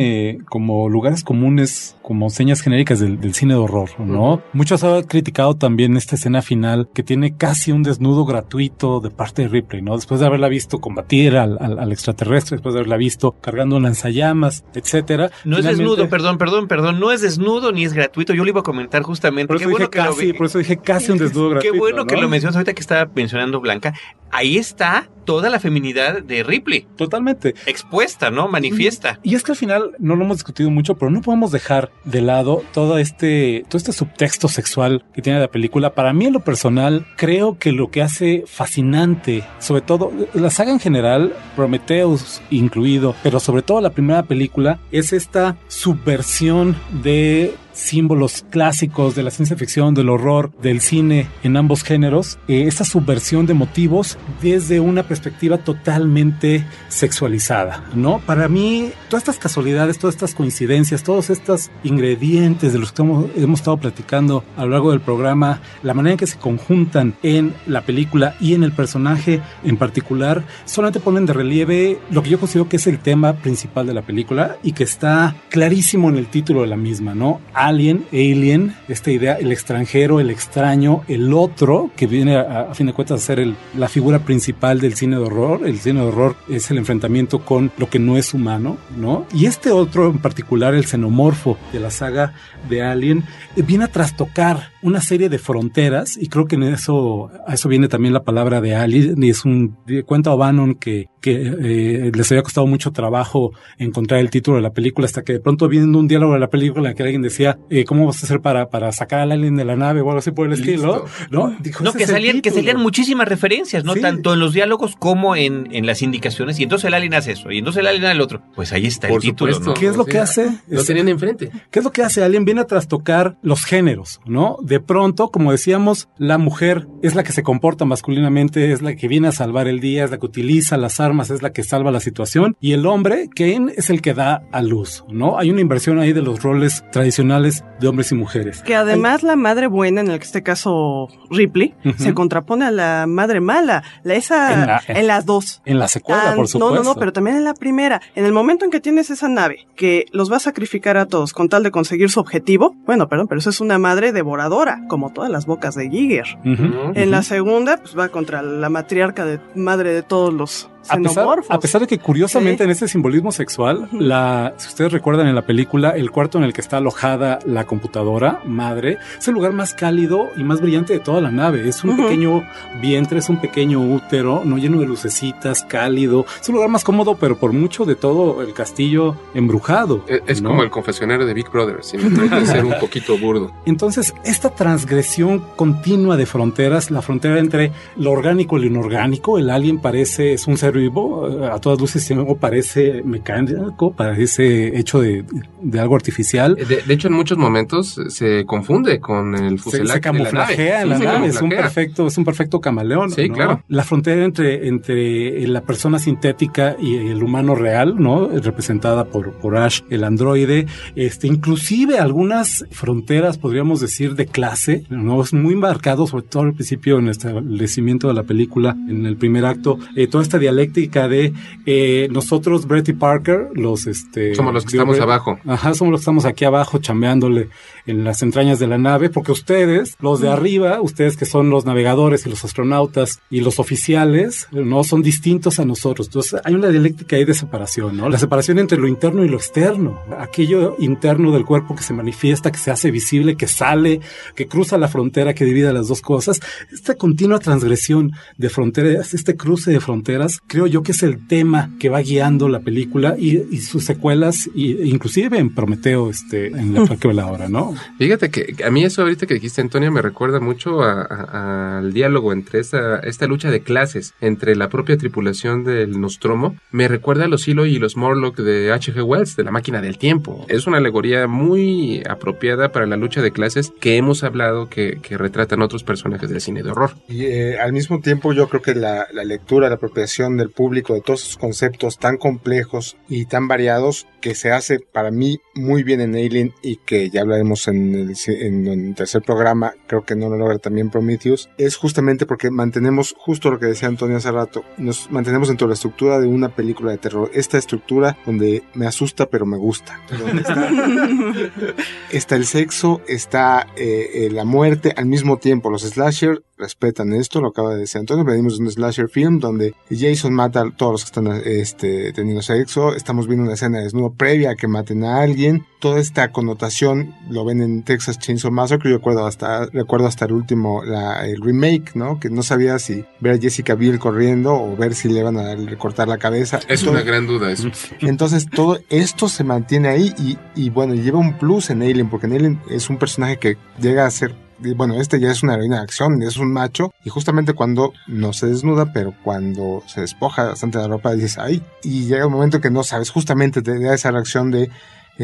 como 0.48 0.88
lugares 0.88 1.24
comunes, 1.24 1.96
como 2.02 2.30
señas 2.30 2.60
genéricas 2.60 3.00
del, 3.00 3.34
cine 3.34 3.54
de 3.54 3.60
horror, 3.60 3.90
¿no? 3.98 4.42
Muchos 4.52 4.82
han 4.84 5.02
criticado 5.04 5.54
también 5.54 5.96
esta 5.96 6.16
escena 6.16 6.42
final 6.42 6.88
que 6.92 7.02
tiene 7.02 7.36
casi 7.36 7.72
un 7.72 7.82
desnudo 7.82 8.24
gratuito 8.24 9.00
de 9.00 9.10
parte 9.10 9.42
de 9.42 9.48
Ripley, 9.48 9.82
¿no? 9.82 9.94
Después 9.96 10.20
de 10.20 10.26
haberla 10.26 10.48
visto 10.48 10.80
combatir 10.80 11.36
al, 11.36 11.58
al 11.60 11.92
extraterrestre, 11.92 12.56
después 12.56 12.74
de 12.74 12.80
haberla 12.80 12.96
visto 12.96 13.32
cargando 13.40 13.78
lanzallamas, 13.80 14.64
etcétera. 14.74 15.30
No 15.44 15.58
es 15.58 15.64
desnudo, 15.64 16.08
perdón, 16.08 16.38
perdón, 16.38 16.68
perdón, 16.68 17.00
no 17.00 17.12
es 17.12 17.20
desnudo 17.20 17.72
ni 17.72 17.84
es 17.84 17.92
gratuito. 17.92 18.34
Yo 18.34 18.44
lo 18.44 18.50
iba 18.50 18.60
a 18.60 18.64
comentar 18.64 19.02
justamente. 19.02 19.48
Por 19.48 19.56
eso, 19.56 19.68
dije, 19.68 19.88
casi, 19.88 20.32
por 20.32 20.46
eso 20.46 20.58
dije 20.58 20.76
casi 20.78 21.12
un 21.12 21.18
desnudo 21.18 21.49
gratuito. 21.50 21.72
Qué 21.72 21.78
bueno 21.78 22.06
que 22.06 22.16
lo 22.16 22.28
mencionas 22.28 22.56
ahorita 22.56 22.74
que 22.74 22.80
estaba 22.80 23.10
mencionando 23.14 23.60
Blanca. 23.60 23.94
Ahí 24.32 24.58
está 24.58 25.08
toda 25.24 25.50
la 25.50 25.60
feminidad 25.60 26.22
de 26.22 26.42
Ripley. 26.42 26.86
Totalmente. 26.96 27.54
Expuesta, 27.66 28.30
¿no? 28.30 28.48
Manifiesta. 28.48 29.20
Y 29.22 29.34
es 29.34 29.42
que 29.42 29.52
al 29.52 29.56
final 29.56 29.92
no 29.98 30.16
lo 30.16 30.24
hemos 30.24 30.38
discutido 30.38 30.70
mucho, 30.70 30.96
pero 30.96 31.10
no 31.10 31.20
podemos 31.20 31.52
dejar 31.52 31.90
de 32.04 32.20
lado 32.20 32.62
todo 32.72 32.98
este, 32.98 33.64
todo 33.68 33.78
este 33.78 33.92
subtexto 33.92 34.48
sexual 34.48 35.04
que 35.12 35.22
tiene 35.22 35.40
la 35.40 35.50
película. 35.50 35.94
Para 35.94 36.12
mí, 36.12 36.26
en 36.26 36.32
lo 36.32 36.40
personal, 36.40 37.06
creo 37.16 37.58
que 37.58 37.72
lo 37.72 37.90
que 37.90 38.02
hace 38.02 38.44
fascinante, 38.46 39.44
sobre 39.58 39.82
todo 39.82 40.12
la 40.34 40.50
saga 40.50 40.72
en 40.72 40.80
general, 40.80 41.34
Prometheus 41.56 42.40
incluido, 42.50 43.14
pero 43.22 43.40
sobre 43.40 43.62
todo 43.62 43.80
la 43.80 43.90
primera 43.90 44.24
película, 44.24 44.80
es 44.90 45.12
esta 45.12 45.56
subversión 45.68 46.76
de 47.02 47.54
símbolos 47.80 48.44
clásicos 48.50 49.14
de 49.14 49.22
la 49.22 49.30
ciencia 49.30 49.56
ficción, 49.56 49.94
del 49.94 50.08
horror, 50.08 50.52
del 50.62 50.80
cine 50.80 51.28
en 51.42 51.56
ambos 51.56 51.82
géneros, 51.82 52.38
eh, 52.46 52.64
esta 52.66 52.84
subversión 52.84 53.46
de 53.46 53.54
motivos 53.54 54.18
desde 54.42 54.80
una 54.80 55.02
perspectiva 55.02 55.58
totalmente 55.58 56.64
sexualizada, 56.88 57.84
¿no? 57.94 58.20
Para 58.20 58.48
mí, 58.48 58.90
todas 59.08 59.22
estas 59.22 59.38
casualidades, 59.38 59.98
todas 59.98 60.14
estas 60.14 60.34
coincidencias, 60.34 61.02
todos 61.02 61.30
estos 61.30 61.70
ingredientes 61.82 62.72
de 62.72 62.78
los 62.78 62.92
que 62.92 63.02
hemos, 63.02 63.26
hemos 63.36 63.60
estado 63.60 63.78
platicando 63.78 64.44
a 64.56 64.64
lo 64.64 64.72
largo 64.72 64.90
del 64.90 65.00
programa, 65.00 65.60
la 65.82 65.94
manera 65.94 66.12
en 66.12 66.18
que 66.18 66.26
se 66.26 66.38
conjuntan 66.38 67.14
en 67.22 67.54
la 67.66 67.82
película 67.82 68.34
y 68.40 68.54
en 68.54 68.62
el 68.62 68.72
personaje 68.72 69.40
en 69.64 69.76
particular, 69.76 70.44
solamente 70.64 71.00
ponen 71.00 71.26
de 71.26 71.32
relieve 71.32 71.98
lo 72.10 72.22
que 72.22 72.30
yo 72.30 72.38
considero 72.38 72.68
que 72.68 72.76
es 72.76 72.86
el 72.86 72.98
tema 72.98 73.34
principal 73.34 73.86
de 73.86 73.94
la 73.94 74.02
película 74.02 74.56
y 74.62 74.72
que 74.72 74.84
está 74.84 75.34
clarísimo 75.48 76.08
en 76.08 76.16
el 76.16 76.26
título 76.26 76.62
de 76.62 76.66
la 76.66 76.76
misma, 76.76 77.14
¿no? 77.14 77.40
Alien, 77.70 78.04
alien, 78.12 78.74
esta 78.88 79.10
idea, 79.10 79.34
el 79.34 79.52
extranjero, 79.52 80.20
el 80.20 80.30
extraño, 80.30 81.02
el 81.08 81.32
otro, 81.32 81.90
que 81.96 82.06
viene 82.06 82.36
a, 82.36 82.74
fin 82.74 82.86
de 82.86 82.92
cuentas 82.92 83.22
a 83.22 83.26
ser 83.26 83.54
la 83.76 83.88
figura 83.88 84.20
principal 84.20 84.80
del 84.80 84.94
cine 84.94 85.16
de 85.16 85.22
horror. 85.22 85.66
El 85.66 85.78
cine 85.78 86.00
de 86.00 86.06
horror 86.06 86.36
es 86.48 86.70
el 86.70 86.78
enfrentamiento 86.78 87.44
con 87.44 87.70
lo 87.78 87.88
que 87.88 87.98
no 87.98 88.16
es 88.16 88.34
humano, 88.34 88.76
¿no? 88.96 89.26
Y 89.32 89.46
este 89.46 89.70
otro 89.70 90.10
en 90.10 90.18
particular, 90.18 90.74
el 90.74 90.86
xenomorfo 90.86 91.56
de 91.72 91.80
la 91.80 91.90
saga 91.90 92.34
de 92.68 92.82
Alien, 92.82 93.24
eh, 93.56 93.62
viene 93.62 93.84
a 93.84 93.88
trastocar 93.88 94.72
una 94.82 95.00
serie 95.00 95.28
de 95.28 95.38
fronteras 95.38 96.16
y 96.16 96.28
creo 96.28 96.46
que 96.46 96.56
en 96.56 96.64
eso, 96.64 97.30
a 97.46 97.54
eso 97.54 97.68
viene 97.68 97.88
también 97.88 98.14
la 98.14 98.24
palabra 98.24 98.60
de 98.60 98.74
Alien 98.74 99.22
y 99.22 99.30
es 99.30 99.44
un, 99.44 99.76
cuenta 100.06 100.30
que, 100.78 101.08
que 101.20 101.32
eh, 101.34 102.12
les 102.14 102.30
había 102.32 102.42
costado 102.42 102.66
mucho 102.66 102.92
trabajo 102.92 103.52
encontrar 103.78 104.20
el 104.20 104.30
título 104.30 104.56
de 104.56 104.62
la 104.62 104.72
película 104.72 105.06
hasta 105.06 105.22
que 105.22 105.34
de 105.34 105.40
pronto 105.40 105.68
viendo 105.68 105.98
un 105.98 106.08
diálogo 106.08 106.34
de 106.34 106.40
la 106.40 106.50
película 106.50 106.90
en 106.90 106.96
que 106.96 107.02
alguien 107.02 107.22
decía, 107.22 107.58
eh, 107.70 107.84
¿cómo 107.84 108.06
vas 108.06 108.22
a 108.22 108.26
hacer 108.26 108.40
para, 108.40 108.68
para 108.70 108.90
sacar 108.92 109.20
al 109.20 109.32
alien 109.32 109.56
de 109.56 109.64
la 109.64 109.76
nave 109.76 110.00
o 110.00 110.06
algo 110.08 110.18
así 110.18 110.30
por 110.30 110.46
el 110.46 110.52
estilo? 110.54 111.04
¿No? 111.30 111.54
Dijo, 111.60 111.84
No, 111.84 111.90
"Ese 111.90 111.98
que 111.98 112.06
salían, 112.06 112.36
que 112.36 112.50
título". 112.50 112.56
salían 112.62 112.82
muchísimas 112.82 113.28
referencias, 113.28 113.84
¿no? 113.84 113.94
Sí. 113.94 114.00
Tanto 114.00 114.32
en 114.34 114.40
los 114.40 114.52
diálogos 114.54 114.96
como 114.96 115.36
en, 115.36 115.68
en 115.72 115.86
las 115.86 116.02
indicaciones. 116.02 116.58
Y 116.58 116.62
entonces 116.64 116.86
el 116.88 116.94
alien 116.94 117.14
hace 117.14 117.32
eso, 117.32 117.50
y 117.50 117.58
entonces 117.58 117.80
el 117.80 117.86
alien 117.86 118.04
hace 118.04 118.12
el 118.14 118.20
otro. 118.20 118.42
Pues 118.54 118.72
ahí 118.72 118.86
está 118.86 119.08
Por 119.08 119.16
el 119.18 119.22
título, 119.22 119.52
supuesto. 119.52 119.70
¿no? 119.70 119.80
¿Qué 119.80 119.86
es 119.86 119.96
lo 119.96 120.04
que 120.04 120.12
sea, 120.12 120.22
hace? 120.22 120.50
Lo 120.68 120.82
tenían 120.84 121.08
enfrente. 121.08 121.50
¿Qué 121.70 121.78
es 121.80 121.84
lo 121.84 121.92
que 121.92 122.02
hace 122.02 122.22
Alien? 122.22 122.44
Viene 122.44 122.60
a 122.62 122.66
trastocar 122.66 123.36
los 123.42 123.64
géneros, 123.64 124.20
¿no? 124.26 124.56
De 124.62 124.80
pronto, 124.80 125.30
como 125.30 125.52
decíamos, 125.52 126.08
la 126.18 126.38
mujer 126.38 126.86
es 127.02 127.14
la 127.14 127.22
que 127.24 127.32
se 127.32 127.42
comporta 127.42 127.84
masculinamente, 127.84 128.72
es 128.72 128.82
la 128.82 128.94
que 128.96 129.08
viene 129.08 129.28
a 129.28 129.32
salvar 129.32 129.68
el 129.68 129.80
día, 129.80 130.04
es 130.04 130.10
la 130.10 130.18
que 130.18 130.26
utiliza 130.26 130.76
las 130.76 131.00
armas, 131.00 131.09
es 131.30 131.42
la 131.42 131.50
que 131.52 131.62
salva 131.64 131.90
la 131.90 132.00
situación. 132.00 132.56
Y 132.60 132.72
el 132.72 132.86
hombre, 132.86 133.28
Kane, 133.34 133.72
es 133.76 133.90
el 133.90 134.00
que 134.02 134.14
da 134.14 134.42
a 134.52 134.62
luz, 134.62 135.04
¿no? 135.10 135.38
Hay 135.38 135.50
una 135.50 135.60
inversión 135.60 135.98
ahí 135.98 136.12
de 136.12 136.22
los 136.22 136.42
roles 136.42 136.84
tradicionales 136.92 137.64
de 137.80 137.88
hombres 137.88 138.12
y 138.12 138.14
mujeres. 138.14 138.62
Que 138.62 138.74
además 138.76 139.22
la 139.22 139.36
madre 139.36 139.66
buena, 139.66 140.00
en 140.02 140.10
este 140.10 140.42
caso 140.42 141.08
Ripley, 141.30 141.74
se 141.98 142.14
contrapone 142.14 142.64
a 142.66 142.70
la 142.70 143.06
madre 143.08 143.40
mala. 143.40 143.82
La, 144.04 144.14
esa, 144.14 144.52
En 144.86 144.96
en, 144.96 145.06
la- 145.06 145.14
las 145.16 145.26
dos. 145.26 145.62
En 145.64 145.78
la 145.78 145.88
secuela, 145.88 146.22
Tan- 146.22 146.36
por 146.36 146.46
supuesto. 146.48 146.74
No, 146.76 146.82
no, 146.82 146.94
no, 146.94 146.98
pero 146.98 147.12
también 147.12 147.36
en 147.36 147.44
la 147.44 147.54
primera. 147.54 148.00
En 148.14 148.24
el 148.24 148.32
momento 148.32 148.64
en 148.64 148.70
que 148.70 148.80
tienes 148.80 149.10
esa 149.10 149.28
nave 149.28 149.66
que 149.76 150.04
los 150.12 150.30
va 150.30 150.36
a 150.36 150.40
sacrificar 150.40 150.96
a 150.96 151.06
todos 151.06 151.32
con 151.32 151.48
tal 151.48 151.62
de 151.62 151.70
conseguir 151.70 152.10
su 152.10 152.20
objetivo, 152.20 152.74
bueno, 152.86 153.08
perdón, 153.08 153.26
pero 153.28 153.38
eso 153.40 153.50
es 153.50 153.60
una 153.60 153.78
madre 153.78 154.12
devoradora, 154.12 154.82
como 154.88 155.10
todas 155.12 155.30
las 155.30 155.46
bocas 155.46 155.74
de 155.74 155.88
Giger. 155.90 156.26
En 156.44 157.10
la 157.10 157.22
segunda, 157.22 157.78
pues 157.78 157.98
va 157.98 158.08
contra 158.08 158.42
la 158.42 158.68
matriarca 158.68 159.24
de 159.24 159.40
madre 159.54 159.92
de 159.92 160.02
todos 160.02 160.32
los 160.32 160.68
A 160.88 160.96
pesar, 160.96 161.26
a 161.48 161.58
pesar 161.60 161.80
de 161.82 161.86
que 161.86 161.98
curiosamente 161.98 162.64
en 162.64 162.70
ese 162.70 162.88
simbolismo 162.88 163.32
sexual, 163.32 163.88
la, 163.92 164.54
si 164.56 164.68
ustedes 164.68 164.92
recuerdan 164.92 165.26
en 165.28 165.34
la 165.34 165.42
película, 165.42 165.90
el 165.90 166.10
cuarto 166.10 166.38
en 166.38 166.44
el 166.44 166.52
que 166.52 166.60
está 166.60 166.78
alojada 166.78 167.38
la 167.46 167.64
computadora 167.66 168.40
madre 168.44 168.98
es 169.18 169.28
el 169.28 169.34
lugar 169.34 169.52
más 169.52 169.74
cálido 169.74 170.30
y 170.36 170.42
más 170.42 170.60
brillante 170.60 170.92
de 170.92 170.98
toda 171.00 171.20
la 171.20 171.30
nave. 171.30 171.68
Es 171.68 171.84
un 171.84 171.90
Ujú. 171.90 172.04
pequeño 172.04 172.44
vientre, 172.80 173.18
es 173.18 173.28
un 173.28 173.40
pequeño 173.40 173.80
útero, 173.80 174.42
no 174.44 174.56
lleno 174.58 174.80
de 174.80 174.86
lucecitas, 174.86 175.64
cálido. 175.64 176.24
Es 176.40 176.48
un 176.48 176.54
lugar 176.56 176.70
más 176.70 176.82
cómodo, 176.84 177.16
pero 177.16 177.36
por 177.38 177.52
mucho 177.52 177.84
de 177.84 177.94
todo 177.94 178.42
el 178.42 178.52
castillo 178.54 179.16
embrujado. 179.34 180.04
Es, 180.08 180.22
es 180.26 180.42
¿no? 180.42 180.50
como 180.50 180.62
el 180.62 180.70
confesionario 180.70 181.26
de 181.26 181.34
Big 181.34 181.50
Brother, 181.50 181.78
si 181.82 181.98
me 181.98 182.10
permite 182.10 182.46
ser 182.46 182.64
un 182.64 182.78
poquito 182.80 183.18
burdo. 183.18 183.52
Entonces, 183.66 184.14
esta 184.24 184.50
transgresión 184.54 185.44
continua 185.56 186.16
de 186.16 186.26
fronteras, 186.26 186.90
la 186.90 187.02
frontera 187.02 187.38
entre 187.38 187.72
lo 187.96 188.10
orgánico 188.12 188.56
y 188.56 188.62
lo 188.62 188.66
inorgánico, 188.66 189.38
el 189.38 189.50
alien 189.50 189.78
parece, 189.78 190.32
es 190.32 190.46
un 190.46 190.56
ser 190.56 190.69
vivo, 190.78 191.28
eh, 191.28 191.46
a 191.46 191.58
todas 191.58 191.80
luces 191.80 192.02
sin 192.02 192.18
embargo, 192.18 192.38
parece 192.38 193.02
mecánico, 193.02 193.92
parece 193.92 194.78
hecho 194.78 195.00
de, 195.00 195.24
de 195.62 195.80
algo 195.80 195.94
artificial. 195.94 196.54
De, 196.54 196.82
de 196.82 196.94
hecho, 196.94 197.08
en 197.08 197.14
muchos 197.14 197.38
momentos 197.38 198.00
se 198.08 198.44
confunde 198.46 199.00
con 199.00 199.34
el 199.34 199.58
Se, 199.58 199.64
fuselaje 199.64 199.94
se 199.94 200.00
camuflajea 200.00 200.82
en 200.82 200.88
la 200.88 200.96
Sí, 200.96 201.02
se 201.02 201.08
nave, 201.08 201.26
es 201.26 201.42
un 201.42 201.50
perfecto, 201.50 202.06
es 202.06 202.18
un 202.18 202.24
perfecto 202.24 202.60
camaleón. 202.60 203.10
Sí, 203.10 203.28
¿no? 203.28 203.34
claro. 203.34 203.62
La 203.68 203.84
frontera 203.84 204.24
entre, 204.24 204.68
entre 204.68 205.46
la 205.46 205.62
persona 205.62 205.98
sintética 205.98 206.76
y 206.80 206.96
el 206.96 207.22
humano 207.22 207.54
real, 207.54 207.96
¿no? 207.98 208.28
Representada 208.28 209.04
por, 209.06 209.32
por 209.32 209.56
Ash, 209.56 209.80
el 209.90 210.04
androide, 210.04 210.66
este, 210.96 211.26
inclusive 211.26 211.98
algunas 211.98 212.64
fronteras, 212.70 213.38
podríamos 213.38 213.80
decir, 213.80 214.14
de 214.14 214.26
clase, 214.26 214.84
¿no? 214.90 215.22
Es 215.22 215.32
muy 215.32 215.56
marcado, 215.56 216.06
sobre 216.06 216.24
todo 216.24 216.44
al 216.44 216.54
principio 216.54 216.98
en 216.98 217.04
el 217.04 217.10
establecimiento 217.10 218.08
de 218.08 218.14
la 218.14 218.22
película, 218.22 218.76
en 218.88 219.06
el 219.06 219.16
primer 219.16 219.44
acto, 219.44 219.78
eh, 219.96 220.06
toda 220.06 220.22
esta 220.22 220.38
dialéctica 220.38 220.59
de 220.60 221.32
eh, 221.66 222.08
nosotros, 222.10 222.66
Brett 222.66 222.88
y 222.88 222.92
Parker, 222.92 223.48
los, 223.54 223.86
este... 223.86 224.34
Somos 224.34 224.54
los 224.54 224.64
que 224.64 224.76
estamos 224.76 225.00
abajo. 225.00 225.38
Ajá, 225.46 225.74
somos 225.74 225.92
los 225.92 226.00
que 226.00 226.02
estamos 226.02 226.24
aquí 226.24 226.44
abajo 226.44 226.78
chambeándole 226.78 227.48
en 227.90 228.04
las 228.04 228.22
entrañas 228.22 228.58
de 228.58 228.66
la 228.66 228.78
nave, 228.78 229.10
porque 229.10 229.32
ustedes, 229.32 229.96
los 230.00 230.20
de 230.20 230.28
arriba, 230.28 230.80
ustedes 230.80 231.16
que 231.16 231.26
son 231.26 231.50
los 231.50 231.64
navegadores 231.64 232.26
y 232.26 232.30
los 232.30 232.44
astronautas 232.44 233.20
y 233.30 233.40
los 233.40 233.58
oficiales, 233.58 234.48
no 234.52 234.82
son 234.84 235.02
distintos 235.02 235.60
a 235.60 235.64
nosotros. 235.64 236.06
Entonces 236.06 236.40
hay 236.44 236.54
una 236.54 236.68
dialéctica 236.68 237.16
ahí 237.16 237.24
de 237.24 237.34
separación, 237.34 237.96
¿no? 237.96 238.08
La 238.08 238.18
separación 238.18 238.58
entre 238.58 238.78
lo 238.78 238.88
interno 238.88 239.24
y 239.24 239.28
lo 239.28 239.36
externo. 239.36 240.00
Aquello 240.18 240.76
interno 240.78 241.32
del 241.32 241.44
cuerpo 241.44 241.74
que 241.74 241.82
se 241.82 241.92
manifiesta, 241.92 242.50
que 242.50 242.58
se 242.58 242.70
hace 242.70 242.90
visible, 242.90 243.36
que 243.36 243.46
sale, 243.46 244.00
que 244.34 244.46
cruza 244.46 244.78
la 244.78 244.88
frontera, 244.88 245.34
que 245.34 245.44
divide 245.44 245.72
las 245.72 245.88
dos 245.88 246.00
cosas. 246.00 246.40
Esta 246.72 246.94
continua 246.94 247.38
transgresión 247.38 248.12
de 248.38 248.48
fronteras, 248.48 249.14
este 249.14 249.36
cruce 249.36 249.70
de 249.70 249.80
fronteras, 249.80 250.40
creo 250.46 250.66
yo 250.66 250.82
que 250.82 250.92
es 250.92 251.02
el 251.02 251.26
tema 251.26 251.70
que 251.78 251.88
va 251.88 252.00
guiando 252.00 252.48
la 252.48 252.60
película 252.60 253.16
y, 253.18 253.42
y 253.50 253.58
sus 253.58 253.84
secuelas, 253.84 254.48
y, 254.54 254.88
inclusive 254.88 255.38
en 255.38 255.54
Prometeo, 255.54 256.10
este, 256.10 256.46
en 256.46 256.74
la 256.74 256.96
que 256.96 257.10
la 257.12 257.26
hora, 257.26 257.48
¿no? 257.48 257.74
Fíjate 257.98 258.30
que 258.30 258.56
a 258.64 258.70
mí 258.70 258.84
eso 258.84 259.02
ahorita 259.02 259.26
que 259.26 259.34
dijiste, 259.34 259.60
Antonio, 259.60 259.90
me 259.92 260.02
recuerda 260.02 260.40
mucho 260.40 260.82
a- 260.82 261.78
al 261.78 261.92
diálogo 261.92 262.32
entre 262.32 262.60
esta, 262.60 262.98
esta 263.00 263.26
lucha 263.26 263.50
de 263.50 263.60
clases 263.62 264.14
entre 264.20 264.56
la 264.56 264.68
propia 264.68 264.96
tripulación 264.96 265.64
del 265.64 266.00
Nostromo. 266.00 266.56
Me 266.72 266.88
recuerda 266.88 267.24
a 267.24 267.28
los 267.28 267.46
Hilo 267.48 267.66
y 267.66 267.78
los 267.78 267.96
Morlock 267.96 268.36
de 268.38 268.72
H.G. 268.72 269.02
Wells, 269.04 269.36
de 269.36 269.44
la 269.44 269.50
máquina 269.50 269.80
del 269.80 269.98
tiempo. 269.98 270.44
Es 270.48 270.66
una 270.66 270.78
alegoría 270.78 271.26
muy 271.26 272.02
apropiada 272.08 272.72
para 272.72 272.86
la 272.86 272.96
lucha 272.96 273.22
de 273.22 273.30
clases 273.32 273.72
que 273.80 273.96
hemos 273.96 274.24
hablado 274.24 274.68
que, 274.68 274.98
que 275.02 275.16
retratan 275.18 275.62
otros 275.62 275.82
personajes 275.84 276.28
del 276.30 276.40
cine 276.40 276.62
de 276.62 276.70
horror. 276.70 276.92
Y 277.08 277.24
eh, 277.26 277.58
al 277.58 277.72
mismo 277.72 278.00
tiempo 278.00 278.32
yo 278.32 278.48
creo 278.48 278.62
que 278.62 278.74
la, 278.74 279.06
la 279.12 279.24
lectura, 279.24 279.68
la 279.68 279.74
apropiación 279.76 280.36
del 280.36 280.50
público 280.50 280.94
de 280.94 281.00
todos 281.00 281.22
esos 281.22 281.36
conceptos 281.36 281.98
tan 281.98 282.16
complejos 282.16 282.96
y 283.08 283.26
tan 283.26 283.48
variados 283.48 284.06
que 284.20 284.34
se 284.34 284.50
hace 284.52 284.78
para 284.92 285.10
mí 285.10 285.38
muy 285.54 285.82
bien 285.82 286.00
en 286.00 286.14
Alien 286.14 286.52
y 286.62 286.76
que 286.76 287.10
ya 287.10 287.22
hablaremos 287.22 287.59
en 287.68 287.94
el, 287.94 288.14
en 288.26 288.66
el 288.66 288.94
tercer 288.94 289.22
programa, 289.22 289.74
creo 289.86 290.04
que 290.04 290.16
no 290.16 290.28
lo 290.28 290.36
logra 290.36 290.58
también 290.58 290.90
Prometheus, 290.90 291.48
es 291.58 291.76
justamente 291.76 292.26
porque 292.26 292.50
mantenemos 292.50 293.14
justo 293.18 293.50
lo 293.50 293.58
que 293.58 293.66
decía 293.66 293.88
Antonio 293.88 294.16
hace 294.16 294.30
rato, 294.30 294.64
nos 294.78 295.10
mantenemos 295.10 295.48
dentro 295.48 295.66
de 295.66 295.70
la 295.70 295.74
estructura 295.74 296.18
de 296.18 296.26
una 296.26 296.54
película 296.54 296.92
de 296.92 296.98
terror, 296.98 297.30
esta 297.34 297.58
estructura 297.58 298.16
donde 298.24 298.62
me 298.74 298.86
asusta 298.86 299.26
pero 299.26 299.46
me 299.46 299.56
gusta, 299.56 300.00
está 302.10 302.30
está 302.30 302.36
el 302.36 302.46
sexo, 302.46 303.00
está 303.08 303.66
eh, 303.76 304.08
eh, 304.14 304.30
la 304.30 304.44
muerte, 304.44 304.94
al 304.96 305.06
mismo 305.06 305.38
tiempo. 305.38 305.68
Los 305.68 305.82
slasher 305.82 306.44
respetan 306.56 307.12
esto, 307.12 307.40
lo 307.40 307.48
acaba 307.48 307.74
de 307.74 307.80
decir 307.80 307.98
Antonio, 307.98 308.24
venimos 308.24 308.58
de 308.58 308.64
un 308.64 308.70
slasher 308.70 309.08
film 309.08 309.40
donde 309.40 309.74
Jason 309.90 310.32
mata 310.32 310.60
a 310.60 310.70
todos 310.70 310.92
los 310.92 311.02
que 311.02 311.06
están 311.06 311.42
este, 311.44 312.12
teniendo 312.12 312.42
sexo, 312.42 312.94
estamos 312.94 313.26
viendo 313.26 313.44
una 313.44 313.54
escena 313.54 313.78
de 313.78 313.84
desnudo 313.84 314.12
previa 314.12 314.50
a 314.50 314.54
que 314.54 314.68
maten 314.68 315.02
a 315.02 315.22
alguien, 315.22 315.66
toda 315.80 315.98
esta 315.98 316.30
connotación 316.30 317.14
lo 317.30 317.44
ven 317.50 317.62
en 317.62 317.82
Texas 317.82 318.18
Chainsaw 318.18 318.50
Massacre, 318.50 318.90
yo 318.90 318.96
recuerdo 318.96 319.26
hasta, 319.26 319.66
recuerdo 319.66 320.06
hasta 320.06 320.24
el 320.24 320.32
último, 320.32 320.82
la, 320.84 321.26
el 321.26 321.40
remake, 321.40 321.94
¿no? 321.94 322.18
Que 322.20 322.30
no 322.30 322.42
sabía 322.42 322.78
si 322.78 323.04
ver 323.20 323.34
a 323.34 323.38
Jessica 323.38 323.74
Biel 323.74 323.98
corriendo 323.98 324.54
o 324.54 324.76
ver 324.76 324.94
si 324.94 325.08
le 325.08 325.22
van 325.22 325.36
a 325.36 325.54
recortar 325.56 326.08
la 326.08 326.18
cabeza. 326.18 326.60
Es 326.68 326.84
una 326.84 327.02
gran 327.02 327.26
duda 327.26 327.50
eso. 327.50 327.70
entonces 328.00 328.48
todo 328.48 328.78
esto 328.88 329.28
se 329.28 329.44
mantiene 329.44 329.88
ahí 329.88 330.14
y, 330.18 330.38
y 330.54 330.70
bueno, 330.70 330.94
lleva 330.94 331.18
un 331.18 331.38
plus 331.38 331.70
en 331.70 331.82
Alien, 331.82 332.08
porque 332.08 332.26
en 332.26 332.34
Alien 332.34 332.60
es 332.70 332.88
un 332.88 332.98
personaje 332.98 333.38
que 333.38 333.56
llega 333.80 334.06
a 334.06 334.10
ser, 334.10 334.34
bueno, 334.76 335.00
este 335.00 335.18
ya 335.18 335.30
es 335.30 335.42
una 335.42 335.54
heroína 335.54 335.76
de 335.76 335.82
acción, 335.82 336.22
es 336.22 336.36
un 336.36 336.52
macho, 336.52 336.92
y 337.04 337.10
justamente 337.10 337.54
cuando 337.54 337.92
no 338.06 338.32
se 338.32 338.46
desnuda, 338.46 338.92
pero 338.92 339.14
cuando 339.24 339.82
se 339.86 340.02
despoja 340.02 340.44
bastante 340.44 340.78
de 340.78 340.84
la 340.84 340.90
ropa, 340.90 341.14
dices, 341.14 341.38
ay, 341.38 341.62
y 341.82 342.06
llega 342.06 342.26
un 342.26 342.32
momento 342.32 342.60
que 342.60 342.70
no 342.70 342.82
sabes, 342.84 343.10
justamente 343.10 343.62
te 343.62 343.78
da 343.78 343.94
esa 343.94 344.10
reacción 344.10 344.50
de 344.50 344.70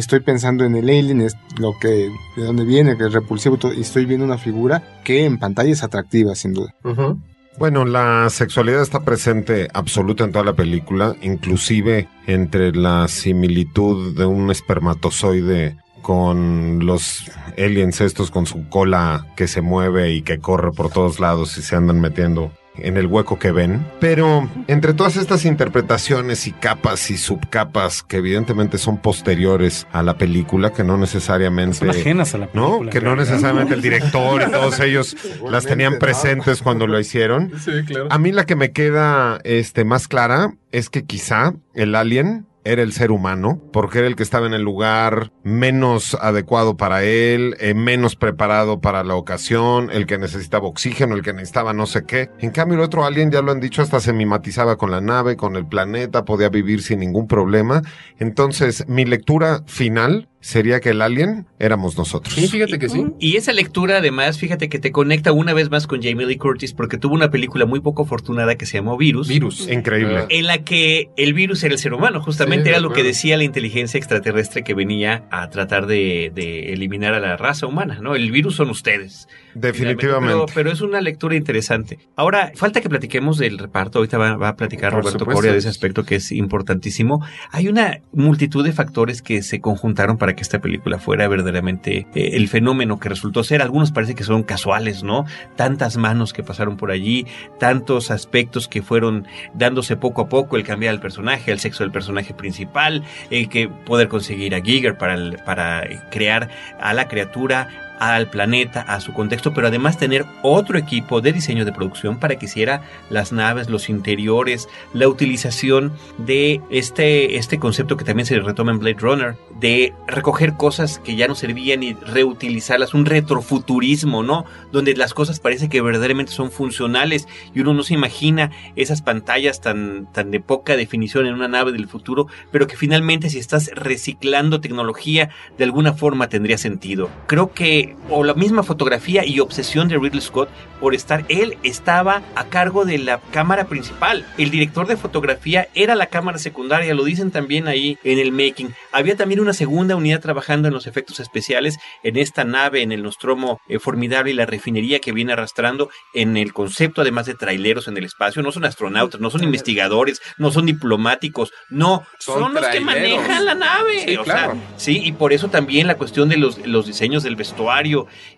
estoy 0.01 0.21
pensando 0.21 0.65
en 0.65 0.77
el 0.77 0.89
alien, 0.89 1.21
es 1.21 1.37
lo 1.59 1.79
que, 1.79 2.11
de 2.37 2.45
dónde 2.45 2.65
viene, 2.65 2.97
que 2.97 3.07
es 3.07 3.13
repulsivo, 3.13 3.59
y 3.77 3.81
estoy 3.81 4.05
viendo 4.05 4.25
una 4.25 4.39
figura 4.39 5.01
que 5.05 5.25
en 5.25 5.39
pantalla 5.39 5.73
es 5.73 5.83
atractiva, 5.83 6.35
sin 6.35 6.53
duda. 6.53 6.75
Bueno, 7.59 7.87
la 7.87 8.29
sexualidad 8.29 8.83
está 8.83 9.01
presente 9.01 9.69
absoluta 9.73 10.25
en 10.25 10.33
toda 10.33 10.45
la 10.45 10.53
película, 10.53 11.17
inclusive 11.23 12.09
entre 12.27 12.73
la 12.73 13.09
similitud 13.09 14.15
de 14.15 14.27
un 14.27 14.51
espermatozoide 14.51 15.77
con 16.03 16.87
los 16.87 17.25
aliens 17.57 18.01
estos 18.01 18.31
con 18.31 18.47
su 18.47 18.69
cola 18.69 19.27
que 19.37 19.49
se 19.49 19.63
mueve 19.63 20.13
y 20.13 20.23
que 20.23 20.39
corre 20.39 20.71
por 20.71 20.91
todos 20.91 21.19
lados 21.19 21.57
y 21.57 21.63
se 21.63 21.75
andan 21.75 22.01
metiendo 22.01 22.53
en 22.79 22.97
el 22.97 23.07
hueco 23.07 23.39
que 23.39 23.53
ven. 23.53 23.87
Pero 24.01 24.49
entre 24.69 24.95
todas 24.95 25.17
estas 25.17 25.45
interpretaciones 25.45 26.47
y 26.47 26.53
capas 26.53 27.11
y 27.11 27.17
subcapas 27.17 28.03
que 28.03 28.19
evidentemente 28.19 28.79
son 28.79 28.99
posteriores 28.99 29.87
a 29.93 30.03
la 30.03 30.17
película, 30.19 30.73
que 30.73 30.85
no 30.85 30.97
necesariamente... 30.97 31.79
Son 31.79 31.91
ajenas 31.91 32.35
a 32.35 32.39
la 32.39 32.47
película. 32.47 32.85
¿no? 32.85 32.91
Que 32.91 33.01
no 33.01 33.17
necesariamente 33.17 33.75
el 33.75 33.83
director 33.83 34.43
y 34.43 34.51
todos 34.51 34.81
ellos 34.81 35.17
las 35.51 35.67
tenían 35.67 35.99
presentes 35.99 36.63
cuando 36.63 36.87
lo 36.87 36.99
hicieron. 36.99 37.53
Sí, 37.59 37.85
claro. 37.87 38.09
A 38.11 38.19
mí 38.19 38.33
la 38.33 38.47
que 38.47 38.57
me 38.57 38.73
queda 38.73 39.41
este, 39.45 39.85
más 39.85 40.09
clara 40.09 40.55
es 40.73 40.91
que 40.91 41.05
quizá 41.05 41.55
el 41.75 41.95
alien 41.95 42.47
era 42.67 42.83
el 42.83 42.93
ser 42.93 43.11
humano, 43.11 43.61
porque 43.73 43.99
era 43.99 44.09
el 44.09 44.17
que 44.17 44.23
estaba 44.23 44.47
en 44.47 44.55
el 44.55 44.63
lugar 44.63 45.33
menos 45.43 46.17
adecuado 46.21 46.77
para 46.77 47.03
él, 47.03 47.57
eh, 47.61 47.75
menos 47.75 48.17
preparado 48.17 48.81
para 48.81 49.05
la 49.05 49.15
ocasión, 49.15 49.91
el 49.91 50.07
que 50.07 50.19
necesitaba 50.19 50.67
oxígeno, 50.67 51.15
el 51.15 51.23
que 51.23 51.33
necesitaba 51.33 51.73
no 51.73 51.87
sé 51.87 52.05
qué. 52.05 52.31
En 52.39 52.51
cambio, 52.51 52.79
el 52.79 52.85
otro 52.85 53.05
alien, 53.05 53.31
ya 53.31 53.43
lo 53.43 53.53
han 53.53 53.61
dicho, 53.61 53.83
hasta 53.83 54.01
se 54.01 54.13
mimatizaba 54.13 54.77
con 54.77 54.91
la 54.91 55.01
nave, 55.01 55.37
con 55.37 55.57
el 55.57 55.67
planeta, 55.67 56.25
podía 56.25 56.49
vivir 56.49 56.83
sin 56.83 57.01
ningún 57.01 57.27
problema. 57.27 57.83
Entonces, 58.19 58.87
mi 58.89 59.05
lectura 59.05 59.63
final 59.67 60.29
sería 60.41 60.81
que 60.81 60.91
el 60.91 61.03
alien 61.03 61.47
éramos 61.59 61.97
nosotros. 61.99 62.35
Sí, 62.35 62.47
fíjate 62.49 62.79
que 62.79 62.89
sí. 62.89 63.07
Y 63.19 63.37
esa 63.37 63.53
lectura, 63.53 63.99
además, 63.99 64.39
fíjate 64.39 64.69
que 64.69 64.79
te 64.79 64.93
conecta 64.93 65.33
una 65.33 65.53
vez 65.55 65.71
más 65.71 65.87
con 65.87 66.03
Jamie 66.03 66.27
Lee 66.27 66.37
Curtis, 66.37 66.73
porque 66.73 66.99
tuvo 66.99 67.15
una 67.15 67.31
película 67.31 67.67
muy 67.67 67.81
poco 67.81 68.03
afortunada 68.03 68.57
que 68.57 68.67
se 68.67 68.79
llamó 68.79 68.97
Virus. 68.97 69.29
Virus. 69.29 69.69
Increíble. 69.69 70.27
En 70.29 70.47
la 70.47 70.59
que 70.59 71.11
el 71.17 71.35
virus 71.35 71.65
era 71.65 71.75
el 71.75 71.81
ser 71.81 71.93
humano, 71.95 72.21
justamente 72.21 72.65
Sí, 72.65 72.71
era 72.71 72.81
lo 72.81 72.93
que 72.93 73.03
decía 73.03 73.37
la 73.37 73.45
inteligencia 73.45 73.99
extraterrestre 73.99 74.63
que 74.63 74.75
venía 74.75 75.25
a 75.31 75.51
tratar 75.51 75.87
de, 75.87 76.31
de 76.35 76.73
eliminar 76.73 77.15
a 77.15 77.21
la 77.21 77.37
raza 77.37 77.67
humana, 77.67 77.99
¿no? 78.01 78.15
El 78.15 78.31
virus 78.31 78.57
son 78.57 78.71
ustedes. 78.71 79.29
Definitivamente. 79.61 80.35
Pero, 80.35 80.47
pero 80.55 80.71
es 80.73 80.81
una 80.81 81.01
lectura 81.01 81.35
interesante. 81.37 81.99
Ahora, 82.17 82.53
falta 82.55 82.81
que 82.81 82.89
platiquemos 82.89 83.39
del 83.39 83.59
reparto. 83.59 83.99
Ahorita 83.99 84.19
va, 84.19 84.37
va 84.37 84.49
a 84.49 84.57
platicar 84.57 84.91
Por 84.93 85.01
Roberto 85.01 85.19
supuesto. 85.21 85.39
Coria 85.39 85.53
de 85.53 85.59
ese 85.59 85.69
aspecto 85.69 86.05
que 86.05 86.17
es 86.17 86.33
importantísimo. 86.33 87.25
Hay 87.51 87.69
una 87.69 88.01
multitud 88.13 88.65
de 88.65 88.73
factores 88.73 89.23
que 89.23 89.43
se 89.43 89.61
conjuntaron 89.61 90.19
para 90.19 90.35
que 90.35 90.43
esta 90.43 90.61
película 90.61 90.99
fuera 90.99 91.29
verdaderamente 91.29 92.07
eh, 92.15 92.31
el 92.35 92.49
fenómeno 92.49 92.99
que 92.99 93.09
resultó 93.09 93.45
ser. 93.45 93.63
Algunos 93.63 93.93
parece 93.93 94.15
que 94.15 94.25
son 94.25 94.43
casuales, 94.43 95.03
¿no? 95.03 95.25
Tantas 95.57 95.97
manos 95.97 96.33
que 96.33 96.43
pasaron 96.43 96.77
por 96.77 96.91
allí, 96.91 97.27
tantos 97.59 98.11
aspectos 98.11 98.69
que 98.69 98.83
fueron 98.83 99.27
dándose 99.55 99.97
poco 99.97 100.23
a 100.23 100.29
poco, 100.29 100.57
el 100.57 100.65
cambiar 100.65 100.95
el 100.95 101.01
personaje, 101.01 101.51
el 101.53 101.59
sexo 101.59 101.83
del 101.85 101.93
personaje 101.93 102.35
principal, 102.35 103.05
el 103.31 103.49
que 103.49 103.69
poder 103.69 104.09
conseguir 104.09 104.55
a 104.55 104.61
Giger 104.61 104.97
para, 104.99 105.15
el- 105.15 105.39
para 105.45 105.83
crear 106.11 106.49
a 106.81 106.93
la 106.95 107.09
criatura 107.09 107.86
al 107.99 108.29
planeta, 108.31 108.81
a 108.81 109.01
su 109.01 109.13
contexto, 109.13 109.53
pero 109.55 109.69
además 109.69 109.99
tener 109.99 110.25
otro 110.43 110.79
equipo 110.79 111.21
de 111.21 111.33
diseño 111.33 111.65
de 111.65 111.73
producción 111.73 112.19
para 112.19 112.37
que 112.37 112.47
hiciera 112.47 112.83
las 113.11 113.33
naves, 113.33 113.69
los 113.69 113.89
interiores, 113.89 114.69
la 114.93 115.09
utilización 115.09 115.93
de 116.19 116.61
este, 116.71 117.37
este 117.37 117.59
concepto 117.59 117.97
que 117.97 118.05
también 118.05 118.27
se 118.27 118.39
retoma 118.41 118.73
en 118.73 118.79
Blade 118.79 118.99
Runner, 118.99 119.37
de 119.61 119.95
recoger 120.07 120.55
cosas 120.55 120.99
que 120.99 121.17
ya 121.17 121.29
no 121.29 121.35
servían 121.35 121.83
y 121.83 121.95
reutilizarlas, 121.95 122.95
un 122.95 123.07
retrofuturismo, 123.07 124.23
¿no? 124.23 124.45
Donde 124.73 124.95
las 124.95 125.15
cosas 125.15 125.41
parece 125.41 125.69
que 125.69 125.81
verdaderamente 125.81 126.33
son 126.33 126.51
funcionales 126.51 127.27
y 127.55 127.61
uno 127.61 127.75
no 127.75 127.83
se 127.83 127.95
imagina 127.95 128.51
esas 128.77 129.03
pantallas 129.03 129.61
tan, 129.61 130.11
tan 130.13 130.31
de 130.31 130.41
poca 130.41 130.77
definición 130.77 131.27
en 131.27 131.35
una 131.35 131.49
nave 131.49 131.73
del 131.73 131.89
futuro, 131.89 132.27
pero 132.51 132.67
que 132.67 132.77
finalmente 132.77 133.31
si 133.31 133.39
estás 133.39 133.71
reciclando 133.75 134.61
tecnología, 134.61 135.31
de 135.59 135.65
alguna 135.65 135.93
forma 135.93 136.29
tendría 136.29 136.59
sentido. 136.59 137.09
Creo 137.27 137.53
que, 137.53 137.86
o 138.11 138.25
la 138.25 138.35
misma 138.35 138.63
fotografía 138.63 139.25
y 139.25 139.41
obsesión 139.41 139.89
de 139.89 139.99
Ridley 139.99 140.21
Scott 140.21 140.49
por 140.81 140.95
estar, 140.95 141.25
él 141.29 141.57
estaba 141.63 142.23
a 142.35 142.45
cargo 142.45 142.85
de 142.85 142.99
la 142.99 143.19
cámara 143.31 143.67
principal. 143.67 144.27
El 144.37 144.51
director 144.51 144.87
de 144.87 144.97
fotografía 144.97 145.69
era 145.75 145.95
la 145.95 146.07
cámara 146.07 146.39
secundaria, 146.39 146.95
lo 146.95 147.05
dicen 147.05 147.31
también 147.31 147.67
ahí 147.67 147.99
en 148.05 148.19
el 148.19 148.31
making. 148.31 148.75
Había 148.93 149.17
también 149.17 149.41
una 149.41 149.55
segunda 149.55 149.97
unidad 149.97 150.21
trabajando 150.21 150.69
en 150.69 150.75
los 150.75 150.87
efectos 150.87 151.21
especiales 151.21 151.79
en 152.03 152.17
esta 152.17 152.45
nave, 152.45 152.83
en 152.83 152.93
el 152.93 153.03
Nostromo 153.03 153.61
eh, 153.69 153.79
formidable 153.79 154.33
y 154.33 154.35
la 154.35 154.47
refinería 154.47 154.99
que 154.99 155.13
viene 155.13 155.33
arrastrando 155.33 155.89
en 156.13 156.37
el 156.37 156.53
concepto 156.53 157.01
además 157.01 157.27
de 157.27 157.35
traileros 157.35 157.89
en 157.89 157.97
el 157.97 158.05
espacio. 158.05 158.43
No 158.43 158.53
son 158.53 158.65
astronautas, 158.65 159.21
no 159.21 159.31
son 159.31 159.45
investigadores, 159.45 160.21
no 160.37 160.51
son 160.51 160.67
diplomáticos, 160.67 161.53
no, 161.71 162.05
son, 162.19 162.41
Son 162.41 162.55
los 162.55 162.67
que 162.67 162.81
manejan 162.81 163.45
la 163.45 163.55
nave. 163.55 164.05
Sí, 164.05 164.17
O 164.17 164.25
claro. 164.25 164.53
sea, 164.53 164.63
sí, 164.77 165.01
y 165.03 165.13
por 165.13 165.33
eso 165.33 165.49
también 165.49 165.87
la 165.87 165.97
cuestión 165.97 166.29
de 166.29 166.37
los, 166.37 166.59
los 166.67 166.87
diseños 166.87 167.23
del 167.23 167.37
vestuario 167.37 167.76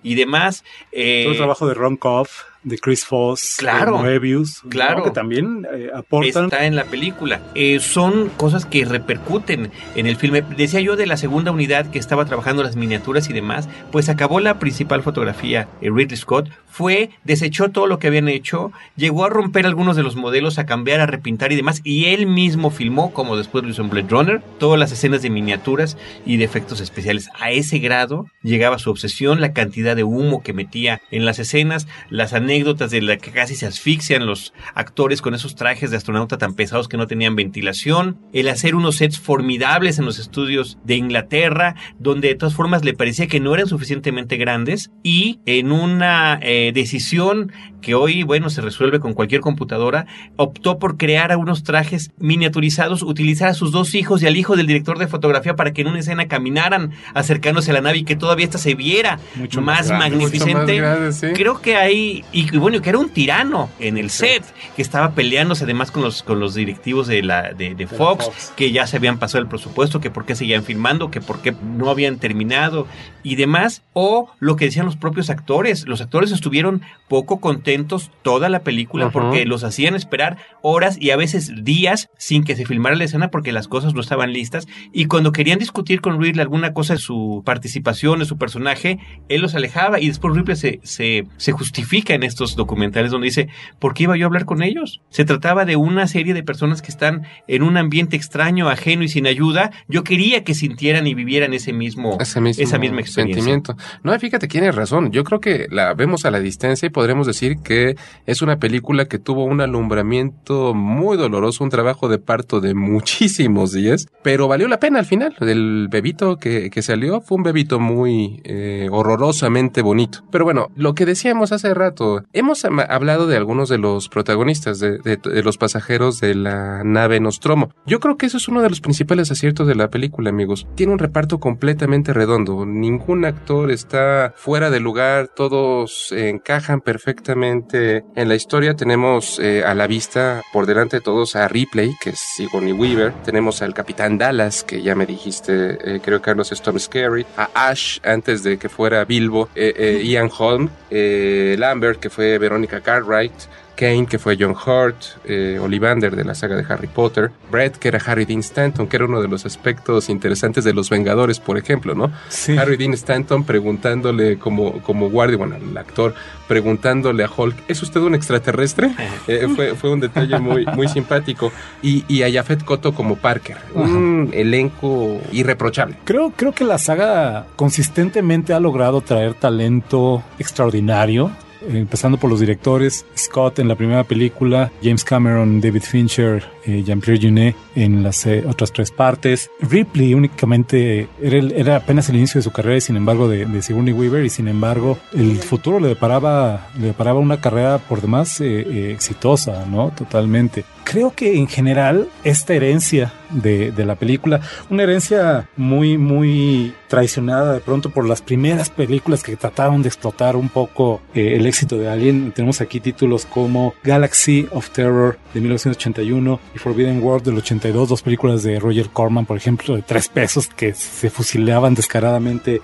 y 0.03 0.15
demás. 0.15 0.65
eh, 0.93 1.23
Todo 1.25 1.33
el 1.33 1.39
trabajo 1.39 1.67
de 1.69 1.75
Ron 1.75 1.97
Koff, 1.97 2.43
de 2.63 2.79
Chris 2.79 3.05
Foss, 3.05 3.57
Claro. 3.59 3.93
de 3.97 3.99
Moebius, 4.03 4.63
¿no? 4.65 4.71
Claro. 4.71 5.03
que 5.05 5.11
también 5.11 5.67
eh, 5.75 5.91
aportan. 5.95 6.45
está 6.45 6.67
en 6.67 6.77
la 6.77 6.85
película. 6.85 7.41
Eh, 7.55 7.81
son 7.81 8.29
cosas 8.31 8.67
que 8.67 8.85
repercuten 8.85 9.71
en 9.95 10.07
el 10.07 10.17
filme. 10.17 10.43
Decía 10.57 10.81
yo 10.81 10.97
de 10.97 11.07
la 11.07 11.17
segunda 11.17 11.51
unidad 11.53 11.91
que 11.91 11.99
estaba 11.99 12.25
trabajando 12.25 12.63
las 12.63 12.77
miniaturas 12.77 13.31
y 13.31 13.33
demás, 13.33 13.69
pues 13.93 14.09
acabó 14.09 14.41
la 14.41 14.59
principal 14.59 15.03
fotografía. 15.03 15.69
eh, 15.81 15.91
Ridley 15.91 16.17
Scott 16.17 16.49
fue, 16.71 17.11
desechó 17.25 17.71
todo 17.71 17.87
lo 17.87 17.99
que 17.99 18.07
habían 18.09 18.29
hecho, 18.29 18.73
llegó 18.97 19.25
a 19.25 19.31
romper 19.31 19.67
algunos 19.67 19.97
de 19.97 20.03
los 20.03 20.17
modelos, 20.17 20.59
a 20.59 20.67
cambiar, 20.67 21.01
a 21.01 21.07
repintar 21.07 21.51
y 21.53 21.57
demás, 21.57 21.81
y 21.85 22.07
él 22.07 22.27
mismo 22.27 22.71
filmó, 22.71 23.13
como 23.13 23.37
después 23.37 23.65
lo 23.65 23.71
hizo 23.71 23.83
en 23.83 23.91
Blade 23.91 24.09
Runner, 24.11 24.43
todas 24.59 24.79
las 24.79 24.93
escenas 24.93 25.23
de 25.23 25.31
miniaturas 25.31 25.97
y 26.27 26.37
de 26.37 26.45
efectos 26.45 26.81
especiales. 26.81 27.31
A 27.41 27.51
ese 27.51 27.79
grado 27.79 28.27
llegaba 28.43 28.79
su 28.79 28.91
obsesión, 28.91 29.41
la 29.41 29.53
cantidad 29.53 29.97
de 29.97 30.05
humo 30.05 30.43
que 30.43 30.53
metía 30.53 31.01
en 31.11 31.25
las 31.25 31.39
escenas, 31.39 31.89
las 32.11 32.33
anécdotas 32.33 32.48
de 32.49 33.03
la 33.03 33.19
que 33.19 33.31
casi 33.31 33.55
se 33.55 33.67
asfixian 33.67 34.25
los 34.27 34.55
actores 34.75 35.21
con 35.21 35.35
esos 35.35 35.55
trajes 35.55 35.91
de 35.91 35.99
astronauta 35.99 36.39
tan 36.39 36.55
pesados 36.55 36.89
que 36.89 36.97
no 36.97 37.07
tenían 37.07 37.37
ventilación, 37.37 38.19
el 38.33 38.49
hacer 38.49 38.75
unos 38.75 38.97
sets 38.97 39.19
formidables 39.19 39.99
en 39.99 40.07
los 40.07 40.19
estudios 40.19 40.79
de 40.85 40.97
Inglaterra, 40.97 41.75
donde 41.99 42.29
de 42.29 42.35
todas 42.35 42.55
formas 42.55 42.85
le 42.85 42.95
parecía 42.95 43.27
que 43.27 43.39
no 43.39 43.55
eran 43.55 43.67
suficientemente 43.67 44.37
grandes 44.39 44.91
y 45.03 45.41
en 45.45 45.73
una 45.73 46.39
eh, 46.43 46.73
decisión 46.75 47.53
que 47.81 47.95
hoy, 47.95 48.25
bueno, 48.25 48.51
se 48.51 48.61
resuelve 48.61 48.99
con 48.99 49.13
cualquier 49.13 49.41
computadora, 49.41 50.07
optó 50.37 50.79
por 50.79 50.97
crear 50.97 51.37
unos 51.37 51.63
trajes 51.63 52.11
miniaturizados, 52.19 53.03
utilizar 53.03 53.49
a 53.49 53.55
sus 53.55 53.71
dos 53.71 53.95
hijos 53.95 54.23
y 54.23 54.27
al 54.27 54.37
hijo 54.37 54.57
del 54.57 54.67
director 54.67 54.99
de 54.99 55.07
fotografía 55.07 55.55
para 55.55 55.73
que 55.73 55.83
en 55.83 55.89
una 55.89 56.01
escena 56.01 56.27
caminaran 56.27 56.91
acercándose 57.15 57.71
a 57.71 57.75
la 57.75 57.81
nave 57.81 57.99
y 57.99 58.05
que 58.05 58.17
todavía 58.17 58.45
esta 58.45 58.59
se 58.59 58.75
viera 58.75 59.21
Mucho 59.37 59.61
más, 59.61 59.81
más 59.81 59.89
grande, 59.89 60.17
magnificente. 60.17 60.61
mucho 60.61 60.67
más 60.67 60.77
grande, 60.77 61.13
sí. 61.13 61.27
Creo 61.35 61.61
que 61.61 61.77
hay, 61.77 62.25
y, 62.39 62.55
y 62.55 62.59
bueno, 62.59 62.81
que 62.81 62.89
era 62.89 62.99
un 62.99 63.09
tirano 63.09 63.69
en 63.81 63.99
el 63.99 64.11
set, 64.11 64.45
que 64.77 64.83
estaba 64.83 65.11
peleándose 65.11 65.65
además 65.65 65.91
con 65.91 66.05
los, 66.05 66.23
con 66.23 66.39
los 66.39 66.55
directivos 66.55 67.09
de, 67.09 67.25
la, 67.25 67.53
de, 67.53 67.75
de 67.75 67.87
Fox, 67.89 68.27
Fox. 68.27 68.53
que 68.55 68.71
ya 68.71 68.87
se 68.87 68.97
habían 68.97 69.19
pasado 69.19 69.43
el 69.43 69.49
presupuesto, 69.49 70.01
que 70.01 70.11
por 70.11 70.25
qué 70.25 70.37
seguían 70.37 70.63
filmando, 70.63 71.11
que 71.11 71.21
por 71.21 71.43
qué 71.43 71.53
no 71.53 71.91
habían 71.91 72.19
terminado 72.19 72.87
y 73.25 73.35
demás, 73.35 73.83
o 73.93 74.31
lo 74.39 74.55
que 74.55 74.67
decían 74.67 74.87
los 74.87 74.95
propios 74.95 75.31
actores. 75.31 75.89
Los 75.89 76.01
actores 76.01 76.31
estuvieron 76.31 76.83
poco 77.09 77.41
contentos 77.41 78.13
toda 78.23 78.49
la 78.49 78.61
película 78.61 79.11
porque 79.11 79.45
los 79.45 79.65
hacían 79.65 79.97
esperar 79.97 80.37
horas 80.63 80.97
y 81.01 81.11
a 81.11 81.17
veces 81.17 81.65
días 81.65 82.09
sin 82.19 82.45
que 82.45 82.55
se 82.55 82.67
filmara 82.67 82.95
la 82.95 83.05
escena 83.05 83.33
porque 83.33 83.51
las 83.51 83.67
cosas 83.67 83.95
no 83.95 84.01
estaban 84.01 84.33
listas 84.33 84.69
y 84.93 85.07
cuando 85.07 85.33
querían 85.33 85.59
discutir 85.59 86.01
con 86.01 86.21
Ridley 86.21 86.41
alguna 86.43 86.73
cosa 86.73 86.95
de 86.95 87.01
su 87.01 87.43
participación, 87.45 88.21
de 88.21 88.27
su 88.27 88.39
personaje, 88.39 89.01
él 89.29 89.41
los 89.41 89.57
alejaba 89.57 90.01
y 90.01 90.07
después 90.07 90.37
Ripley 90.37 90.57
se, 90.57 90.81
se, 90.85 91.27
se 91.37 91.53
justifica 91.53 92.15
en 92.15 92.28
estos 92.29 92.57
documentales 92.57 93.11
donde 93.11 93.27
dice, 93.27 93.49
¿por 93.79 93.95
qué 93.95 94.05
iba 94.05 94.17
yo 94.17 94.27
a 94.27 94.29
hablar 94.29 94.45
con 94.45 94.63
ellos? 94.63 95.01
Se 95.11 95.25
trataba 95.25 95.65
de 95.65 95.77
una 95.77 96.07
serie 96.07 96.35
de 96.35 96.43
personas 96.43 96.83
que 96.83 96.91
están 96.91 97.23
en 97.47 97.63
un 97.63 97.77
ambiente 97.77 98.17
extraño, 98.17 98.69
ajeno 98.69 99.03
y 99.03 99.09
sin 99.09 99.27
ayuda. 99.27 99.71
Yo 99.89 100.05
quería 100.05 100.45
que 100.45 100.55
sintieran 100.55 101.07
y 101.07 101.15
vivieran 101.15 101.55
ese 101.55 101.73
mismo, 101.73 102.19
Ese 102.21 102.41
mismo 102.41 102.63
esa 102.63 102.79
misma 102.79 103.01
experiencia. 103.01 103.43
sentimiento. 103.43 103.77
No, 104.03 104.19
fíjate, 104.19 104.47
tienes 104.49 104.75
razón. 104.75 105.11
Yo 105.11 105.25
creo 105.25 105.41
que 105.41 105.67
la 105.71 105.95
vemos 105.95 106.25
a 106.25 106.31
la 106.31 106.41
distancia 106.41 106.87
y 106.87 106.91
podremos 106.91 107.27
decir 107.27 107.59
que 107.65 107.97
es 108.27 108.43
una 108.43 108.59
película 108.59 109.07
que 109.07 109.19
tuvo 109.19 109.45
un 109.45 109.61
alumbramiento 109.61 110.75
muy 110.75 111.17
doloroso, 111.17 111.65
un 111.65 111.71
trabajo 111.71 112.09
de 112.09 112.19
parto 112.19 112.61
de 112.61 112.75
muchísimos 112.75 113.73
días, 113.73 114.07
pero 114.23 114.49
valió 114.49 114.69
la 114.69 114.79
pena 114.79 114.99
al 114.99 115.07
final. 115.07 115.35
El 115.41 115.89
bebito 115.91 116.37
que, 116.37 116.71
que 116.71 116.83
salió 116.83 117.21
fue 117.21 117.37
un 117.37 117.43
bebito 117.43 117.81
muy 117.81 118.41
eh, 118.45 118.89
horrorosamente 118.91 119.83
bonito. 119.83 120.21
Pero 120.31 120.45
bueno, 120.45 120.69
lo 120.77 120.95
que 120.95 121.07
decíamos 121.07 121.53
hace 121.53 121.73
rato, 121.75 122.18
hemos 122.33 122.65
hablado 122.65 123.27
de 123.27 123.37
algunos 123.37 123.69
de 123.69 123.79
los 123.79 124.09
protagonistas, 124.09 124.79
de, 124.81 124.99
de- 124.99 125.17
de 125.17 125.43
los 125.43 125.59
pasajeros 125.59 126.21
de 126.21 126.35
la 126.35 126.83
nave 126.85 127.21
Nostromo. 127.21 127.71
Yo 127.87 128.01
creo 128.01 128.17
que 128.17 128.27
eso 128.27 128.37
es 128.37 128.49
uno 128.49 128.63
de 128.63 128.69
los 128.71 128.81
principales 128.81 129.31
aciertos 129.31 129.67
de 129.67 129.75
la 129.75 129.89
película, 129.91 130.31
amigos. 130.31 130.67
Tiene 130.75 130.93
un 130.93 130.99
reparto 130.99 131.39
completamente 131.41 132.13
redondo. 132.13 132.65
Ningún 132.67 133.25
actor 133.25 133.71
está 133.71 134.33
fuera 134.37 134.71
de 134.71 134.81
lugar. 134.81 135.29
Todos 135.29 136.13
encajan 136.13 136.81
perfectamente 136.81 138.05
en 138.17 138.29
la 138.29 138.35
historia. 138.35 138.75
Tenemos 138.75 139.39
eh, 139.41 139.63
a 139.65 139.75
la 139.75 139.87
vista, 139.87 140.43
por 140.53 140.67
delante 140.67 140.99
de 140.99 141.01
todos, 141.03 141.37
a 141.37 141.49
Ripley, 141.49 141.93
que 142.01 142.11
es 142.11 142.19
Sigourney 142.37 142.73
Weaver. 142.73 143.13
Tenemos 143.25 143.61
al 143.63 143.75
Capitán 143.75 144.19
Dallas, 144.19 144.63
que 144.65 144.83
ya 144.83 144.95
me 144.95 145.07
dijiste, 145.07 145.79
eh, 145.97 146.01
creo 146.03 146.23
Carlos 146.23 146.53
Storm 146.53 146.79
Scary. 146.79 147.27
A 147.37 147.49
Ash, 147.55 147.99
antes 148.05 148.43
de 148.43 148.59
que 148.59 148.69
fuera 148.69 149.05
Bilbo. 149.05 149.49
eh, 149.55 149.75
eh, 149.77 150.03
Ian 150.05 150.31
Holm. 150.37 150.69
eh, 150.91 151.57
Lambert, 151.59 152.01
que 152.01 152.08
que 152.09 152.15
fue 152.15 152.39
Verónica 152.39 152.81
Cartwright, 152.81 153.33
Kane, 153.77 154.07
que 154.07 154.19
fue 154.19 154.37
John 154.41 154.53
Hurt, 154.53 154.97
eh, 155.25 155.59
Ollivander 155.61 156.17
de 156.17 156.25
la 156.25 156.35
saga 156.35 156.57
de 156.57 156.65
Harry 156.69 156.89
Potter, 156.89 157.31
Brett, 157.51 157.77
que 157.77 157.89
era 157.89 158.01
Harry 158.05 158.25
Dean 158.25 158.41
Stanton, 158.41 158.89
que 158.89 158.97
era 158.97 159.05
uno 159.05 159.21
de 159.21 159.29
los 159.29 159.45
aspectos 159.45 160.09
interesantes 160.09 160.65
de 160.65 160.73
Los 160.73 160.89
Vengadores, 160.91 161.39
por 161.39 161.59
ejemplo, 161.59 161.95
¿no? 161.95 162.11
Harry 162.59 162.77
Dean 162.77 162.95
Stanton 162.95 163.45
preguntándole 163.45 164.39
como, 164.39 164.81
como 164.83 165.11
guardia, 165.11 165.37
bueno, 165.37 165.57
el 165.57 165.77
actor 165.77 166.15
preguntándole 166.49 167.23
a 167.25 167.31
Hulk, 167.31 167.57
¿es 167.69 167.83
usted 167.83 168.01
un 168.01 168.15
extraterrestre? 168.15 168.91
Eh, 169.29 169.47
fue, 169.55 169.75
fue 169.75 169.91
un 169.91 170.01
detalle 170.01 170.39
muy, 170.39 170.65
muy 170.75 170.89
simpático. 170.89 171.53
Y, 171.83 172.05
y 172.09 172.23
a 172.23 172.33
Jafet 172.33 172.65
Koto 172.65 172.95
como 172.95 173.17
Parker, 173.17 173.59
un 173.75 174.31
elenco 174.33 175.21
irreprochable. 175.31 175.97
Creo, 176.05 176.33
creo 176.35 176.53
que 176.53 176.65
la 176.65 176.79
saga 176.79 177.47
consistentemente 177.55 178.55
ha 178.55 178.61
logrado 178.61 179.03
traer 179.03 179.35
talento 179.35 180.25
extraordinario 180.39 181.31
empezando 181.67 182.19
por 182.19 182.31
los 182.31 182.41
directores, 182.41 183.05
Scott 183.17 183.59
en 183.59 183.69
la 183.69 183.75
primera 183.75 184.05
película, 184.05 184.71
James 184.83 185.05
Cameron, 185.05 185.61
David 185.61 185.83
Fincher, 185.83 186.45
eh, 186.69 186.83
Jean-Pierre 186.85 187.21
Junet 187.21 187.57
en 187.75 188.03
las 188.03 188.27
eh, 188.27 188.45
otras 188.47 188.73
tres 188.73 188.91
partes. 188.91 189.51
Ripley 189.61 190.15
únicamente 190.15 191.09
era, 191.21 191.77
apenas 191.77 192.09
el 192.09 192.17
inicio 192.17 192.39
de 192.39 192.43
su 192.43 192.51
carrera 192.51 192.81
sin 192.81 192.97
embargo 192.97 193.29
de, 193.29 193.47
de 193.47 193.63
Sigourney 193.63 193.95
Weaver 193.95 194.25
y 194.25 194.31
sin 194.31 194.49
embargo 194.49 194.99
el 195.15 195.39
futuro 195.39 195.81
le 195.81 195.89
deparaba, 195.89 196.69
le 196.79 196.89
deparaba 196.89 197.21
una 197.21 197.41
carrera 197.41 197.79
por 197.79 198.01
demás 198.01 198.41
eh, 198.41 198.61
eh, 198.61 198.93
exitosa, 198.93 199.65
¿no? 199.67 199.91
Totalmente. 199.91 200.65
Creo 200.85 201.13
que 201.15 201.37
en 201.37 201.49
general 201.49 202.09
esta 202.25 202.55
herencia 202.55 203.13
de, 203.31 203.73
de 203.73 203.85
la 203.85 203.95
película, 203.95 204.41
una 204.71 204.85
herencia 204.85 205.49
muy, 205.57 205.99
muy 205.99 206.73
traicionada 206.89 207.53
de 207.53 207.61
pronto 207.61 207.91
por 207.91 208.09
las 208.09 208.23
primeras 208.23 208.71
películas 208.71 209.23
que 209.23 209.37
trataron 209.37 209.83
de 209.83 209.89
explotar 209.89 210.35
un 210.35 210.49
poco 210.49 211.03
el 211.13 211.45
éxito 211.47 211.77
de 211.77 211.89
Alien. 211.89 212.33
Tenemos 212.33 212.63
aquí 212.63 212.81
títulos 212.81 213.27
como 213.27 213.75
Galaxy 213.85 214.49
of 214.51 214.71
Terror 214.71 215.19
de 215.35 215.41
1981 215.41 216.41
y 216.59 216.61
Forbidden 216.61 217.03
World 217.03 217.25
del 217.25 217.39
82, 217.39 217.89
dos 217.89 218.03
películas 218.03 218.43
de 218.43 218.59
Roger 218.59 218.91
Corman, 218.91 219.27
por 219.27 219.37
ejemplo, 219.37 219.77
de 219.77 219.83
tres 219.83 220.09
pesos 220.09 220.49
que 220.49 220.75
se 220.75 221.11
fusilaban 221.11 221.75
descaradamente. 221.75 222.61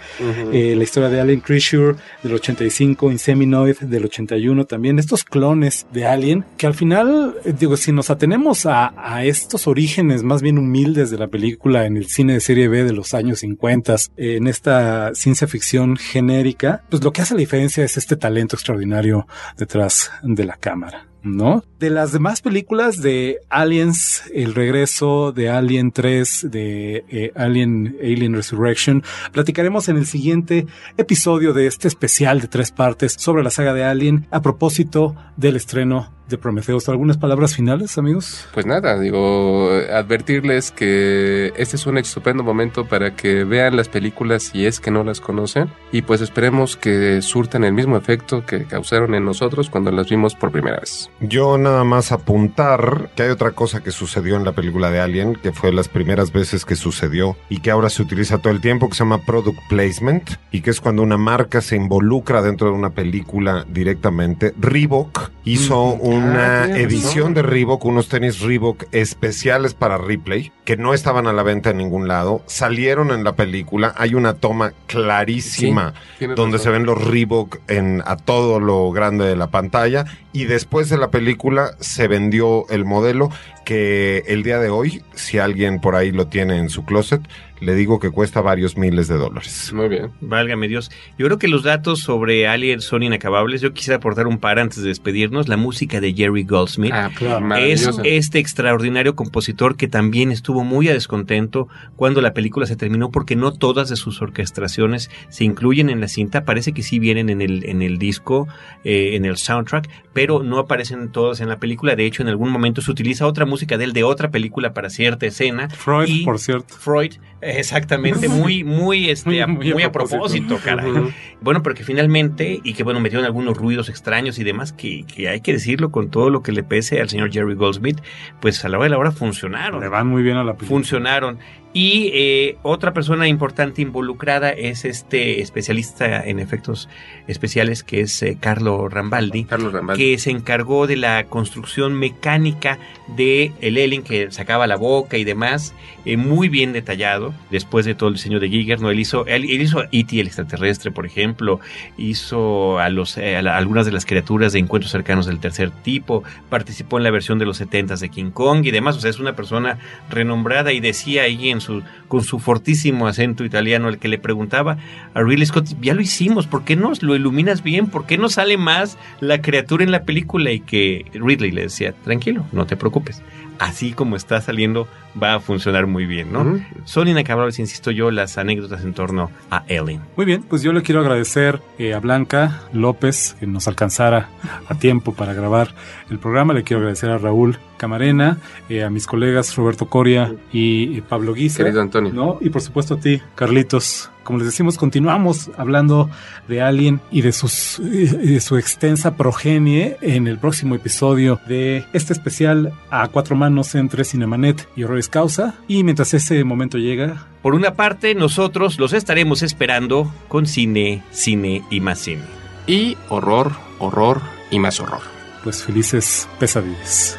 Eh, 0.52 0.74
la 0.76 0.82
historia 0.82 1.08
de 1.08 1.20
Alien 1.20 1.40
Creature 1.40 1.96
del 2.22 2.34
85, 2.34 3.10
Inseminoid 3.10 3.78
del 3.80 4.04
81 4.06 4.64
también. 4.64 4.98
Estos 4.98 5.24
clones 5.24 5.86
de 5.92 6.06
Alien 6.06 6.44
que 6.56 6.66
al 6.66 6.74
final, 6.74 7.36
eh, 7.44 7.54
digo, 7.58 7.76
si 7.76 7.92
nos 7.92 8.10
atenemos 8.10 8.66
a, 8.66 8.92
a 8.96 9.24
estos 9.24 9.66
orígenes 9.66 10.22
más 10.22 10.42
bien 10.42 10.58
humildes 10.58 11.10
de 11.10 11.18
la 11.18 11.28
película 11.28 11.86
en 11.86 11.96
el 11.96 12.06
cine 12.06 12.34
de 12.34 12.40
serie 12.40 12.68
B 12.68 12.84
de 12.84 12.92
los 12.92 13.14
años 13.14 13.40
50, 13.40 13.94
eh, 13.94 14.36
en 14.36 14.46
esta 14.46 15.14
ciencia 15.14 15.46
ficción 15.46 15.96
genérica, 15.96 16.82
pues 16.90 17.04
lo 17.04 17.12
que 17.12 17.22
hace 17.22 17.34
la 17.34 17.40
diferencia 17.40 17.84
es 17.84 17.96
este 17.96 18.16
talento 18.16 18.56
extraordinario 18.56 19.26
detrás 19.56 20.10
de 20.22 20.44
la 20.44 20.56
cámara. 20.56 21.13
¿No? 21.24 21.64
De 21.80 21.90
las 21.90 22.12
demás 22.12 22.42
películas 22.42 23.00
de 23.00 23.38
Aliens, 23.48 24.24
El 24.32 24.54
Regreso, 24.54 25.32
de 25.32 25.48
Alien 25.48 25.90
3, 25.90 26.48
de 26.50 27.04
eh, 27.08 27.32
Alien, 27.34 27.96
Alien 28.00 28.34
Resurrection, 28.34 29.02
platicaremos 29.32 29.88
en 29.88 29.96
el 29.96 30.06
siguiente 30.06 30.66
episodio 30.98 31.52
de 31.54 31.66
este 31.66 31.88
especial 31.88 32.40
de 32.40 32.48
tres 32.48 32.70
partes 32.70 33.14
sobre 33.18 33.42
la 33.42 33.50
saga 33.50 33.72
de 33.72 33.84
Alien 33.84 34.26
a 34.30 34.42
propósito 34.42 35.16
del 35.36 35.56
estreno 35.56 36.12
de 36.28 36.38
Prometheus. 36.38 36.88
¿Algunas 36.88 37.16
palabras 37.16 37.54
finales, 37.54 37.98
amigos? 37.98 38.46
Pues 38.54 38.66
nada, 38.66 38.98
digo, 38.98 39.70
advertirles 39.92 40.70
que 40.70 41.52
este 41.56 41.76
es 41.76 41.86
un 41.86 41.98
estupendo 41.98 42.42
momento 42.42 42.86
para 42.86 43.14
que 43.14 43.44
vean 43.44 43.76
las 43.76 43.88
películas 43.88 44.44
si 44.44 44.66
es 44.66 44.80
que 44.80 44.90
no 44.90 45.04
las 45.04 45.20
conocen 45.20 45.70
y 45.92 46.02
pues 46.02 46.20
esperemos 46.20 46.76
que 46.76 47.22
surtan 47.22 47.64
el 47.64 47.72
mismo 47.72 47.96
efecto 47.96 48.44
que 48.46 48.64
causaron 48.64 49.14
en 49.14 49.24
nosotros 49.24 49.70
cuando 49.70 49.90
las 49.90 50.08
vimos 50.08 50.34
por 50.34 50.50
primera 50.50 50.78
vez. 50.80 51.10
Yo 51.20 51.58
nada 51.58 51.84
más 51.84 52.12
apuntar 52.12 53.10
que 53.16 53.24
hay 53.24 53.30
otra 53.30 53.52
cosa 53.52 53.82
que 53.82 53.90
sucedió 53.90 54.36
en 54.36 54.44
la 54.44 54.52
película 54.52 54.90
de 54.90 55.00
Alien, 55.00 55.34
que 55.34 55.52
fue 55.52 55.72
las 55.72 55.88
primeras 55.88 56.32
veces 56.32 56.64
que 56.64 56.76
sucedió 56.76 57.36
y 57.48 57.58
que 57.58 57.70
ahora 57.70 57.90
se 57.90 58.02
utiliza 58.02 58.38
todo 58.38 58.52
el 58.52 58.60
tiempo, 58.60 58.88
que 58.88 58.94
se 58.94 59.04
llama 59.04 59.18
product 59.24 59.58
placement 59.68 60.30
y 60.50 60.60
que 60.60 60.70
es 60.70 60.80
cuando 60.80 61.02
una 61.02 61.18
marca 61.18 61.60
se 61.60 61.76
involucra 61.76 62.42
dentro 62.42 62.68
de 62.68 62.74
una 62.74 62.90
película 62.90 63.64
directamente. 63.68 64.54
Reebok 64.58 65.30
hizo 65.44 65.96
Mm. 65.96 66.00
Una 66.14 66.64
Ah, 66.64 66.68
edición 66.78 67.18
razón. 67.30 67.34
de 67.34 67.42
Reebok, 67.42 67.84
unos 67.84 68.08
tenis 68.08 68.40
Reebok 68.40 68.84
especiales 68.92 69.74
para 69.74 69.98
Ripley, 69.98 70.52
que 70.64 70.76
no 70.76 70.94
estaban 70.94 71.26
a 71.26 71.32
la 71.32 71.42
venta 71.42 71.70
en 71.70 71.78
ningún 71.78 72.08
lado, 72.08 72.42
salieron 72.46 73.10
en 73.10 73.24
la 73.24 73.34
película, 73.36 73.94
hay 73.96 74.14
una 74.14 74.34
toma 74.34 74.72
clarísima 74.86 75.94
Sí, 76.18 76.26
donde 76.26 76.58
razón. 76.58 76.60
se 76.60 76.70
ven 76.70 76.86
los 76.86 77.02
Reebok 77.04 77.58
en, 77.68 78.02
a 78.06 78.16
todo 78.16 78.60
lo 78.60 78.90
grande 78.92 79.24
de 79.26 79.36
la 79.36 79.48
pantalla 79.48 80.04
y 80.32 80.44
después 80.44 80.88
de 80.88 80.98
la 80.98 81.10
película 81.10 81.72
se 81.80 82.08
vendió 82.08 82.66
el 82.70 82.84
modelo 82.84 83.30
que 83.64 84.24
el 84.26 84.42
día 84.42 84.58
de 84.58 84.68
hoy, 84.68 85.02
si 85.14 85.38
alguien 85.38 85.80
por 85.80 85.94
ahí 85.96 86.10
lo 86.12 86.26
tiene 86.26 86.58
en 86.58 86.68
su 86.68 86.84
closet, 86.84 87.22
le 87.64 87.74
digo 87.74 87.98
que 87.98 88.10
cuesta 88.10 88.40
varios 88.40 88.76
miles 88.76 89.08
de 89.08 89.16
dólares. 89.16 89.72
Muy 89.74 89.88
bien. 89.88 90.10
Válgame 90.20 90.68
Dios. 90.68 90.90
Yo 91.18 91.26
creo 91.26 91.38
que 91.38 91.48
los 91.48 91.62
datos 91.62 92.00
sobre 92.00 92.46
Alien 92.46 92.80
son 92.80 93.02
inacabables. 93.02 93.60
Yo 93.60 93.72
quisiera 93.72 93.96
aportar 93.96 94.26
un 94.26 94.38
par 94.38 94.58
antes 94.58 94.82
de 94.82 94.88
despedirnos. 94.88 95.48
La 95.48 95.56
música 95.56 96.00
de 96.00 96.12
Jerry 96.14 96.44
Goldsmith. 96.44 96.92
Ah, 96.92 97.10
claro, 97.14 97.54
es 97.56 97.88
este 98.04 98.38
extraordinario 98.38 99.14
compositor 99.16 99.76
que 99.76 99.88
también 99.88 100.30
estuvo 100.30 100.64
muy 100.64 100.88
a 100.88 100.92
descontento 100.92 101.68
cuando 101.96 102.20
la 102.20 102.34
película 102.34 102.66
se 102.66 102.76
terminó 102.76 103.10
porque 103.10 103.36
no 103.36 103.52
todas 103.52 103.88
de 103.88 103.96
sus 103.96 104.20
orquestaciones 104.22 105.10
se 105.28 105.44
incluyen 105.44 105.90
en 105.90 106.00
la 106.00 106.08
cinta. 106.08 106.44
Parece 106.44 106.72
que 106.72 106.82
sí 106.82 106.98
vienen 106.98 107.30
en 107.30 107.40
el, 107.40 107.64
en 107.64 107.82
el 107.82 107.98
disco, 107.98 108.46
eh, 108.84 109.16
en 109.16 109.24
el 109.24 109.36
soundtrack, 109.36 109.88
pero 110.12 110.42
no 110.42 110.58
aparecen 110.58 111.10
todas 111.10 111.40
en 111.40 111.48
la 111.48 111.58
película. 111.58 111.96
De 111.96 112.06
hecho, 112.06 112.22
en 112.22 112.28
algún 112.28 112.50
momento 112.50 112.80
se 112.82 112.90
utiliza 112.90 113.26
otra 113.26 113.46
música 113.46 113.78
de 113.78 113.84
él 113.84 113.92
de 113.92 114.04
otra 114.04 114.30
película 114.30 114.72
para 114.74 114.90
cierta 114.90 115.26
escena. 115.26 115.68
Freud, 115.70 116.08
Y- 116.08 116.24
por 116.24 116.38
cierto. 116.38 116.74
Freud, 116.78 117.14
exactamente, 117.58 118.28
muy, 118.28 118.64
muy, 118.64 119.10
este, 119.10 119.42
a, 119.42 119.46
Muy- 119.46 119.82
a 119.82 119.92
propósito, 119.92 120.58
caray. 120.62 120.92
Bueno, 121.40 121.62
pero 121.62 121.74
que 121.74 121.84
finalmente, 121.84 122.60
y 122.62 122.74
que 122.74 122.82
bueno, 122.82 123.00
metieron 123.00 123.24
algunos 123.24 123.56
ruidos 123.56 123.88
extraños 123.88 124.38
y 124.38 124.44
demás, 124.44 124.72
que, 124.72 125.04
que 125.04 125.28
hay 125.28 125.40
que 125.40 125.52
decirlo 125.52 125.90
con 125.90 126.10
todo 126.10 126.30
lo 126.30 126.42
que 126.42 126.52
le 126.52 126.62
pese 126.62 127.00
al 127.00 127.08
señor 127.08 127.32
Jerry 127.32 127.54
Goldsmith, 127.54 128.00
pues 128.40 128.64
a 128.64 128.68
la 128.68 128.78
hora 128.78 128.84
de 128.84 128.90
la 128.90 128.98
hora 128.98 129.12
funcionaron. 129.12 129.80
Le 129.80 129.88
van 129.88 130.06
muy 130.06 130.22
bien 130.22 130.36
a 130.36 130.44
la 130.44 130.52
película. 130.54 130.68
Funcionaron. 130.68 131.38
Y 131.76 132.12
eh, 132.14 132.56
otra 132.62 132.92
persona 132.94 133.26
importante 133.26 133.82
involucrada 133.82 134.50
es 134.50 134.84
este 134.84 135.40
especialista 135.42 136.24
en 136.24 136.38
efectos 136.38 136.88
especiales 137.26 137.82
que 137.82 138.00
es 138.02 138.22
eh, 138.22 138.38
Carlo 138.38 138.88
Rambaldi, 138.88 139.44
Carlos 139.44 139.72
Rambaldi. 139.72 140.00
que 140.12 140.18
se 140.18 140.30
encargó 140.30 140.86
de 140.86 140.94
la 140.96 141.24
construcción 141.24 141.94
mecánica 141.94 142.78
de 143.16 143.50
el 143.60 143.76
alien 143.76 144.04
que 144.04 144.30
sacaba 144.30 144.68
la 144.68 144.76
boca 144.76 145.16
y 145.18 145.24
demás, 145.24 145.74
eh, 146.04 146.16
muy 146.16 146.48
bien 146.48 146.72
detallado, 146.72 147.34
después 147.50 147.84
de 147.84 147.96
todo 147.96 148.08
el 148.08 148.14
diseño 148.14 148.38
de 148.38 148.48
Giger, 148.50 148.80
¿no? 148.80 148.90
Él 148.90 149.00
hizo, 149.00 149.26
él, 149.26 149.42
él 149.44 149.60
hizo 149.60 149.82
E.T. 149.90 150.20
el 150.20 150.28
extraterrestre, 150.28 150.92
por 150.92 151.06
ejemplo, 151.06 151.58
hizo 151.98 152.78
a, 152.78 152.88
los, 152.88 153.18
eh, 153.18 153.36
a 153.36 153.42
la- 153.42 153.56
algunas 153.56 153.84
de 153.84 153.90
las 153.92 154.06
criaturas 154.06 154.52
de 154.52 154.60
encuentros 154.60 154.92
cercanos 154.92 155.26
del 155.26 155.40
tercer 155.40 155.70
tipo, 155.70 156.22
participó 156.50 156.98
en 156.98 157.04
la 157.04 157.10
versión 157.10 157.38
de 157.40 157.46
los 157.46 157.56
70 157.56 157.96
de 157.96 158.08
King 158.10 158.30
Kong 158.30 158.64
y 158.64 158.70
demás, 158.70 158.96
o 158.96 159.00
sea, 159.00 159.10
es 159.10 159.18
una 159.18 159.34
persona 159.34 159.78
renombrada 160.08 160.72
y 160.72 160.78
decía 160.80 161.22
ahí 161.22 161.50
en 161.50 161.60
su, 161.64 161.82
con 162.08 162.22
su 162.22 162.38
fortísimo 162.38 163.08
acento 163.08 163.44
italiano, 163.44 163.88
el 163.88 163.98
que 163.98 164.08
le 164.08 164.18
preguntaba 164.18 164.78
a 165.14 165.22
Ridley 165.22 165.46
Scott, 165.46 165.68
ya 165.80 165.94
lo 165.94 166.00
hicimos, 166.00 166.46
¿por 166.46 166.64
qué 166.64 166.76
no 166.76 166.92
lo 167.00 167.16
iluminas 167.16 167.62
bien? 167.62 167.88
¿Por 167.88 168.06
qué 168.06 168.18
no 168.18 168.28
sale 168.28 168.56
más 168.56 168.98
la 169.20 169.40
criatura 169.42 169.82
en 169.82 169.90
la 169.90 170.04
película? 170.04 170.52
Y 170.52 170.60
que 170.60 171.06
Ridley 171.14 171.50
le 171.50 171.62
decía, 171.62 171.92
tranquilo, 172.04 172.44
no 172.52 172.66
te 172.66 172.76
preocupes. 172.76 173.22
Así 173.58 173.92
como 173.92 174.16
está 174.16 174.40
saliendo, 174.40 174.88
va 175.20 175.34
a 175.34 175.40
funcionar 175.40 175.86
muy 175.86 176.06
bien, 176.06 176.32
¿no? 176.32 176.60
Son 176.84 177.08
inacabables, 177.08 177.58
insisto 177.58 177.90
yo, 177.90 178.10
las 178.10 178.38
anécdotas 178.38 178.82
en 178.84 178.94
torno 178.94 179.30
a 179.50 179.64
Ellen. 179.68 180.00
Muy 180.16 180.26
bien, 180.26 180.42
pues 180.42 180.62
yo 180.62 180.72
le 180.72 180.82
quiero 180.82 181.00
agradecer 181.00 181.60
eh, 181.78 181.94
a 181.94 182.00
Blanca 182.00 182.62
López 182.72 183.36
que 183.38 183.46
nos 183.46 183.68
alcanzara 183.68 184.28
a 184.68 184.74
tiempo 184.76 185.14
para 185.14 185.34
grabar 185.34 185.74
el 186.10 186.18
programa. 186.18 186.52
Le 186.52 186.64
quiero 186.64 186.80
agradecer 186.80 187.10
a 187.10 187.18
Raúl 187.18 187.58
Camarena, 187.76 188.38
eh, 188.68 188.82
a 188.82 188.90
mis 188.90 189.06
colegas 189.06 189.54
Roberto 189.56 189.86
Coria 189.86 190.34
y, 190.52 190.98
eh, 190.98 191.02
Pablo 191.06 191.34
Guisa. 191.34 191.58
Querido 191.58 191.80
Antonio. 191.80 192.12
¿no? 192.12 192.38
Y 192.40 192.50
por 192.50 192.62
supuesto 192.62 192.94
a 192.94 193.00
ti, 193.00 193.20
Carlitos. 193.34 194.10
Como 194.24 194.38
les 194.38 194.48
decimos, 194.48 194.78
continuamos 194.78 195.50
hablando 195.56 196.10
de 196.48 196.62
Alien 196.62 197.00
y 197.10 197.20
de, 197.20 197.32
sus, 197.32 197.78
y 197.78 198.06
de 198.06 198.40
su 198.40 198.56
extensa 198.56 199.16
progenie 199.16 199.96
en 200.00 200.26
el 200.26 200.38
próximo 200.38 200.74
episodio 200.74 201.38
de 201.46 201.84
este 201.92 202.12
especial 202.12 202.72
a 202.90 203.06
cuatro 203.08 203.36
manos 203.36 203.74
entre 203.74 204.04
Cinemanet 204.04 204.66
y 204.74 204.84
Horrores 204.84 205.08
Causa. 205.08 205.54
Y 205.68 205.84
mientras 205.84 206.14
ese 206.14 206.42
momento 206.42 206.78
llega, 206.78 207.26
Por 207.42 207.54
una 207.54 207.74
parte, 207.74 208.14
nosotros 208.14 208.78
los 208.78 208.92
estaremos 208.94 209.42
esperando 209.42 210.12
con 210.28 210.46
cine, 210.46 211.02
cine 211.10 211.62
y 211.70 211.80
más 211.80 211.98
cine. 211.98 212.22
Y 212.66 212.96
horror, 213.10 213.52
horror 213.78 214.22
y 214.50 214.58
más 214.58 214.80
horror. 214.80 215.02
pues 215.42 215.62
felices 215.62 216.26
pesadillas. 216.40 217.18